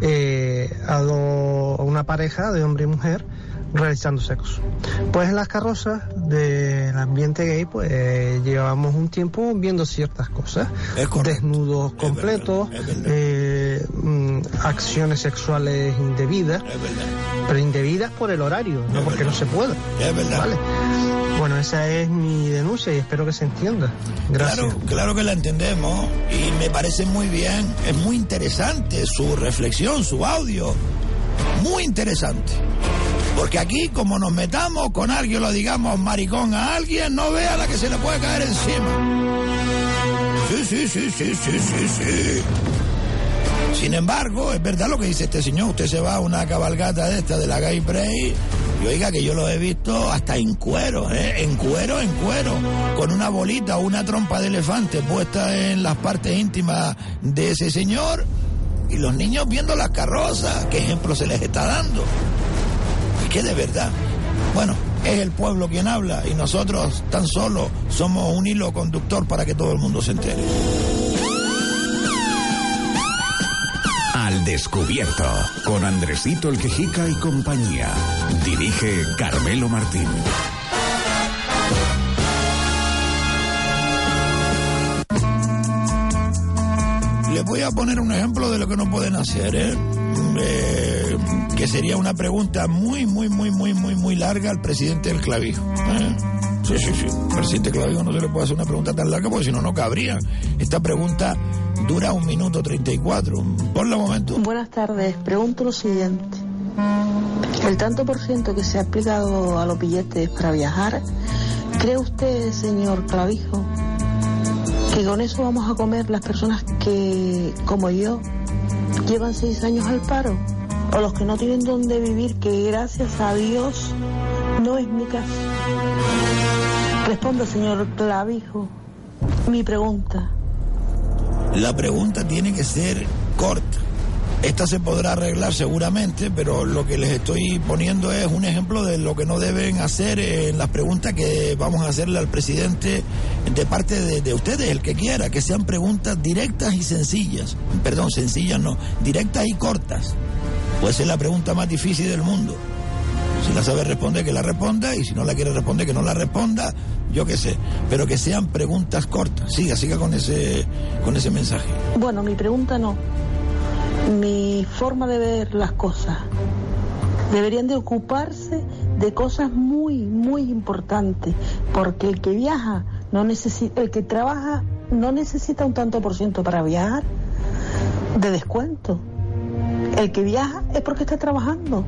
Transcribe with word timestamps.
eh, 0.01 0.69
a, 0.87 1.01
una 1.01 2.03
pareja 2.05 2.51
de 2.51 2.63
hombre 2.63 2.83
y 2.83 2.87
mujer 2.87 3.25
realizando 3.75 4.21
sexo. 4.21 4.61
Pues 5.11 5.29
en 5.29 5.35
las 5.35 5.47
carrozas 5.47 6.03
del 6.15 6.97
ambiente 6.97 7.45
gay, 7.45 7.65
pues 7.65 7.89
eh, 7.91 8.41
llevamos 8.43 8.95
un 8.95 9.09
tiempo 9.09 9.53
viendo 9.55 9.85
ciertas 9.85 10.29
cosas. 10.29 10.67
Desnudos 11.23 11.93
completos, 11.93 12.69
eh, 13.05 13.85
mm, 13.93 14.39
acciones 14.63 15.19
sexuales 15.19 15.95
indebidas, 15.99 16.63
pero 17.47 17.59
indebidas 17.59 18.11
por 18.11 18.31
el 18.31 18.41
horario, 18.41 18.83
no 18.93 19.01
porque 19.01 19.23
no 19.23 19.33
se 19.33 19.45
pueda. 19.45 19.75
Es 19.99 20.15
verdad. 20.15 20.39
¿Vale? 20.39 20.55
Bueno, 21.37 21.57
esa 21.57 21.87
es 21.89 22.09
mi 22.09 22.47
denuncia 22.47 22.93
y 22.93 22.97
espero 22.97 23.25
que 23.25 23.33
se 23.33 23.43
entienda. 23.43 23.91
Gracias. 24.29 24.59
Claro, 24.59 24.79
claro 24.87 25.15
que 25.15 25.23
la 25.23 25.33
entendemos 25.33 26.07
y 26.31 26.51
me 26.59 26.69
parece 26.69 27.05
muy 27.05 27.27
bien, 27.27 27.65
es 27.85 27.95
muy 27.97 28.15
interesante 28.15 29.05
su 29.05 29.35
reflexión, 29.35 30.03
su 30.05 30.25
audio, 30.25 30.73
muy 31.61 31.83
interesante. 31.83 32.53
Porque 33.35 33.59
aquí, 33.59 33.89
como 33.89 34.17
nos 34.17 34.31
metamos 34.31 34.91
con 34.91 35.11
alguien, 35.11 35.41
lo 35.41 35.51
digamos 35.51 35.99
maricón 35.99 36.53
a 36.53 36.75
alguien, 36.75 37.15
no 37.15 37.31
vea 37.31 37.57
la 37.57 37.67
que 37.67 37.77
se 37.77 37.89
le 37.89 37.97
puede 37.97 38.19
caer 38.19 38.43
encima. 38.43 39.35
Sí, 40.49 40.65
sí, 40.65 40.87
sí, 40.87 41.11
sí, 41.11 41.35
sí, 41.35 41.59
sí, 41.59 41.87
sí. 41.87 42.41
Sin 43.79 43.93
embargo, 43.93 44.53
es 44.53 44.63
verdad 44.63 44.87
lo 44.87 44.97
que 44.97 45.07
dice 45.07 45.25
este 45.25 45.41
señor. 45.41 45.71
Usted 45.71 45.87
se 45.87 45.99
va 45.99 46.15
a 46.15 46.19
una 46.21 46.45
cabalgata 46.45 47.09
de 47.09 47.19
esta 47.19 47.37
de 47.37 47.45
la 47.45 47.59
Gay 47.59 47.81
Prey 47.81 48.33
y 48.83 48.87
oiga 48.87 49.11
que 49.11 49.23
yo 49.23 49.33
lo 49.33 49.49
he 49.49 49.57
visto 49.57 50.11
hasta 50.11 50.37
en 50.37 50.55
cuero, 50.55 51.11
¿eh? 51.11 51.43
en 51.43 51.55
cuero, 51.55 51.99
en 51.99 52.09
cuero, 52.15 52.53
con 52.95 53.11
una 53.11 53.29
bolita 53.29 53.77
o 53.77 53.81
una 53.81 54.05
trompa 54.05 54.39
de 54.39 54.47
elefante 54.47 55.01
puesta 55.01 55.55
en 55.71 55.83
las 55.83 55.97
partes 55.97 56.37
íntimas 56.37 56.95
de 57.21 57.51
ese 57.51 57.69
señor 57.69 58.25
y 58.89 58.97
los 58.97 59.13
niños 59.15 59.47
viendo 59.47 59.75
las 59.75 59.89
carrozas. 59.89 60.65
¿Qué 60.65 60.79
ejemplo 60.79 61.15
se 61.15 61.27
les 61.27 61.41
está 61.41 61.65
dando? 61.65 62.03
Y 63.25 63.29
que 63.29 63.43
de 63.43 63.53
verdad. 63.53 63.91
Bueno, 64.53 64.75
es 65.03 65.19
el 65.19 65.31
pueblo 65.31 65.67
quien 65.67 65.87
habla 65.87 66.23
y 66.29 66.33
nosotros 66.33 67.03
tan 67.09 67.27
solo 67.27 67.69
somos 67.89 68.33
un 68.33 68.47
hilo 68.47 68.71
conductor 68.73 69.27
para 69.27 69.45
que 69.45 69.55
todo 69.55 69.71
el 69.71 69.79
mundo 69.79 70.01
se 70.01 70.11
entere. 70.11 70.43
Al 74.13 74.43
Descubierto. 74.43 75.25
Con 75.65 75.85
Andresito 75.85 76.49
el 76.49 76.57
Quejica 76.57 77.07
y 77.07 77.13
compañía. 77.15 77.93
Dirige 78.43 79.03
Carmelo 79.17 79.69
Martín. 79.69 80.07
Les 87.35 87.43
voy 87.43 87.59
a 87.63 87.69
poner 87.69 87.99
un 87.99 88.13
ejemplo 88.13 88.49
de 88.49 88.57
lo 88.57 88.65
que 88.65 88.77
no 88.77 88.89
pueden 88.89 89.13
hacer, 89.17 89.53
¿eh? 89.57 89.73
Eh, 90.39 91.17
que 91.57 91.67
sería 91.67 91.97
una 91.97 92.13
pregunta 92.13 92.65
muy, 92.67 93.05
muy, 93.05 93.27
muy, 93.27 93.51
muy, 93.51 93.73
muy, 93.73 93.93
muy 93.93 94.15
larga 94.15 94.51
al 94.51 94.61
presidente 94.61 95.09
del 95.09 95.19
clavijo. 95.19 95.61
¿eh? 95.75 96.15
Sí, 96.63 96.77
sí, 96.77 96.93
sí. 96.93 97.07
Al 97.31 97.35
presidente 97.35 97.71
clavijo 97.71 98.05
no 98.05 98.13
se 98.13 98.21
le 98.21 98.29
puede 98.29 98.45
hacer 98.45 98.55
una 98.55 98.63
pregunta 98.63 98.93
tan 98.93 99.11
larga 99.11 99.29
porque 99.29 99.43
si 99.43 99.51
no, 99.51 99.61
no 99.61 99.73
cabría. 99.73 100.17
Esta 100.57 100.79
pregunta 100.79 101.35
dura 101.89 102.13
un 102.13 102.25
minuto 102.25 102.63
34. 102.63 103.43
Por 103.73 103.85
el 103.85 103.97
momento. 103.97 104.37
Buenas 104.37 104.69
tardes. 104.69 105.17
Pregunto 105.17 105.65
lo 105.65 105.73
siguiente. 105.73 106.37
El 107.67 107.75
tanto 107.75 108.05
por 108.05 108.17
ciento 108.17 108.55
que 108.55 108.63
se 108.63 108.77
ha 108.77 108.83
aplicado 108.83 109.59
a 109.59 109.65
los 109.65 109.77
billetes 109.77 110.29
para 110.29 110.53
viajar, 110.53 111.01
¿cree 111.81 111.97
usted, 111.97 112.53
señor 112.53 113.05
Clavijo, 113.07 113.65
que 114.95 115.03
con 115.03 115.19
eso 115.19 115.43
vamos 115.43 115.69
a 115.69 115.75
comer 115.75 116.09
las 116.09 116.21
personas 116.21 116.63
que, 116.79 117.53
como 117.65 117.89
yo, 117.89 118.21
llevan 119.05 119.33
seis 119.33 119.61
años 119.65 119.85
al 119.87 119.99
paro? 119.99 120.37
O 120.95 121.01
los 121.01 121.11
que 121.11 121.25
no 121.25 121.35
tienen 121.35 121.59
dónde 121.59 121.99
vivir, 121.99 122.35
que 122.35 122.63
gracias 122.63 123.19
a 123.19 123.33
Dios 123.33 123.93
no 124.63 124.77
es 124.77 124.87
mi 124.87 125.03
caso. 125.03 125.33
Responda, 127.07 127.45
señor 127.45 127.85
Clavijo, 127.97 128.69
mi 129.49 129.63
pregunta. 129.63 130.31
La 131.55 131.75
pregunta 131.75 132.25
tiene 132.25 132.53
que 132.53 132.63
ser 132.63 133.05
corta. 133.35 133.84
Esta 134.45 134.67
se 134.67 134.79
podrá 134.79 135.13
arreglar 135.13 135.55
seguramente, 135.55 136.29
pero 136.29 136.65
lo 136.65 136.85
que 136.85 136.99
les 136.99 137.09
estoy 137.09 137.57
poniendo 137.67 138.11
es 138.11 138.27
un 138.27 138.45
ejemplo 138.45 138.83
de 138.83 138.99
lo 138.99 139.15
que 139.15 139.25
no 139.25 139.39
deben 139.39 139.79
hacer 139.79 140.19
en 140.19 140.59
las 140.59 140.69
preguntas 140.69 141.13
que 141.13 141.55
vamos 141.57 141.81
a 141.81 141.89
hacerle 141.89 142.19
al 142.19 142.27
presidente 142.27 143.03
de 143.55 143.65
parte 143.65 143.99
de, 143.99 144.21
de 144.21 144.33
ustedes, 144.35 144.69
el 144.69 144.81
que 144.83 144.93
quiera, 144.93 145.31
que 145.31 145.41
sean 145.41 145.65
preguntas 145.65 146.21
directas 146.21 146.75
y 146.75 146.83
sencillas. 146.83 147.57
Perdón, 147.83 148.11
sencillas 148.11 148.59
no, 148.59 148.77
directas 149.03 149.47
y 149.47 149.53
cortas. 149.55 150.13
Puede 150.79 150.93
ser 150.93 151.07
la 151.07 151.17
pregunta 151.17 151.55
más 151.55 151.67
difícil 151.67 152.07
del 152.07 152.21
mundo. 152.21 152.55
Si 153.47 153.51
la 153.51 153.63
sabe 153.63 153.83
responder, 153.83 154.23
que 154.23 154.31
la 154.31 154.43
responda, 154.43 154.95
y 154.95 155.03
si 155.03 155.15
no 155.15 155.23
la 155.23 155.33
quiere 155.33 155.53
responder, 155.53 155.87
que 155.87 155.93
no 155.93 156.03
la 156.03 156.13
responda, 156.13 156.71
yo 157.11 157.25
qué 157.25 157.35
sé. 157.35 157.57
Pero 157.89 158.05
que 158.05 158.19
sean 158.19 158.45
preguntas 158.45 159.07
cortas. 159.07 159.51
Siga, 159.51 159.75
siga 159.75 159.97
con 159.97 160.13
ese, 160.13 160.67
con 161.03 161.17
ese 161.17 161.31
mensaje. 161.31 161.65
Bueno, 161.97 162.21
mi 162.21 162.35
pregunta 162.35 162.77
no. 162.77 162.95
Mi 164.09 164.65
forma 164.69 165.07
de 165.07 165.17
ver 165.17 165.55
las 165.55 165.71
cosas. 165.71 166.17
Deberían 167.31 167.67
de 167.67 167.75
ocuparse 167.75 168.63
de 168.99 169.13
cosas 169.13 169.51
muy, 169.51 170.05
muy 170.05 170.43
importantes. 170.43 171.33
Porque 171.73 172.07
el 172.07 172.21
que 172.21 172.31
viaja, 172.31 172.85
no 173.11 173.23
necesita, 173.23 173.81
el 173.81 173.89
que 173.89 174.03
trabaja, 174.03 174.63
no 174.91 175.11
necesita 175.11 175.65
un 175.65 175.73
tanto 175.73 176.01
por 176.01 176.15
ciento 176.15 176.43
para 176.43 176.61
viajar 176.61 177.03
de 178.19 178.31
descuento. 178.31 178.99
El 179.97 180.11
que 180.11 180.23
viaja 180.23 180.63
es 180.73 180.81
porque 180.81 181.03
está 181.03 181.17
trabajando. 181.17 181.83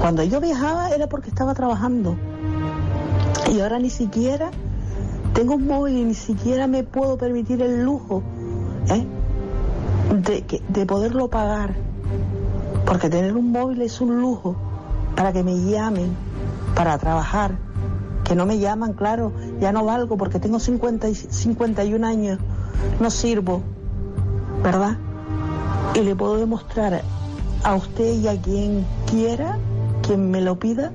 Cuando 0.00 0.22
yo 0.22 0.40
viajaba 0.40 0.90
era 0.90 1.08
porque 1.08 1.28
estaba 1.28 1.54
trabajando. 1.54 2.16
Y 3.52 3.60
ahora 3.60 3.78
ni 3.78 3.90
siquiera 3.90 4.50
tengo 5.34 5.54
un 5.54 5.66
móvil 5.66 5.96
y 5.96 6.04
ni 6.04 6.14
siquiera 6.14 6.66
me 6.66 6.82
puedo 6.82 7.16
permitir 7.16 7.62
el 7.62 7.84
lujo 7.84 8.22
¿eh? 8.88 9.06
De, 10.10 10.62
de 10.68 10.86
poderlo 10.86 11.28
pagar. 11.28 11.74
Porque 12.86 13.08
tener 13.08 13.36
un 13.36 13.52
móvil 13.52 13.82
es 13.82 14.00
un 14.00 14.20
lujo 14.20 14.56
para 15.16 15.32
que 15.32 15.42
me 15.42 15.54
llamen, 15.54 16.16
para 16.74 16.98
trabajar. 16.98 17.52
Que 18.24 18.34
no 18.34 18.46
me 18.46 18.58
llaman, 18.58 18.92
claro, 18.92 19.32
ya 19.60 19.72
no 19.72 19.84
valgo 19.84 20.16
porque 20.16 20.38
tengo 20.38 20.60
50 20.60 21.08
y 21.08 21.14
51 21.14 22.06
años, 22.06 22.38
no 23.00 23.10
sirvo, 23.10 23.62
¿verdad? 24.62 24.96
Y 25.94 26.00
le 26.00 26.14
puedo 26.14 26.36
demostrar 26.36 27.02
a 27.64 27.74
usted 27.74 28.14
y 28.14 28.28
a 28.28 28.40
quien 28.40 28.86
quiera, 29.10 29.58
quien 30.02 30.30
me 30.30 30.40
lo 30.40 30.58
pida, 30.58 30.92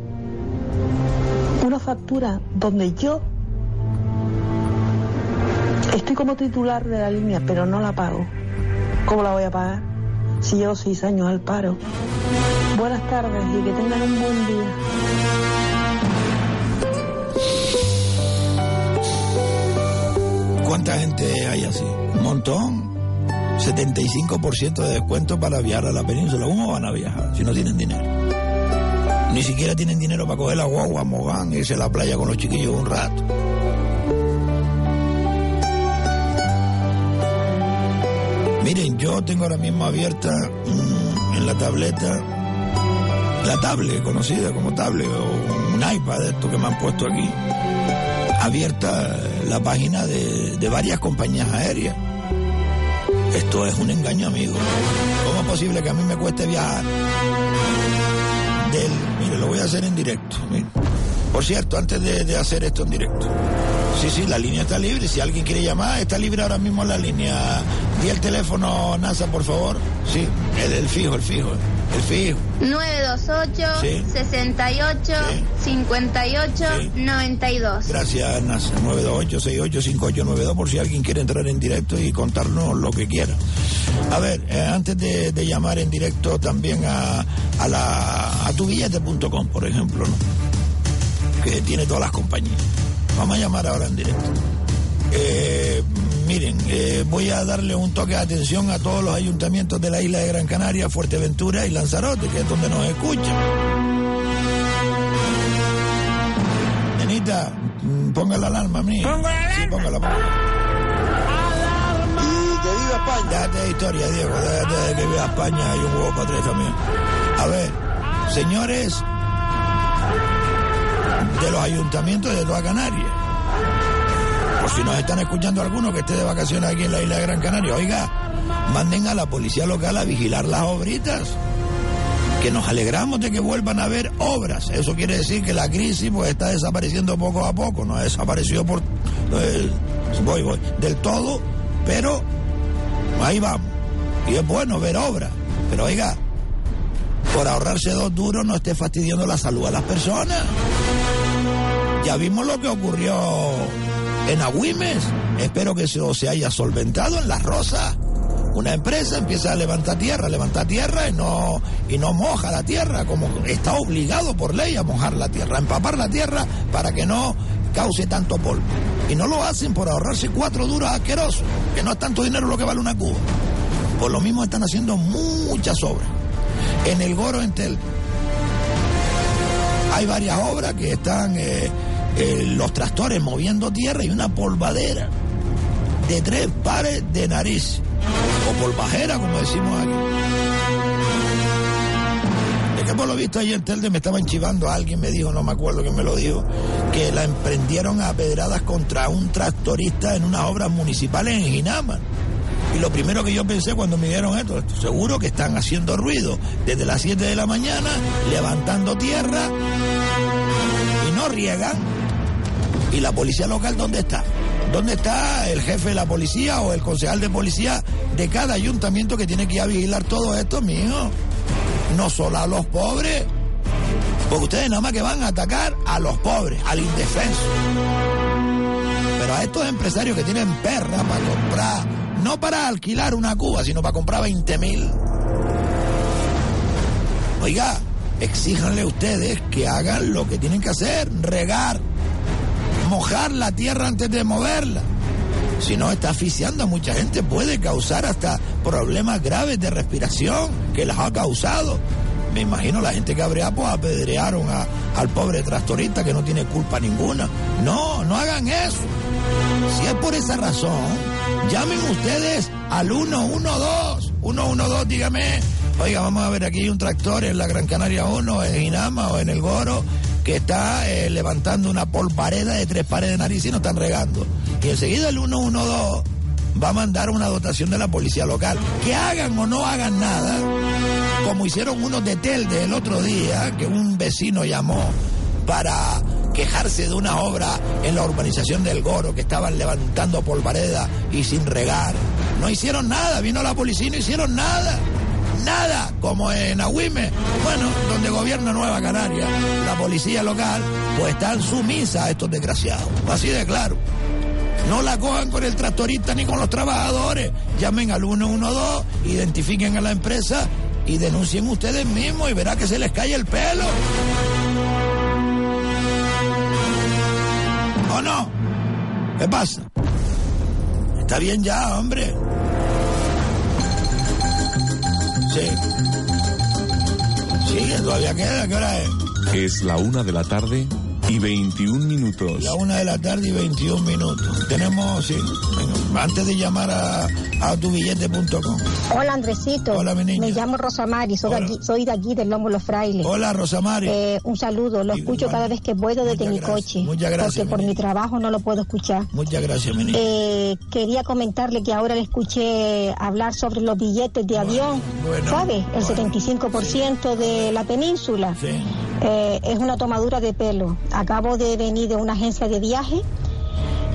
una 1.66 1.80
factura 1.80 2.40
donde 2.56 2.94
yo 2.94 3.22
estoy 5.94 6.16
como 6.16 6.36
titular 6.36 6.86
de 6.86 7.00
la 7.00 7.12
línea, 7.12 7.42
pero 7.46 7.66
no 7.66 7.82
la 7.82 7.92
pago. 7.92 8.26
¿Cómo 9.06 9.22
la 9.22 9.34
voy 9.34 9.44
a 9.44 9.52
pagar? 9.52 9.82
Si 10.41 10.56
llevo 10.56 10.76
seis 10.76 11.03
años 11.03 11.27
al 11.27 11.40
paro. 11.40 11.77
Buenas 12.77 13.07
tardes 13.10 13.44
y 13.53 13.64
que 13.64 13.72
tengan 13.72 14.02
un 14.02 14.19
buen 14.19 14.48
día. 14.48 14.65
¿Cuánta 20.68 20.99
gente 20.99 21.48
hay 21.48 21.64
así? 21.64 21.86
Un 22.15 22.23
montón. 22.23 22.95
75% 23.60 24.73
de 24.84 24.94
descuento 24.94 25.40
para 25.40 25.61
viajar 25.61 25.86
a 25.86 25.91
la 25.91 26.03
península. 26.03 26.48
¿Cómo 26.48 26.72
van 26.72 26.86
a 26.86 26.91
viajar 26.91 27.32
si 27.36 27.44
no 27.44 27.53
tienen 27.53 27.77
dinero? 27.77 28.03
Ni 29.34 29.44
siquiera 29.44 29.76
tienen 29.76 29.99
dinero 29.99 30.26
para 30.26 30.38
coger 30.38 30.57
la 30.57 30.65
guagua, 30.65 31.03
Mogán, 31.03 31.53
irse 31.53 31.76
a 31.76 31.77
la 31.77 31.90
playa 31.90 32.18
con 32.18 32.27
los 32.27 32.38
chiquillos 32.38 32.76
un 32.76 32.86
rato. 32.86 33.23
Miren, 38.66 38.98
yo 38.98 39.24
tengo 39.24 39.44
ahora 39.44 39.58
mismo 39.58 39.86
abierta 39.86 40.32
mm, 40.32 41.38
en 41.38 41.46
la 41.46 41.56
tableta, 41.56 42.20
la 43.46 43.60
tablet, 43.62 44.02
conocida 44.02 44.52
como 44.52 44.74
tablet, 44.74 45.08
o 45.08 45.76
un 45.76 45.84
iPad 45.84 46.30
esto 46.30 46.50
que 46.50 46.58
me 46.58 46.66
han 46.66 46.80
puesto 46.80 47.06
aquí, 47.06 47.30
abierta 48.42 49.22
la 49.48 49.60
página 49.60 50.08
de, 50.08 50.58
de 50.58 50.70
varias 50.70 50.98
compañías 50.98 51.48
aéreas. 51.54 51.96
Esto 53.36 53.68
es 53.68 53.78
un 53.78 53.92
engaño, 53.92 54.28
amigo. 54.30 54.56
¿Cómo 55.28 55.42
es 55.42 55.46
posible 55.46 55.84
que 55.84 55.90
a 55.92 55.94
mí 55.94 56.04
me 56.04 56.18
cueste 56.18 56.48
viajar? 56.48 56.84
Del, 58.72 58.92
mire, 59.20 59.38
lo 59.38 59.46
voy 59.46 59.60
a 59.60 59.66
hacer 59.66 59.84
en 59.84 59.96
directo. 59.96 60.38
Por 61.32 61.46
cierto, 61.46 61.78
antes 61.78 62.02
de 62.02 62.36
hacer 62.36 62.64
esto 62.64 62.82
en 62.82 62.90
directo. 62.90 63.30
Sí, 64.02 64.10
sí, 64.10 64.28
la 64.28 64.38
línea 64.38 64.64
está 64.64 64.78
libre. 64.78 65.08
Si 65.08 65.20
alguien 65.22 65.46
quiere 65.46 65.64
llamar, 65.64 66.00
está 66.00 66.18
libre 66.18 66.42
ahora 66.42 66.58
mismo 66.58 66.84
la 66.84 66.98
línea. 66.98 67.62
Di 68.01 68.09
el 68.09 68.19
teléfono, 68.19 68.97
NASA, 68.97 69.26
por 69.27 69.43
favor. 69.43 69.77
Sí, 70.11 70.27
el, 70.63 70.73
el 70.73 70.88
fijo, 70.89 71.15
el 71.15 71.22
fijo. 71.22 71.49
El 71.95 72.01
fijo. 72.01 72.38
928 72.61 73.81
Sí. 73.81 74.03
68 74.11 75.13
58 75.63 76.65
92. 76.95 77.88
Gracias, 77.88 78.43
NASA. 78.43 78.72
928-685892 78.85 80.55
por 80.55 80.69
si 80.69 80.77
alguien 80.80 81.03
quiere 81.03 81.22
entrar 81.22 81.47
en 81.47 81.59
directo 81.59 81.99
y 81.99 82.11
contarnos 82.11 82.76
lo 82.77 82.91
que 82.91 83.07
quiera. 83.07 83.34
A 84.11 84.19
ver, 84.19 84.41
eh, 84.49 84.61
antes 84.61 84.97
de, 84.97 85.31
de 85.31 85.45
llamar 85.47 85.80
en 85.80 85.89
directo 85.89 86.38
también 86.39 86.84
a, 86.85 87.26
a, 87.59 87.67
la, 87.67 88.45
a 88.47 88.53
tubillete.com, 88.53 89.47
por 89.47 89.65
ejemplo, 89.65 90.05
¿no? 90.05 90.15
que 91.43 91.61
tiene 91.61 91.85
todas 91.85 92.01
las 92.01 92.11
compañías. 92.11 92.59
Vamos 93.17 93.38
a 93.38 93.39
llamar 93.39 93.67
ahora 93.67 93.85
en 93.85 93.95
directo. 93.95 94.26
Eh, 95.11 95.81
miren, 96.26 96.57
eh, 96.68 97.03
voy 97.07 97.30
a 97.30 97.43
darle 97.45 97.76
un 97.76 97.93
toque 97.93 98.14
de 98.14 98.19
atención 98.19 98.69
a 98.69 98.80
todos 98.80 99.03
los 99.03 99.15
ayuntamientos 99.15 99.80
de 99.80 99.89
la 99.89 100.02
isla 100.02 100.19
de 100.19 100.27
Gran 100.27 100.47
Canaria, 100.47 100.89
Fuerteventura 100.89 101.65
y 101.65 101.69
Lanzarote, 101.72 102.27
que 102.27 102.39
es 102.39 102.49
donde 102.49 102.69
nos 102.69 102.85
escuchan. 102.85 103.35
Nenita, 106.99 107.52
mm, 107.81 108.11
ponga 108.11 108.38
la 108.38 108.47
alarma, 108.47 108.81
mí. 108.81 109.02
¿Pongo 109.02 109.22
la 109.22 109.30
alarma? 109.30 109.56
Sí, 109.56 109.68
póngala, 109.69 109.99
póngala. 109.99 110.26
Y 112.22 112.61
que 112.61 112.69
viva 112.69 112.95
España. 112.95 113.30
Déjate 113.30 113.57
de 113.60 113.69
historia, 113.69 114.07
Diego, 114.11 114.35
déjate 114.35 114.76
de 114.76 114.95
que 114.95 115.07
viva 115.07 115.26
España, 115.26 115.72
hay 115.72 115.80
un 115.80 115.93
huevo 115.95 116.10
para 116.15 116.27
tres 116.27 116.43
también. 116.43 116.73
A 117.38 117.47
ver, 117.47 117.72
señores 118.34 119.03
de 121.41 121.52
los 121.52 121.61
ayuntamientos 121.61 122.35
de 122.35 122.45
toda 122.45 122.64
Canarias. 122.64 123.24
Por 124.66 124.74
si 124.74 124.84
nos 124.84 124.98
están 124.98 125.20
escuchando 125.20 125.62
algunos 125.62 125.94
que 125.94 126.00
esté 126.00 126.16
de 126.16 126.24
vacaciones 126.24 126.72
aquí 126.72 126.86
en 126.86 126.92
la 126.92 127.00
isla 127.00 127.18
de 127.18 127.22
Gran 127.22 127.40
Canaria, 127.40 127.76
oiga, 127.76 128.12
manden 128.74 129.06
a 129.06 129.14
la 129.14 129.28
policía 129.28 129.68
local 129.68 129.96
a 129.96 130.04
vigilar 130.04 130.44
las 130.46 130.64
obritas. 130.64 131.22
Que 132.42 132.50
nos 132.50 132.68
alegramos 132.68 133.20
de 133.20 133.30
que 133.30 133.40
vuelvan 133.40 133.80
a 133.80 133.84
haber 133.84 134.12
obras. 134.18 134.72
Eso 134.72 134.96
quiere 134.96 135.18
decir 135.18 135.44
que 135.44 135.54
la 135.54 135.70
crisis 135.70 136.10
pues 136.12 136.32
está 136.32 136.48
desapareciendo 136.48 137.16
poco 137.16 137.46
a 137.46 137.54
poco. 137.54 137.86
No 137.86 137.96
ha 137.96 138.02
desaparecido 138.02 138.66
por 138.66 138.80
eh, 138.80 139.70
voy, 140.24 140.42
voy, 140.42 140.60
del 140.80 140.96
todo, 140.96 141.40
pero 141.86 142.24
ahí 143.22 143.40
vamos. 143.40 143.68
Y 144.28 144.34
es 144.34 144.48
bueno 144.48 144.80
ver 144.80 144.98
obras. 144.98 145.30
Pero 145.70 145.84
oiga, 145.84 146.16
por 147.36 147.48
ahorrarse 147.48 147.92
dos 147.92 148.16
duros 148.16 148.44
no 148.44 148.56
esté 148.56 148.74
fastidiando 148.74 149.28
la 149.28 149.38
salud 149.38 149.68
a 149.68 149.70
las 149.70 149.84
personas. 149.84 150.44
Ya 152.04 152.18
vimos 152.18 152.48
lo 152.48 152.60
que 152.60 152.68
ocurrió 152.68 153.14
en 154.27 154.41
Agüimes. 154.41 155.03
Espero 155.39 155.76
que 155.76 155.84
eso 155.84 156.14
se 156.14 156.30
haya 156.30 156.49
solventado 156.49 157.19
en 157.19 157.27
Las 157.27 157.43
Rosas. 157.43 157.95
Una 158.53 158.73
empresa 158.73 159.18
empieza 159.18 159.52
a 159.52 159.56
levantar 159.56 159.97
tierra, 159.97 160.30
levantar 160.30 160.65
tierra 160.65 161.10
y 161.10 161.14
no, 161.14 161.61
y 161.89 161.97
no 161.97 162.14
moja 162.14 162.52
la 162.52 162.64
tierra, 162.64 163.03
como 163.06 163.27
está 163.45 163.73
obligado 163.73 164.35
por 164.38 164.56
ley 164.56 164.77
a 164.77 164.84
mojar 164.84 165.14
la 165.14 165.27
tierra, 165.27 165.57
a 165.57 165.60
empapar 165.60 165.97
la 165.97 166.07
tierra 166.07 166.45
para 166.72 166.93
que 166.93 167.06
no 167.06 167.35
cause 167.73 168.07
tanto 168.07 168.38
polvo. 168.38 168.64
Y 169.10 169.15
no 169.15 169.27
lo 169.27 169.43
hacen 169.43 169.73
por 169.73 169.89
ahorrarse 169.89 170.30
cuatro 170.30 170.65
duros 170.68 170.89
asquerosos, 170.89 171.43
que 171.76 171.84
no 171.84 171.91
es 171.91 171.99
tanto 171.99 172.23
dinero 172.23 172.47
lo 172.47 172.57
que 172.57 172.64
vale 172.64 172.80
una 172.80 172.97
cuba. 172.97 173.18
Por 173.99 174.11
lo 174.11 174.22
mismo 174.22 174.43
están 174.43 174.64
haciendo 174.64 174.95
muchas 174.95 175.84
obras. 175.84 176.07
En 176.85 177.02
el 177.02 177.14
Goro 177.14 177.41
Entel 177.41 177.77
hay 179.93 180.06
varias 180.06 180.39
obras 180.39 180.73
que 180.73 180.93
están 180.93 181.35
eh, 181.38 181.69
eh, 182.18 182.44
los 182.56 182.74
tractores 182.74 183.22
moviendo 183.22 183.72
tierra 183.72 184.04
y 184.04 184.10
una 184.10 184.34
polvadera 184.34 185.10
de 186.08 186.22
tres 186.22 186.48
pares 186.64 187.04
de 187.12 187.28
nariz, 187.28 187.82
o 188.50 188.64
polvajera, 188.64 189.18
como 189.18 189.38
decimos 189.40 189.82
aquí. 189.82 189.92
Es 192.80 192.84
que 192.84 192.96
por 192.96 193.08
lo 193.08 193.16
visto 193.16 193.40
ahí 193.40 193.54
en 193.54 193.64
Telde 193.64 193.90
me 193.90 193.98
estaban 193.98 194.24
chivando 194.26 194.70
alguien, 194.70 195.00
me 195.00 195.10
dijo, 195.10 195.32
no 195.32 195.44
me 195.44 195.54
acuerdo 195.54 195.82
quién 195.82 195.96
me 195.96 196.04
lo 196.04 196.16
dijo, 196.16 196.44
que 196.94 197.12
la 197.12 197.24
emprendieron 197.24 198.02
a 198.02 198.14
pedradas 198.14 198.62
contra 198.62 199.10
un 199.10 199.30
tractorista 199.30 200.16
en 200.16 200.24
unas 200.24 200.42
obras 200.42 200.70
municipales 200.70 201.36
en 201.36 201.52
Ginama. 201.52 202.00
Y 202.76 202.80
lo 202.80 202.90
primero 202.92 203.24
que 203.24 203.34
yo 203.34 203.46
pensé 203.46 203.74
cuando 203.74 203.98
me 203.98 204.10
dieron 204.10 204.38
esto, 204.38 204.62
seguro 204.80 205.18
que 205.18 205.28
están 205.28 205.58
haciendo 205.58 205.96
ruido 205.98 206.38
desde 206.66 206.86
las 206.86 207.02
7 207.02 207.24
de 207.24 207.36
la 207.36 207.46
mañana, 207.46 207.90
levantando 208.30 208.98
tierra 208.98 209.50
y 211.08 211.12
no 211.16 211.30
riegan. 211.30 211.94
¿Y 212.91 212.99
la 212.99 213.12
policía 213.12 213.48
local 213.48 213.76
dónde 213.78 213.99
está? 213.99 214.24
¿Dónde 214.72 214.94
está 214.94 215.49
el 215.49 215.62
jefe 215.62 215.90
de 215.90 215.95
la 215.95 216.06
policía 216.06 216.62
o 216.62 216.74
el 216.74 216.82
concejal 216.82 217.20
de 217.20 217.30
policía 217.30 217.84
de 218.16 218.28
cada 218.30 218.53
ayuntamiento 218.53 219.18
que 219.18 219.28
tiene 219.28 219.48
que 219.48 219.56
ir 219.56 219.62
a 219.62 219.66
vigilar 219.66 220.03
todo 220.03 220.38
esto, 220.38 220.62
mijo? 220.62 221.10
No 221.98 222.10
solo 222.10 222.38
a 222.38 222.48
los 222.48 222.66
pobres. 222.68 223.26
Porque 224.30 224.44
ustedes 224.44 224.70
nada 224.70 224.82
más 224.82 224.91
que 224.91 225.02
van 225.02 225.24
a 225.24 225.28
atacar 225.28 225.76
a 225.86 225.99
los 225.99 226.18
pobres, 226.18 226.60
al 226.66 226.80
indefenso. 226.80 227.41
Pero 229.20 229.34
a 229.34 229.44
estos 229.44 229.66
empresarios 229.68 230.18
que 230.18 230.24
tienen 230.24 230.52
perra 230.56 231.03
para 231.03 231.26
comprar, 231.26 231.88
no 232.24 232.40
para 232.40 232.68
alquilar 232.68 233.14
una 233.16 233.36
cuba, 233.36 233.64
sino 233.64 233.82
para 233.82 233.94
comprar 233.94 234.22
20 234.24 234.57
mil. 234.57 234.91
Oiga, 237.41 237.80
exíjanle 238.20 238.86
ustedes 238.86 239.40
que 239.52 239.68
hagan 239.68 240.12
lo 240.14 240.28
que 240.28 240.38
tienen 240.38 240.62
que 240.62 240.70
hacer, 240.70 241.10
regar, 241.22 241.80
mojar 242.95 243.31
la 243.34 243.51
tierra 243.51 243.88
antes 243.88 244.09
de 244.09 244.23
moverla. 244.23 244.81
Si 245.59 245.76
no, 245.76 245.91
está 245.91 246.11
asfixiando 246.11 246.63
a 246.63 246.65
mucha 246.65 246.93
gente, 246.93 247.23
puede 247.23 247.59
causar 247.59 248.05
hasta 248.05 248.39
problemas 248.63 249.22
graves 249.22 249.59
de 249.59 249.69
respiración 249.69 250.49
que 250.73 250.85
las 250.85 250.97
ha 250.99 251.11
causado. 251.11 251.77
Me 252.34 252.41
imagino 252.41 252.80
la 252.80 252.93
gente 252.93 253.13
que 253.13 253.22
habría 253.22 253.51
pues 253.51 253.67
apedrearon 253.67 254.47
al 254.95 255.09
pobre 255.09 255.43
tractorista 255.43 256.05
que 256.05 256.13
no 256.13 256.23
tiene 256.23 256.45
culpa 256.45 256.80
ninguna. 256.80 257.27
No, 257.65 258.05
no 258.05 258.15
hagan 258.15 258.47
eso. 258.47 258.77
Si 259.77 259.88
es 259.88 259.93
por 259.95 260.15
esa 260.15 260.38
razón, 260.38 260.80
llamen 261.51 261.80
ustedes 261.91 262.49
al 262.69 262.88
112. 262.88 264.13
112, 264.22 264.85
dígame. 264.85 265.41
Oiga, 265.81 265.99
vamos 265.99 266.23
a 266.23 266.30
ver, 266.30 266.45
aquí 266.45 266.69
un 266.69 266.77
tractor 266.77 267.26
en 267.26 267.38
la 267.38 267.47
Gran 267.47 267.67
Canaria 267.67 268.05
1, 268.05 268.43
en 268.45 268.63
Inama 268.63 269.09
o 269.09 269.19
en 269.19 269.27
el 269.27 269.41
Goro, 269.41 269.84
que 270.26 270.38
está 270.38 270.89
eh, 270.89 271.10
levantando 271.11 271.69
una 271.69 271.85
polvareda 271.85 272.56
de 272.56 272.65
tres 272.65 272.84
pares 272.84 273.11
de 273.11 273.18
nariz 273.18 273.45
y 273.45 273.52
no 273.52 273.57
están 273.57 273.76
regando. 273.76 274.26
Y 274.64 274.69
enseguida 274.69 275.10
el 275.10 275.18
112 275.18 276.03
va 276.61 276.69
a 276.69 276.73
mandar 276.73 277.11
una 277.11 277.27
dotación 277.27 277.69
de 277.69 277.77
la 277.77 277.88
policía 277.88 278.26
local. 278.26 278.57
Que 278.84 278.95
hagan 278.95 279.38
o 279.38 279.45
no 279.45 279.64
hagan 279.64 279.99
nada, 279.99 280.35
como 281.26 281.45
hicieron 281.45 281.81
unos 281.81 282.03
de 282.03 282.15
Telde 282.15 282.64
el 282.64 282.73
otro 282.73 283.03
día, 283.03 283.56
que 283.56 283.68
un 283.68 283.99
vecino 283.99 284.43
llamó 284.43 284.84
para 285.45 286.02
quejarse 286.34 286.88
de 286.88 286.95
una 286.95 287.19
obra 287.19 287.47
en 287.84 287.93
la 287.93 288.03
urbanización 288.03 288.64
del 288.64 288.81
Goro, 288.81 289.14
que 289.14 289.22
estaban 289.22 289.60
levantando 289.60 290.23
polvareda 290.23 290.89
y 291.11 291.23
sin 291.23 291.45
regar. 291.45 291.93
No 292.41 292.49
hicieron 292.49 292.89
nada, 292.89 293.22
vino 293.22 293.43
la 293.43 293.53
policía 293.53 293.88
y 293.88 293.91
no 293.91 293.97
hicieron 293.97 294.35
nada. 294.35 294.80
Nada, 295.44 295.91
como 296.02 296.32
en 296.32 296.62
Agüime, 296.62 297.12
bueno, 297.44 297.70
donde 297.90 298.10
gobierna 298.10 298.53
Nueva 298.53 298.82
Canaria, 298.82 299.28
la 299.66 299.76
policía 299.78 300.24
local, 300.24 300.62
pues 300.98 301.14
están 301.14 301.41
sumisa 301.41 302.06
a 302.06 302.10
estos 302.12 302.30
desgraciados, 302.30 302.88
así 303.10 303.28
de 303.30 303.45
claro. 303.45 303.78
No 304.70 304.82
la 304.82 304.98
cojan 304.98 305.30
con 305.30 305.44
el 305.44 305.56
tractorista 305.56 306.16
ni 306.16 306.26
con 306.26 306.40
los 306.40 306.49
trabajadores. 306.49 307.32
Llamen 307.60 307.91
al 307.91 308.02
112, 308.02 308.84
identifiquen 309.06 309.78
a 309.78 309.82
la 309.82 309.91
empresa 309.91 310.48
y 310.88 310.98
denuncien 310.98 311.48
ustedes 311.48 311.86
mismos 311.86 312.32
y 312.32 312.34
verá 312.34 312.56
que 312.56 312.68
se 312.68 312.80
les 312.80 312.91
cae 312.91 313.14
el 313.14 313.26
pelo. 313.26 313.66
¿O 317.95 318.02
no? 318.02 318.30
¿Qué 319.20 319.28
pasa? 319.28 319.62
Está 320.99 321.20
bien 321.20 321.44
ya, 321.44 321.78
hombre. 321.78 322.14
Sí. 325.36 325.49
Sí, 327.49 327.74
todavía 327.84 328.16
queda. 328.16 328.48
¿Qué 328.48 328.56
hora 328.56 328.82
es? 328.82 328.90
Es 329.34 329.64
la 329.64 329.76
una 329.76 330.02
de 330.02 330.14
la 330.14 330.24
tarde 330.24 330.66
y 331.10 331.19
21 331.19 331.86
minutos. 331.86 332.44
La 332.44 332.53
una 332.56 332.77
de 332.77 332.86
la 332.86 332.98
tarde 332.98 333.30
y 333.30 333.32
21 333.32 333.82
minutos. 333.84 334.48
Tenemos, 334.48 335.06
sí, 335.06 335.15
antes 335.95 336.26
de 336.26 336.36
llamar 336.36 336.69
a, 336.72 337.07
a 337.41 337.57
tubillete.com. 337.57 338.57
Hola 338.95 339.14
Andresito. 339.14 339.73
Hola, 339.73 339.94
mi 339.95 340.06
niña. 340.06 340.19
Me 340.19 340.32
llamo 340.32 340.57
Rosamari, 340.57 341.18
soy, 341.18 341.32
de 341.32 341.36
aquí, 341.38 341.57
soy 341.61 341.86
de 341.86 341.91
aquí 341.91 342.15
del 342.15 342.30
Lomo 342.30 342.49
Los 342.49 342.64
Frailes. 342.64 343.06
Hola, 343.06 343.34
Rosamari. 343.34 343.88
Eh, 343.90 344.19
un 344.23 344.38
saludo, 344.38 344.84
lo 344.84 344.94
escucho 344.94 345.27
cada 345.27 345.48
vez 345.48 345.61
que 345.61 345.76
puedo 345.76 346.03
desde 346.06 346.27
mi 346.30 346.40
coche. 346.40 346.80
Muchas 346.84 347.11
gracias, 347.11 347.48
Porque 347.48 347.64
por 347.64 347.64
mi 347.64 347.76
trabajo 347.76 348.19
no 348.19 348.32
lo 348.32 348.40
puedo 348.40 348.61
escuchar. 348.61 349.06
Muchas 349.11 349.41
gracias, 349.41 349.76
mi 349.76 349.86
niña. 349.86 349.98
Eh, 350.02 350.57
quería 350.72 351.03
comentarle 351.03 351.64
que 351.64 351.73
ahora 351.73 351.95
le 351.95 352.02
escuché 352.02 352.94
hablar 352.98 353.34
sobre 353.34 353.61
los 353.61 353.77
billetes 353.77 354.26
de 354.26 354.38
avión, 354.38 354.82
bueno, 355.06 355.30
¿sabe? 355.30 355.65
El 355.76 355.84
75% 355.84 357.15
de 357.15 357.52
la 357.52 357.64
península. 357.64 358.36
Eh, 359.01 359.39
es 359.43 359.59
una 359.59 359.77
tomadura 359.77 360.19
de 360.19 360.34
pelo. 360.34 360.77
Acabo 360.91 361.38
de 361.38 361.57
venir 361.57 361.89
de 361.89 361.95
una 361.95 362.13
agencia 362.13 362.47
de 362.47 362.59
viaje 362.59 363.01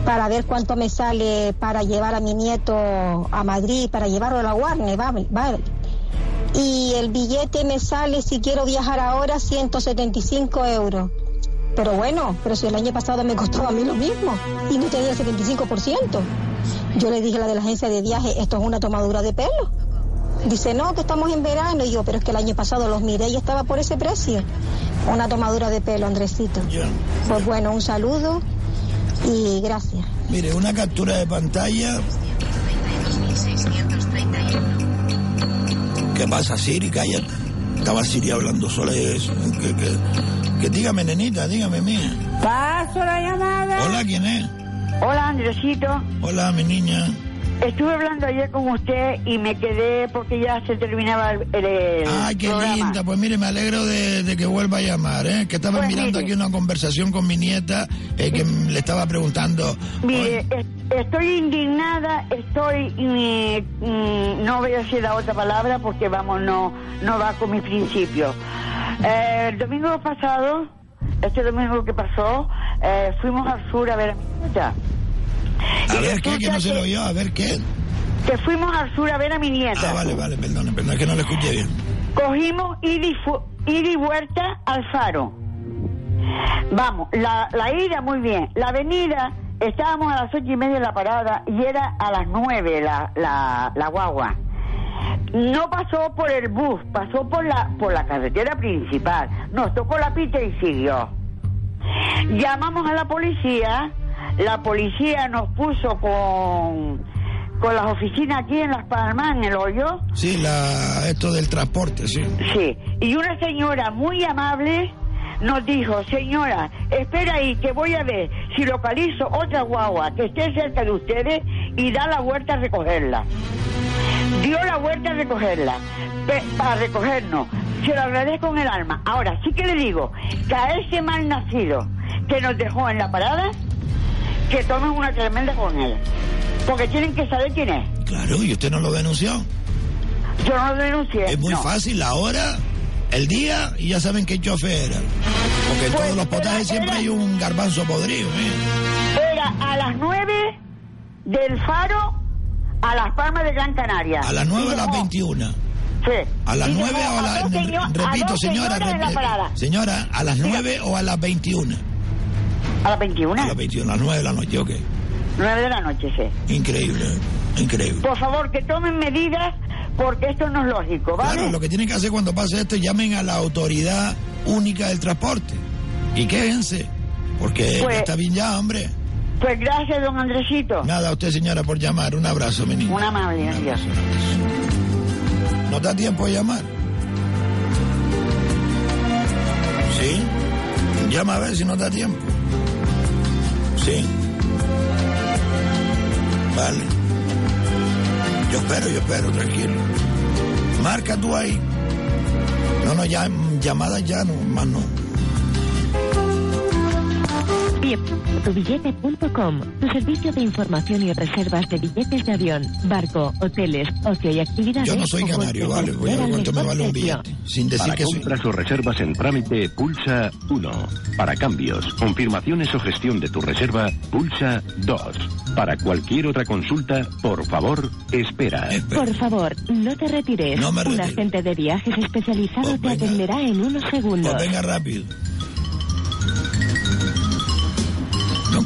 para 0.04 0.28
ver 0.28 0.46
cuánto 0.46 0.76
me 0.76 0.88
sale 0.88 1.54
para 1.58 1.82
llevar 1.82 2.14
a 2.14 2.20
mi 2.20 2.34
nieto 2.34 2.74
a 2.74 3.44
Madrid, 3.44 3.88
para 3.90 4.08
llevarlo 4.08 4.38
a 4.38 4.42
la 4.42 4.54
Warner, 4.54 4.96
vale, 4.96 5.26
vale. 5.30 5.58
Y 6.54 6.94
el 6.96 7.10
billete 7.10 7.64
me 7.64 7.78
sale, 7.78 8.22
si 8.22 8.40
quiero 8.40 8.64
viajar 8.64 8.98
ahora, 8.98 9.38
175 9.38 10.64
euros. 10.66 11.10
Pero 11.76 11.92
bueno, 11.92 12.36
pero 12.42 12.56
si 12.56 12.66
el 12.66 12.74
año 12.74 12.92
pasado 12.92 13.22
me 13.22 13.36
costó 13.36 13.66
a 13.66 13.70
mí 13.70 13.84
lo 13.84 13.94
mismo 13.94 14.32
y 14.70 14.78
no 14.78 14.86
tenía 14.86 15.10
el 15.10 15.16
75%. 15.16 16.20
Yo 16.98 17.10
le 17.10 17.20
dije 17.20 17.36
a 17.38 17.40
la 17.40 17.46
de 17.46 17.54
la 17.54 17.60
agencia 17.60 17.88
de 17.88 18.02
viaje, 18.02 18.40
esto 18.40 18.56
es 18.56 18.62
una 18.62 18.80
tomadura 18.80 19.22
de 19.22 19.32
pelo. 19.32 19.70
Dice, 20.46 20.74
no, 20.74 20.94
que 20.94 21.02
estamos 21.02 21.32
en 21.32 21.42
verano. 21.42 21.84
Y 21.84 21.90
yo, 21.92 22.02
pero 22.02 22.18
es 22.18 22.24
que 22.24 22.30
el 22.30 22.36
año 22.36 22.54
pasado 22.54 22.88
los 22.88 23.02
miré 23.02 23.28
y 23.28 23.36
estaba 23.36 23.64
por 23.64 23.78
ese 23.78 23.96
precio. 23.96 24.42
Una 25.12 25.28
tomadura 25.28 25.70
de 25.70 25.80
pelo, 25.80 26.06
Andresito. 26.06 26.60
Pues 27.28 27.44
bueno, 27.44 27.72
un 27.72 27.82
saludo 27.82 28.40
y 29.26 29.60
gracias. 29.60 30.04
Mire, 30.30 30.52
una 30.54 30.72
captura 30.72 31.16
de 31.18 31.26
pantalla. 31.26 32.00
¿Qué 36.14 36.26
pasa, 36.28 36.56
Siri? 36.56 36.90
Cállate. 36.90 37.26
Estaba 37.78 38.04
Siri 38.04 38.30
hablando 38.30 38.68
sola 38.68 38.92
de 38.92 39.16
eso. 39.16 39.32
Que, 39.60 39.74
que- 39.74 39.98
que 40.60 40.68
dígame, 40.68 41.02
nenita, 41.04 41.48
dígame, 41.48 41.80
mía. 41.80 42.12
Paso 42.42 42.98
la 42.98 43.18
llamada. 43.22 43.82
Hola, 43.86 44.04
¿quién 44.04 44.26
es? 44.26 44.46
Hola, 45.00 45.28
Andresito. 45.28 45.86
Hola, 46.20 46.52
mi 46.52 46.64
niña. 46.64 47.06
Estuve 47.64 47.92
hablando 47.92 48.26
ayer 48.26 48.50
con 48.50 48.68
usted 48.70 49.20
y 49.26 49.36
me 49.36 49.54
quedé 49.54 50.08
porque 50.08 50.40
ya 50.40 50.64
se 50.66 50.76
terminaba 50.76 51.32
el, 51.32 51.42
el 51.52 52.08
Ay, 52.08 52.34
qué 52.36 52.48
programa. 52.48 52.74
linda. 52.76 53.04
Pues 53.04 53.18
mire, 53.18 53.36
me 53.36 53.46
alegro 53.46 53.84
de, 53.84 54.22
de 54.22 54.36
que 54.36 54.46
vuelva 54.46 54.78
a 54.78 54.80
llamar, 54.80 55.26
¿eh? 55.26 55.46
Que 55.46 55.56
estaba 55.56 55.78
Pues 55.78 55.88
mirando 55.88 56.20
mire. 56.20 56.24
aquí 56.24 56.32
una 56.32 56.50
conversación 56.50 57.12
con 57.12 57.26
mi 57.26 57.36
nieta 57.36 57.86
eh, 58.16 58.32
que 58.32 58.44
le 58.44 58.78
estaba 58.78 59.04
preguntando. 59.06 59.76
Mire, 60.02 60.38
es- 60.50 60.66
estoy 60.90 61.36
indignada, 61.36 62.24
estoy... 62.30 62.90
mm, 62.96 63.84
mm, 63.84 64.44
no 64.44 64.58
voy 64.60 64.72
a 64.72 64.78
decir 64.78 65.02
la 65.02 65.14
otra 65.14 65.34
palabra 65.34 65.78
porque, 65.80 66.08
vamos, 66.08 66.40
no, 66.40 66.72
no 67.02 67.18
va 67.18 67.34
con 67.34 67.50
mi 67.50 67.60
principio. 67.60 68.32
Eh, 69.04 69.50
el 69.52 69.58
domingo 69.58 70.00
pasado, 70.00 70.66
este 71.20 71.42
domingo 71.42 71.84
que 71.84 71.92
pasó, 71.92 72.48
eh, 72.82 73.12
fuimos 73.20 73.46
al 73.46 73.70
sur 73.70 73.90
a 73.90 73.96
ver 73.96 74.10
a 74.10 74.14
mi 74.14 74.20
nieta. 74.44 74.72
A 75.88 76.00
ver, 76.00 76.20
¿qué? 76.20 76.38
Que 76.38 76.50
no 76.50 76.60
se 76.60 76.74
lo 76.74 76.80
oyó. 76.82 77.02
A 77.02 77.12
ver, 77.12 77.32
¿qué? 77.32 77.58
Que 78.26 78.36
fuimos 78.38 78.74
al 78.76 78.94
sur 78.94 79.10
a 79.10 79.18
ver 79.18 79.32
a 79.32 79.38
mi 79.38 79.50
nieta. 79.50 79.90
Ah, 79.90 79.92
vale, 79.94 80.14
vale, 80.14 80.36
perdón, 80.36 80.74
perdón, 80.74 80.92
es 80.92 80.98
que 80.98 81.06
no 81.06 81.14
le 81.14 81.20
escuché 81.22 81.50
bien. 81.52 81.68
Cogimos 82.14 82.76
ida 82.82 83.06
y, 83.06 83.14
fu- 83.24 83.40
ida 83.66 83.90
y 83.90 83.96
vuelta 83.96 84.60
al 84.66 84.84
faro. 84.92 85.32
Vamos, 86.72 87.08
la, 87.12 87.48
la 87.52 87.74
ida 87.74 88.00
muy 88.00 88.20
bien. 88.20 88.48
La 88.54 88.72
venida, 88.72 89.32
estábamos 89.58 90.12
a 90.12 90.24
las 90.24 90.34
ocho 90.34 90.44
y 90.52 90.56
media 90.56 90.76
en 90.76 90.82
la 90.82 90.92
parada 90.92 91.42
y 91.46 91.62
era 91.64 91.96
a 91.98 92.10
las 92.12 92.26
nueve 92.28 92.80
la, 92.80 93.10
la, 93.16 93.72
la 93.74 93.88
guagua. 93.88 94.34
No 95.32 95.70
pasó 95.70 96.14
por 96.14 96.30
el 96.30 96.48
bus, 96.48 96.80
pasó 96.92 97.28
por 97.28 97.44
la, 97.44 97.70
por 97.78 97.92
la 97.92 98.04
carretera 98.06 98.56
principal. 98.56 99.28
Nos 99.52 99.72
tocó 99.74 99.96
la 99.98 100.12
pita 100.12 100.40
y 100.40 100.52
siguió. 100.60 101.08
Llamamos 102.28 102.88
a 102.88 102.92
la 102.94 103.06
policía, 103.06 103.90
la 104.44 104.62
policía 104.62 105.28
nos 105.28 105.48
puso 105.50 105.98
con, 106.00 107.02
con 107.60 107.74
las 107.74 107.92
oficinas 107.92 108.42
aquí 108.44 108.58
en 108.58 108.70
Las 108.70 108.86
Palmas, 108.86 109.36
en 109.36 109.44
el 109.44 109.56
hoyo. 109.56 110.00
Sí, 110.14 110.38
la, 110.38 111.08
esto 111.08 111.32
del 111.32 111.48
transporte, 111.48 112.08
sí. 112.08 112.22
Sí, 112.54 112.76
y 113.00 113.14
una 113.14 113.38
señora 113.38 113.90
muy 113.90 114.24
amable 114.24 114.92
nos 115.42 115.64
dijo, 115.64 116.02
señora, 116.04 116.70
espera 116.90 117.34
ahí 117.34 117.56
que 117.56 117.72
voy 117.72 117.94
a 117.94 118.02
ver 118.02 118.30
si 118.56 118.64
localizo 118.64 119.26
otra 119.28 119.62
guagua 119.62 120.14
que 120.14 120.26
esté 120.26 120.52
cerca 120.54 120.84
de 120.84 120.90
ustedes 120.90 121.42
y 121.76 121.90
da 121.92 122.06
la 122.06 122.20
vuelta 122.20 122.54
a 122.54 122.56
recogerla. 122.56 123.24
Dio 124.42 124.62
la 124.64 124.76
vuelta 124.78 125.10
a 125.10 125.14
recogerla, 125.14 125.76
para 126.56 126.76
recogernos. 126.76 127.46
Se 127.84 127.94
lo 127.94 128.02
agradezco 128.02 128.48
con 128.48 128.58
el 128.58 128.68
alma. 128.68 129.02
Ahora, 129.06 129.38
sí 129.42 129.52
que 129.52 129.66
le 129.66 129.74
digo 129.74 130.12
que 130.48 130.54
a 130.54 130.74
ese 130.78 131.00
mal 131.00 131.26
nacido 131.28 131.86
que 132.28 132.40
nos 132.40 132.56
dejó 132.58 132.88
en 132.90 132.98
la 132.98 133.10
parada, 133.10 133.50
que 134.50 134.62
tomen 134.64 134.90
una 134.90 135.12
tremenda 135.12 135.54
con 135.54 135.78
él. 135.80 135.96
Porque 136.66 136.86
tienen 136.88 137.14
que 137.14 137.26
saber 137.28 137.52
quién 137.52 137.68
es. 137.68 137.88
Claro, 138.04 138.42
y 138.42 138.52
usted 138.52 138.70
no 138.70 138.80
lo 138.80 138.92
denunció. 138.92 139.42
Yo 140.46 140.56
no 140.56 140.74
lo 140.74 140.82
denuncié. 140.82 141.24
Es 141.32 141.38
muy 141.38 141.52
no. 141.54 141.62
fácil, 141.62 141.98
la 141.98 142.14
hora, 142.14 142.58
el 143.10 143.26
día, 143.28 143.72
y 143.78 143.88
ya 143.88 144.00
saben 144.00 144.26
qué 144.26 144.40
chofer 144.40 144.90
era. 144.90 145.00
Porque 145.68 145.86
en 145.86 145.92
Pues, 145.92 146.04
todos 146.04 146.16
los 146.16 146.26
potajes 146.26 146.70
era- 146.70 146.82
siempre 146.82 146.92
hay 146.92 147.08
un 147.08 147.38
garbanzo 147.38 147.84
podrido. 147.84 148.28
¿eh? 148.28 149.32
Era 149.32 149.54
a 149.60 149.76
las 149.76 149.96
9 149.96 150.58
del 151.24 151.58
Faro 151.66 152.14
a 152.82 152.94
Las 152.94 153.14
Palmas 153.14 153.44
de 153.44 153.52
Gran 153.52 153.74
Canaria. 153.74 154.20
A 154.20 154.32
las 154.32 154.46
9 154.46 154.66
Y 154.68 154.72
a 154.72 154.76
las 154.76 154.86
dejó- 154.86 154.92
21. 154.98 155.48
Sí. 156.04 156.10
A 156.46 156.56
las 156.56 156.68
Y 156.68 156.72
9 156.72 156.98
dejó 156.98 157.14
o 157.14 157.18
a 157.18 157.22
las... 157.22 157.50
señor- 157.50 157.92
repito, 157.92 158.36
señora, 158.38 158.78
la 158.78 159.50
señora, 159.54 160.08
a 160.12 160.24
las 160.24 160.38
9 160.38 160.80
o 160.82 160.96
a 160.96 161.02
las 161.02 161.20
21. 161.20 161.76
¿A 162.84 162.90
las 162.90 162.98
21? 162.98 163.42
A 163.42 163.46
las 163.46 163.56
21, 163.56 163.92
a 163.92 163.96
las 163.96 164.04
9 164.04 164.18
de 164.18 164.24
la 164.24 164.32
noche, 164.32 164.58
ok. 164.58 164.70
9 165.38 165.60
de 165.62 165.68
la 165.68 165.80
noche, 165.80 166.12
sí. 166.16 166.54
Increíble, 166.54 167.04
increíble. 167.58 168.00
Por 168.00 168.16
favor, 168.18 168.50
que 168.50 168.62
tomen 168.62 168.98
medidas 168.98 169.54
porque 169.96 170.26
esto 170.30 170.48
no 170.48 170.62
es 170.62 170.66
lógico, 170.72 171.16
¿vale? 171.16 171.34
Claro, 171.34 171.50
lo 171.52 171.60
que 171.60 171.68
tienen 171.68 171.86
que 171.86 171.94
hacer 171.94 172.10
cuando 172.10 172.34
pase 172.34 172.60
esto 172.60 172.74
es 172.76 172.80
llamen 172.82 173.14
a 173.14 173.22
la 173.22 173.34
autoridad 173.34 174.14
única 174.46 174.88
del 174.88 174.98
transporte 175.00 175.54
y 176.16 176.26
quéjense, 176.26 176.86
porque 177.38 177.78
Pues- 177.82 177.96
está 177.98 178.16
bien 178.16 178.34
ya, 178.34 178.58
hombre. 178.58 178.88
Pues 179.40 179.58
gracias, 179.58 180.02
don 180.02 180.18
Andresito. 180.18 180.84
Nada, 180.84 181.08
a 181.08 181.12
usted 181.12 181.30
señora 181.30 181.62
por 181.62 181.78
llamar, 181.78 182.14
un 182.14 182.26
abrazo, 182.26 182.66
mi 182.66 182.76
niño. 182.76 182.94
Un 182.94 183.02
amable, 183.02 183.48
adiós. 183.48 183.80
¿No 185.70 185.80
da 185.80 185.94
tiempo 185.94 186.26
de 186.26 186.32
llamar? 186.32 186.62
¿Sí? 189.98 190.22
Llama 191.10 191.36
a 191.36 191.38
ver 191.40 191.56
si 191.56 191.64
no 191.64 191.76
da 191.76 191.90
tiempo. 191.90 192.18
Sí. 193.84 194.04
Vale. 196.56 196.84
Yo 198.52 198.58
espero, 198.58 198.88
yo 198.88 198.98
espero, 198.98 199.30
tranquilo. 199.30 199.74
Marca 200.82 201.16
tú 201.16 201.34
ahí. 201.34 201.58
No, 202.84 202.94
no, 202.94 203.04
ya, 203.04 203.28
llamadas 203.60 204.04
ya 204.04 204.24
no, 204.24 204.34
más 204.54 204.66
no. 204.66 204.80
Tubillete.com, 208.44 209.60
tu 209.80 209.88
servicio 209.88 210.30
de 210.32 210.42
información 210.42 211.02
y 211.02 211.12
reservas 211.14 211.66
de 211.70 211.78
billetes 211.78 212.26
de 212.26 212.32
avión, 212.32 212.62
barco, 212.84 213.32
hoteles, 213.40 213.88
ocio 214.04 214.30
y 214.30 214.40
actividades. 214.40 214.86
Yo 214.86 214.96
no 214.96 215.06
soy 215.06 215.24
canario, 215.24 215.70
vale, 215.70 215.92
voy 215.92 216.10
a 216.10 216.16
ver 216.18 216.30
cuánto 216.30 216.52
me 216.52 216.62
vale 216.62 216.82
un 216.82 216.92
billete. 216.92 217.34
Sin 217.46 217.70
decir 217.70 217.86
Para 217.86 217.96
que 217.96 218.04
soy. 218.04 218.12
compras 218.14 218.44
o 218.44 218.52
reservas 218.52 219.00
en 219.00 219.12
trámite, 219.14 219.70
pulsa 219.70 220.30
1. 220.50 220.70
Para 221.16 221.34
cambios, 221.36 221.94
confirmaciones 221.94 222.74
o 222.74 222.80
gestión 222.80 223.18
de 223.18 223.30
tu 223.30 223.40
reserva, 223.40 223.88
pulsa 224.10 224.62
2. 224.84 225.00
Para 225.56 225.76
cualquier 225.78 226.26
otra 226.26 226.44
consulta, 226.44 227.08
por 227.22 227.46
favor, 227.46 227.90
espera. 228.12 228.68
Por 228.94 229.14
favor, 229.14 229.56
no 229.70 229.96
te 229.96 230.06
retires. 230.06 230.60
No 230.60 230.70
me 230.70 230.82
Un 230.82 231.00
agente 231.00 231.42
de 231.42 231.54
viajes 231.54 231.94
especializado 231.96 232.78
te 232.78 232.88
atenderá 232.90 233.40
en 233.40 233.58
unos 233.58 233.82
segundos. 233.90 234.34
Pues 234.34 234.46
venga 234.46 234.60
rápido. 234.60 235.04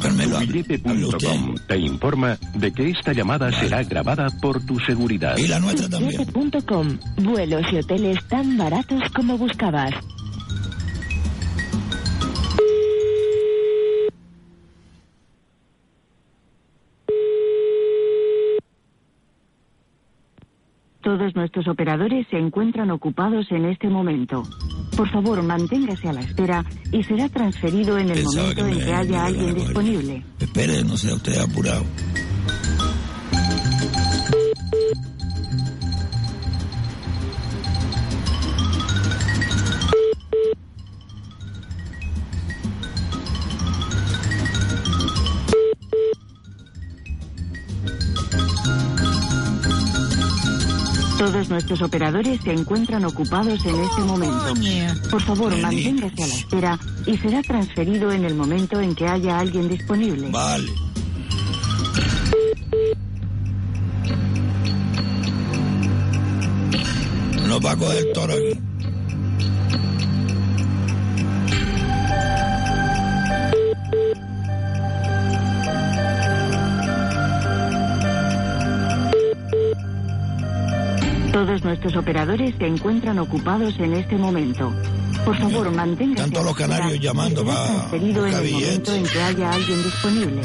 Carmelo. 0.05 0.39
Billete.com 0.39 1.55
te 1.67 1.77
informa 1.79 2.37
de 2.53 2.71
que 2.71 2.89
esta 2.89 3.11
llamada 3.11 3.51
será 3.51 3.83
grabada 3.83 4.27
por 4.41 4.63
tu 4.63 4.79
seguridad. 4.79 5.35
Y 5.37 5.47
la 5.47 5.59
nuestra 5.59 5.89
también. 5.89 6.25
Tubillete.com, 6.25 6.99
vuelos 7.23 7.65
y 7.71 7.77
hoteles 7.77 8.23
tan 8.27 8.57
baratos 8.57 9.01
como 9.15 9.37
buscabas. 9.37 9.91
Todos 21.17 21.33
nuestros 21.33 21.65
operadores 21.69 22.27
se 22.29 22.37
encuentran 22.37 22.91
ocupados 22.91 23.49
en 23.49 23.63
este 23.63 23.87
momento. 23.87 24.43
Por 24.97 25.09
favor, 25.09 25.41
manténgase 25.43 26.09
a 26.09 26.11
la 26.11 26.19
espera 26.19 26.65
y 26.91 27.01
será 27.03 27.29
transferido 27.29 27.97
en 27.97 28.09
el 28.09 28.17
Pensaba 28.17 28.41
momento 28.41 28.65
que 28.65 28.71
en 28.71 28.79
que 28.79 28.93
haya 28.93 29.25
alguien 29.25 29.55
disponible. 29.55 30.25
Espere, 30.39 30.83
no 30.83 30.97
sea 30.97 31.13
usted 31.13 31.37
apurado. 31.37 31.85
Todos 51.17 51.49
nuestros 51.49 51.81
operadores 51.81 52.41
se 52.41 52.51
encuentran 52.51 53.05
ocupados 53.05 53.65
en 53.65 53.75
este 53.75 54.01
momento. 54.01 54.53
Por 55.09 55.21
favor, 55.21 55.57
manténgase 55.57 56.23
a 56.23 56.27
la 56.27 56.33
espera 56.35 56.79
y 57.05 57.17
será 57.17 57.41
transferido 57.41 58.11
en 58.11 58.25
el 58.25 58.35
momento 58.35 58.81
en 58.81 58.93
que 58.93 59.07
haya 59.07 59.39
alguien 59.39 59.69
disponible. 59.69 60.29
Vale. 60.29 60.71
No 67.47 67.61
va 67.61 67.71
a 67.71 67.75
coger 67.77 68.05
toro 68.13 68.33
aquí. 68.33 68.59
Todos 81.35 81.65
nuestros 81.65 81.97
operadores 81.97 82.55
se 82.57 82.65
encuentran 82.65 83.19
ocupados 83.19 83.77
en 83.79 83.93
este 83.93 84.15
momento. 84.15 84.71
Por 85.25 85.37
favor, 85.37 85.69
manténgase 85.69 86.31
todos 86.31 86.45
los 86.45 86.55
canarios 86.55 86.97
llamando 86.97 87.45
para 87.45 87.65
transferido 87.65 88.25
en 88.25 88.33
el 88.35 88.51
momento 88.53 88.95
en 88.95 89.03
que 89.03 89.21
haya 89.21 89.51
alguien 89.51 89.83
disponible. 89.83 90.41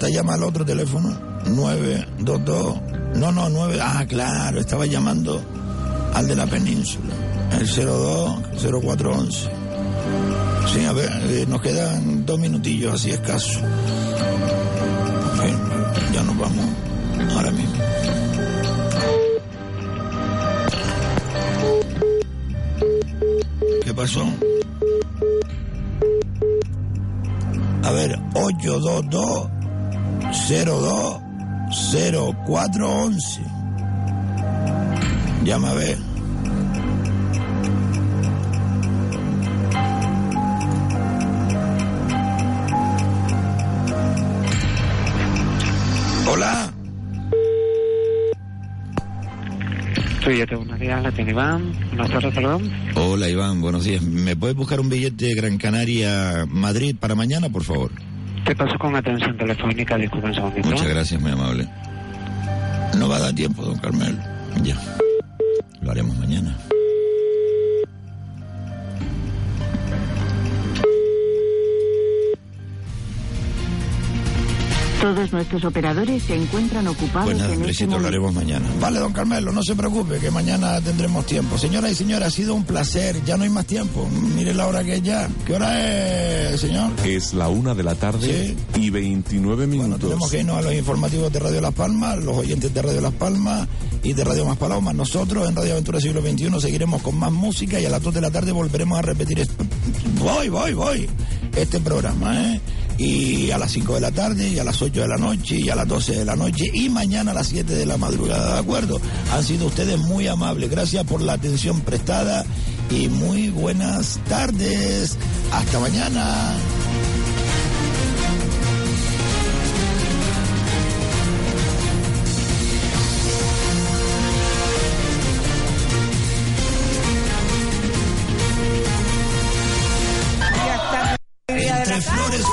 Sí, 0.00 0.06
sí, 0.06 0.08
corta, 0.08 0.08
llama 0.08 0.34
al 0.34 0.42
otro 0.44 0.64
teléfono. 0.64 1.10
922. 1.46 2.80
No, 3.16 3.32
no, 3.32 3.48
9. 3.48 3.78
Ah, 3.82 4.04
claro, 4.08 4.60
estaba 4.60 4.86
llamando 4.86 5.40
al 6.14 6.26
de 6.26 6.36
la 6.36 6.46
península. 6.46 7.14
El 7.52 7.66
02 7.66 8.40
0411. 8.82 9.50
Sí, 10.72 10.84
a 10.84 10.92
ver, 10.92 11.10
eh, 11.28 11.46
nos 11.48 11.60
quedan 11.60 12.24
dos 12.24 12.38
minutillos 12.38 12.94
así 12.94 13.10
escasos. 13.10 13.58
En 15.34 15.40
fin, 15.40 15.58
ya 16.12 16.22
nos 16.22 16.38
vamos 16.38 16.66
ahora 17.34 17.50
mismo. 17.50 17.74
¿Qué 23.84 23.94
pasó? 23.94 24.24
A 27.82 27.90
ver, 27.92 28.18
822 28.34 29.59
02 30.32 31.20
0411. 31.70 33.40
Llama 35.44 35.70
a 35.70 35.74
ver. 35.74 35.98
Hola. 46.28 46.72
Sí, 50.24 50.36
ya 50.36 50.46
tengo 50.46 50.62
una 50.62 50.76
día, 50.76 51.00
la 51.00 51.10
tiene 51.10 51.30
Iván. 51.32 51.72
Buenas 51.88 52.10
tardes, 52.10 52.34
perdón. 52.34 52.70
Hola 52.94 53.28
Iván, 53.28 53.60
buenos 53.60 53.84
días. 53.84 54.02
¿Me 54.02 54.36
puedes 54.36 54.54
buscar 54.54 54.78
un 54.78 54.88
billete 54.90 55.26
de 55.26 55.34
Gran 55.34 55.58
Canaria 55.58 56.46
Madrid 56.46 56.94
para 56.98 57.14
mañana, 57.14 57.48
por 57.48 57.64
favor? 57.64 57.90
¿Qué 58.50 58.56
pasó 58.56 58.76
con 58.80 58.96
atención 58.96 59.36
telefónica? 59.36 59.96
Disculpen 59.96 60.30
un 60.30 60.34
segundito. 60.34 60.68
Muchas 60.70 60.88
gracias, 60.88 61.20
muy 61.20 61.30
amable. 61.30 61.68
No 62.98 63.08
va 63.08 63.18
a 63.18 63.20
dar 63.20 63.32
tiempo, 63.32 63.62
don 63.62 63.78
Carmel. 63.78 64.18
Ya. 64.64 64.76
Lo 65.80 65.92
haremos 65.92 66.18
mañana. 66.18 66.52
Todos 75.10 75.32
nuestros 75.32 75.64
operadores 75.64 76.22
se 76.22 76.36
encuentran 76.36 76.86
ocupados 76.86 77.24
Pues 77.24 77.36
nada, 77.38 77.46
en 77.48 77.50
este 77.52 77.62
Andresito, 77.62 77.86
lo 77.86 77.96
momento. 77.96 78.08
haremos 78.08 78.32
mañana. 78.32 78.66
Vale, 78.80 79.00
don 79.00 79.12
Carmelo, 79.12 79.50
no 79.50 79.60
se 79.64 79.74
preocupe, 79.74 80.20
que 80.20 80.30
mañana 80.30 80.80
tendremos 80.80 81.26
tiempo. 81.26 81.58
Señoras 81.58 81.90
y 81.90 81.94
señores, 81.96 82.28
ha 82.28 82.30
sido 82.30 82.54
un 82.54 82.62
placer. 82.62 83.16
Ya 83.24 83.36
no 83.36 83.42
hay 83.42 83.50
más 83.50 83.66
tiempo. 83.66 84.08
Mire 84.36 84.54
la 84.54 84.68
hora 84.68 84.84
que 84.84 84.94
es 84.94 85.02
ya. 85.02 85.28
¿Qué 85.44 85.54
hora 85.54 86.50
es, 86.52 86.60
señor? 86.60 86.92
Es 87.04 87.34
la 87.34 87.48
una 87.48 87.74
de 87.74 87.82
la 87.82 87.96
tarde 87.96 88.54
y 88.76 88.90
29 88.90 89.66
minutos. 89.66 89.98
Tenemos 89.98 90.30
que 90.30 90.38
irnos 90.38 90.58
a 90.58 90.62
los 90.62 90.74
informativos 90.74 91.32
de 91.32 91.40
Radio 91.40 91.60
Las 91.60 91.74
Palmas, 91.74 92.18
los 92.22 92.36
oyentes 92.36 92.72
de 92.72 92.80
Radio 92.80 93.00
Las 93.00 93.14
Palmas 93.14 93.66
y 94.04 94.12
de 94.12 94.22
Radio 94.22 94.44
Más 94.44 94.58
Palomas. 94.58 94.94
Nosotros 94.94 95.48
en 95.48 95.56
Radio 95.56 95.72
Aventura 95.72 95.98
Siglo 96.00 96.22
XXI 96.22 96.60
seguiremos 96.60 97.02
con 97.02 97.18
más 97.18 97.32
música 97.32 97.80
y 97.80 97.84
a 97.84 97.90
las 97.90 98.00
2 98.00 98.14
de 98.14 98.20
la 98.20 98.30
tarde 98.30 98.52
volveremos 98.52 98.96
a 98.96 99.02
repetir. 99.02 99.40
esto. 99.40 99.64
Voy, 100.20 100.48
voy, 100.50 100.72
voy. 100.72 101.08
Este 101.56 101.80
programa, 101.80 102.40
¿eh? 102.54 102.60
y 103.00 103.50
a 103.50 103.56
las 103.56 103.72
5 103.72 103.94
de 103.94 104.00
la 104.02 104.10
tarde, 104.10 104.48
y 104.50 104.58
a 104.58 104.64
las 104.64 104.82
8 104.82 105.00
de 105.00 105.08
la 105.08 105.16
noche, 105.16 105.58
y 105.58 105.70
a 105.70 105.74
las 105.74 105.88
12 105.88 106.16
de 106.16 106.24
la 106.26 106.36
noche, 106.36 106.70
y 106.70 106.90
mañana 106.90 107.30
a 107.30 107.34
las 107.34 107.46
7 107.48 107.74
de 107.74 107.86
la 107.86 107.96
madrugada, 107.96 108.54
¿de 108.54 108.60
acuerdo? 108.60 109.00
Han 109.32 109.42
sido 109.42 109.66
ustedes 109.68 109.98
muy 109.98 110.26
amables, 110.26 110.70
gracias 110.70 111.04
por 111.04 111.22
la 111.22 111.32
atención 111.32 111.80
prestada 111.80 112.44
y 112.90 113.08
muy 113.08 113.48
buenas 113.48 114.20
tardes. 114.28 115.16
Hasta 115.50 115.80
mañana. 115.80 116.54
Entre 131.48 132.00
flores 132.02 132.44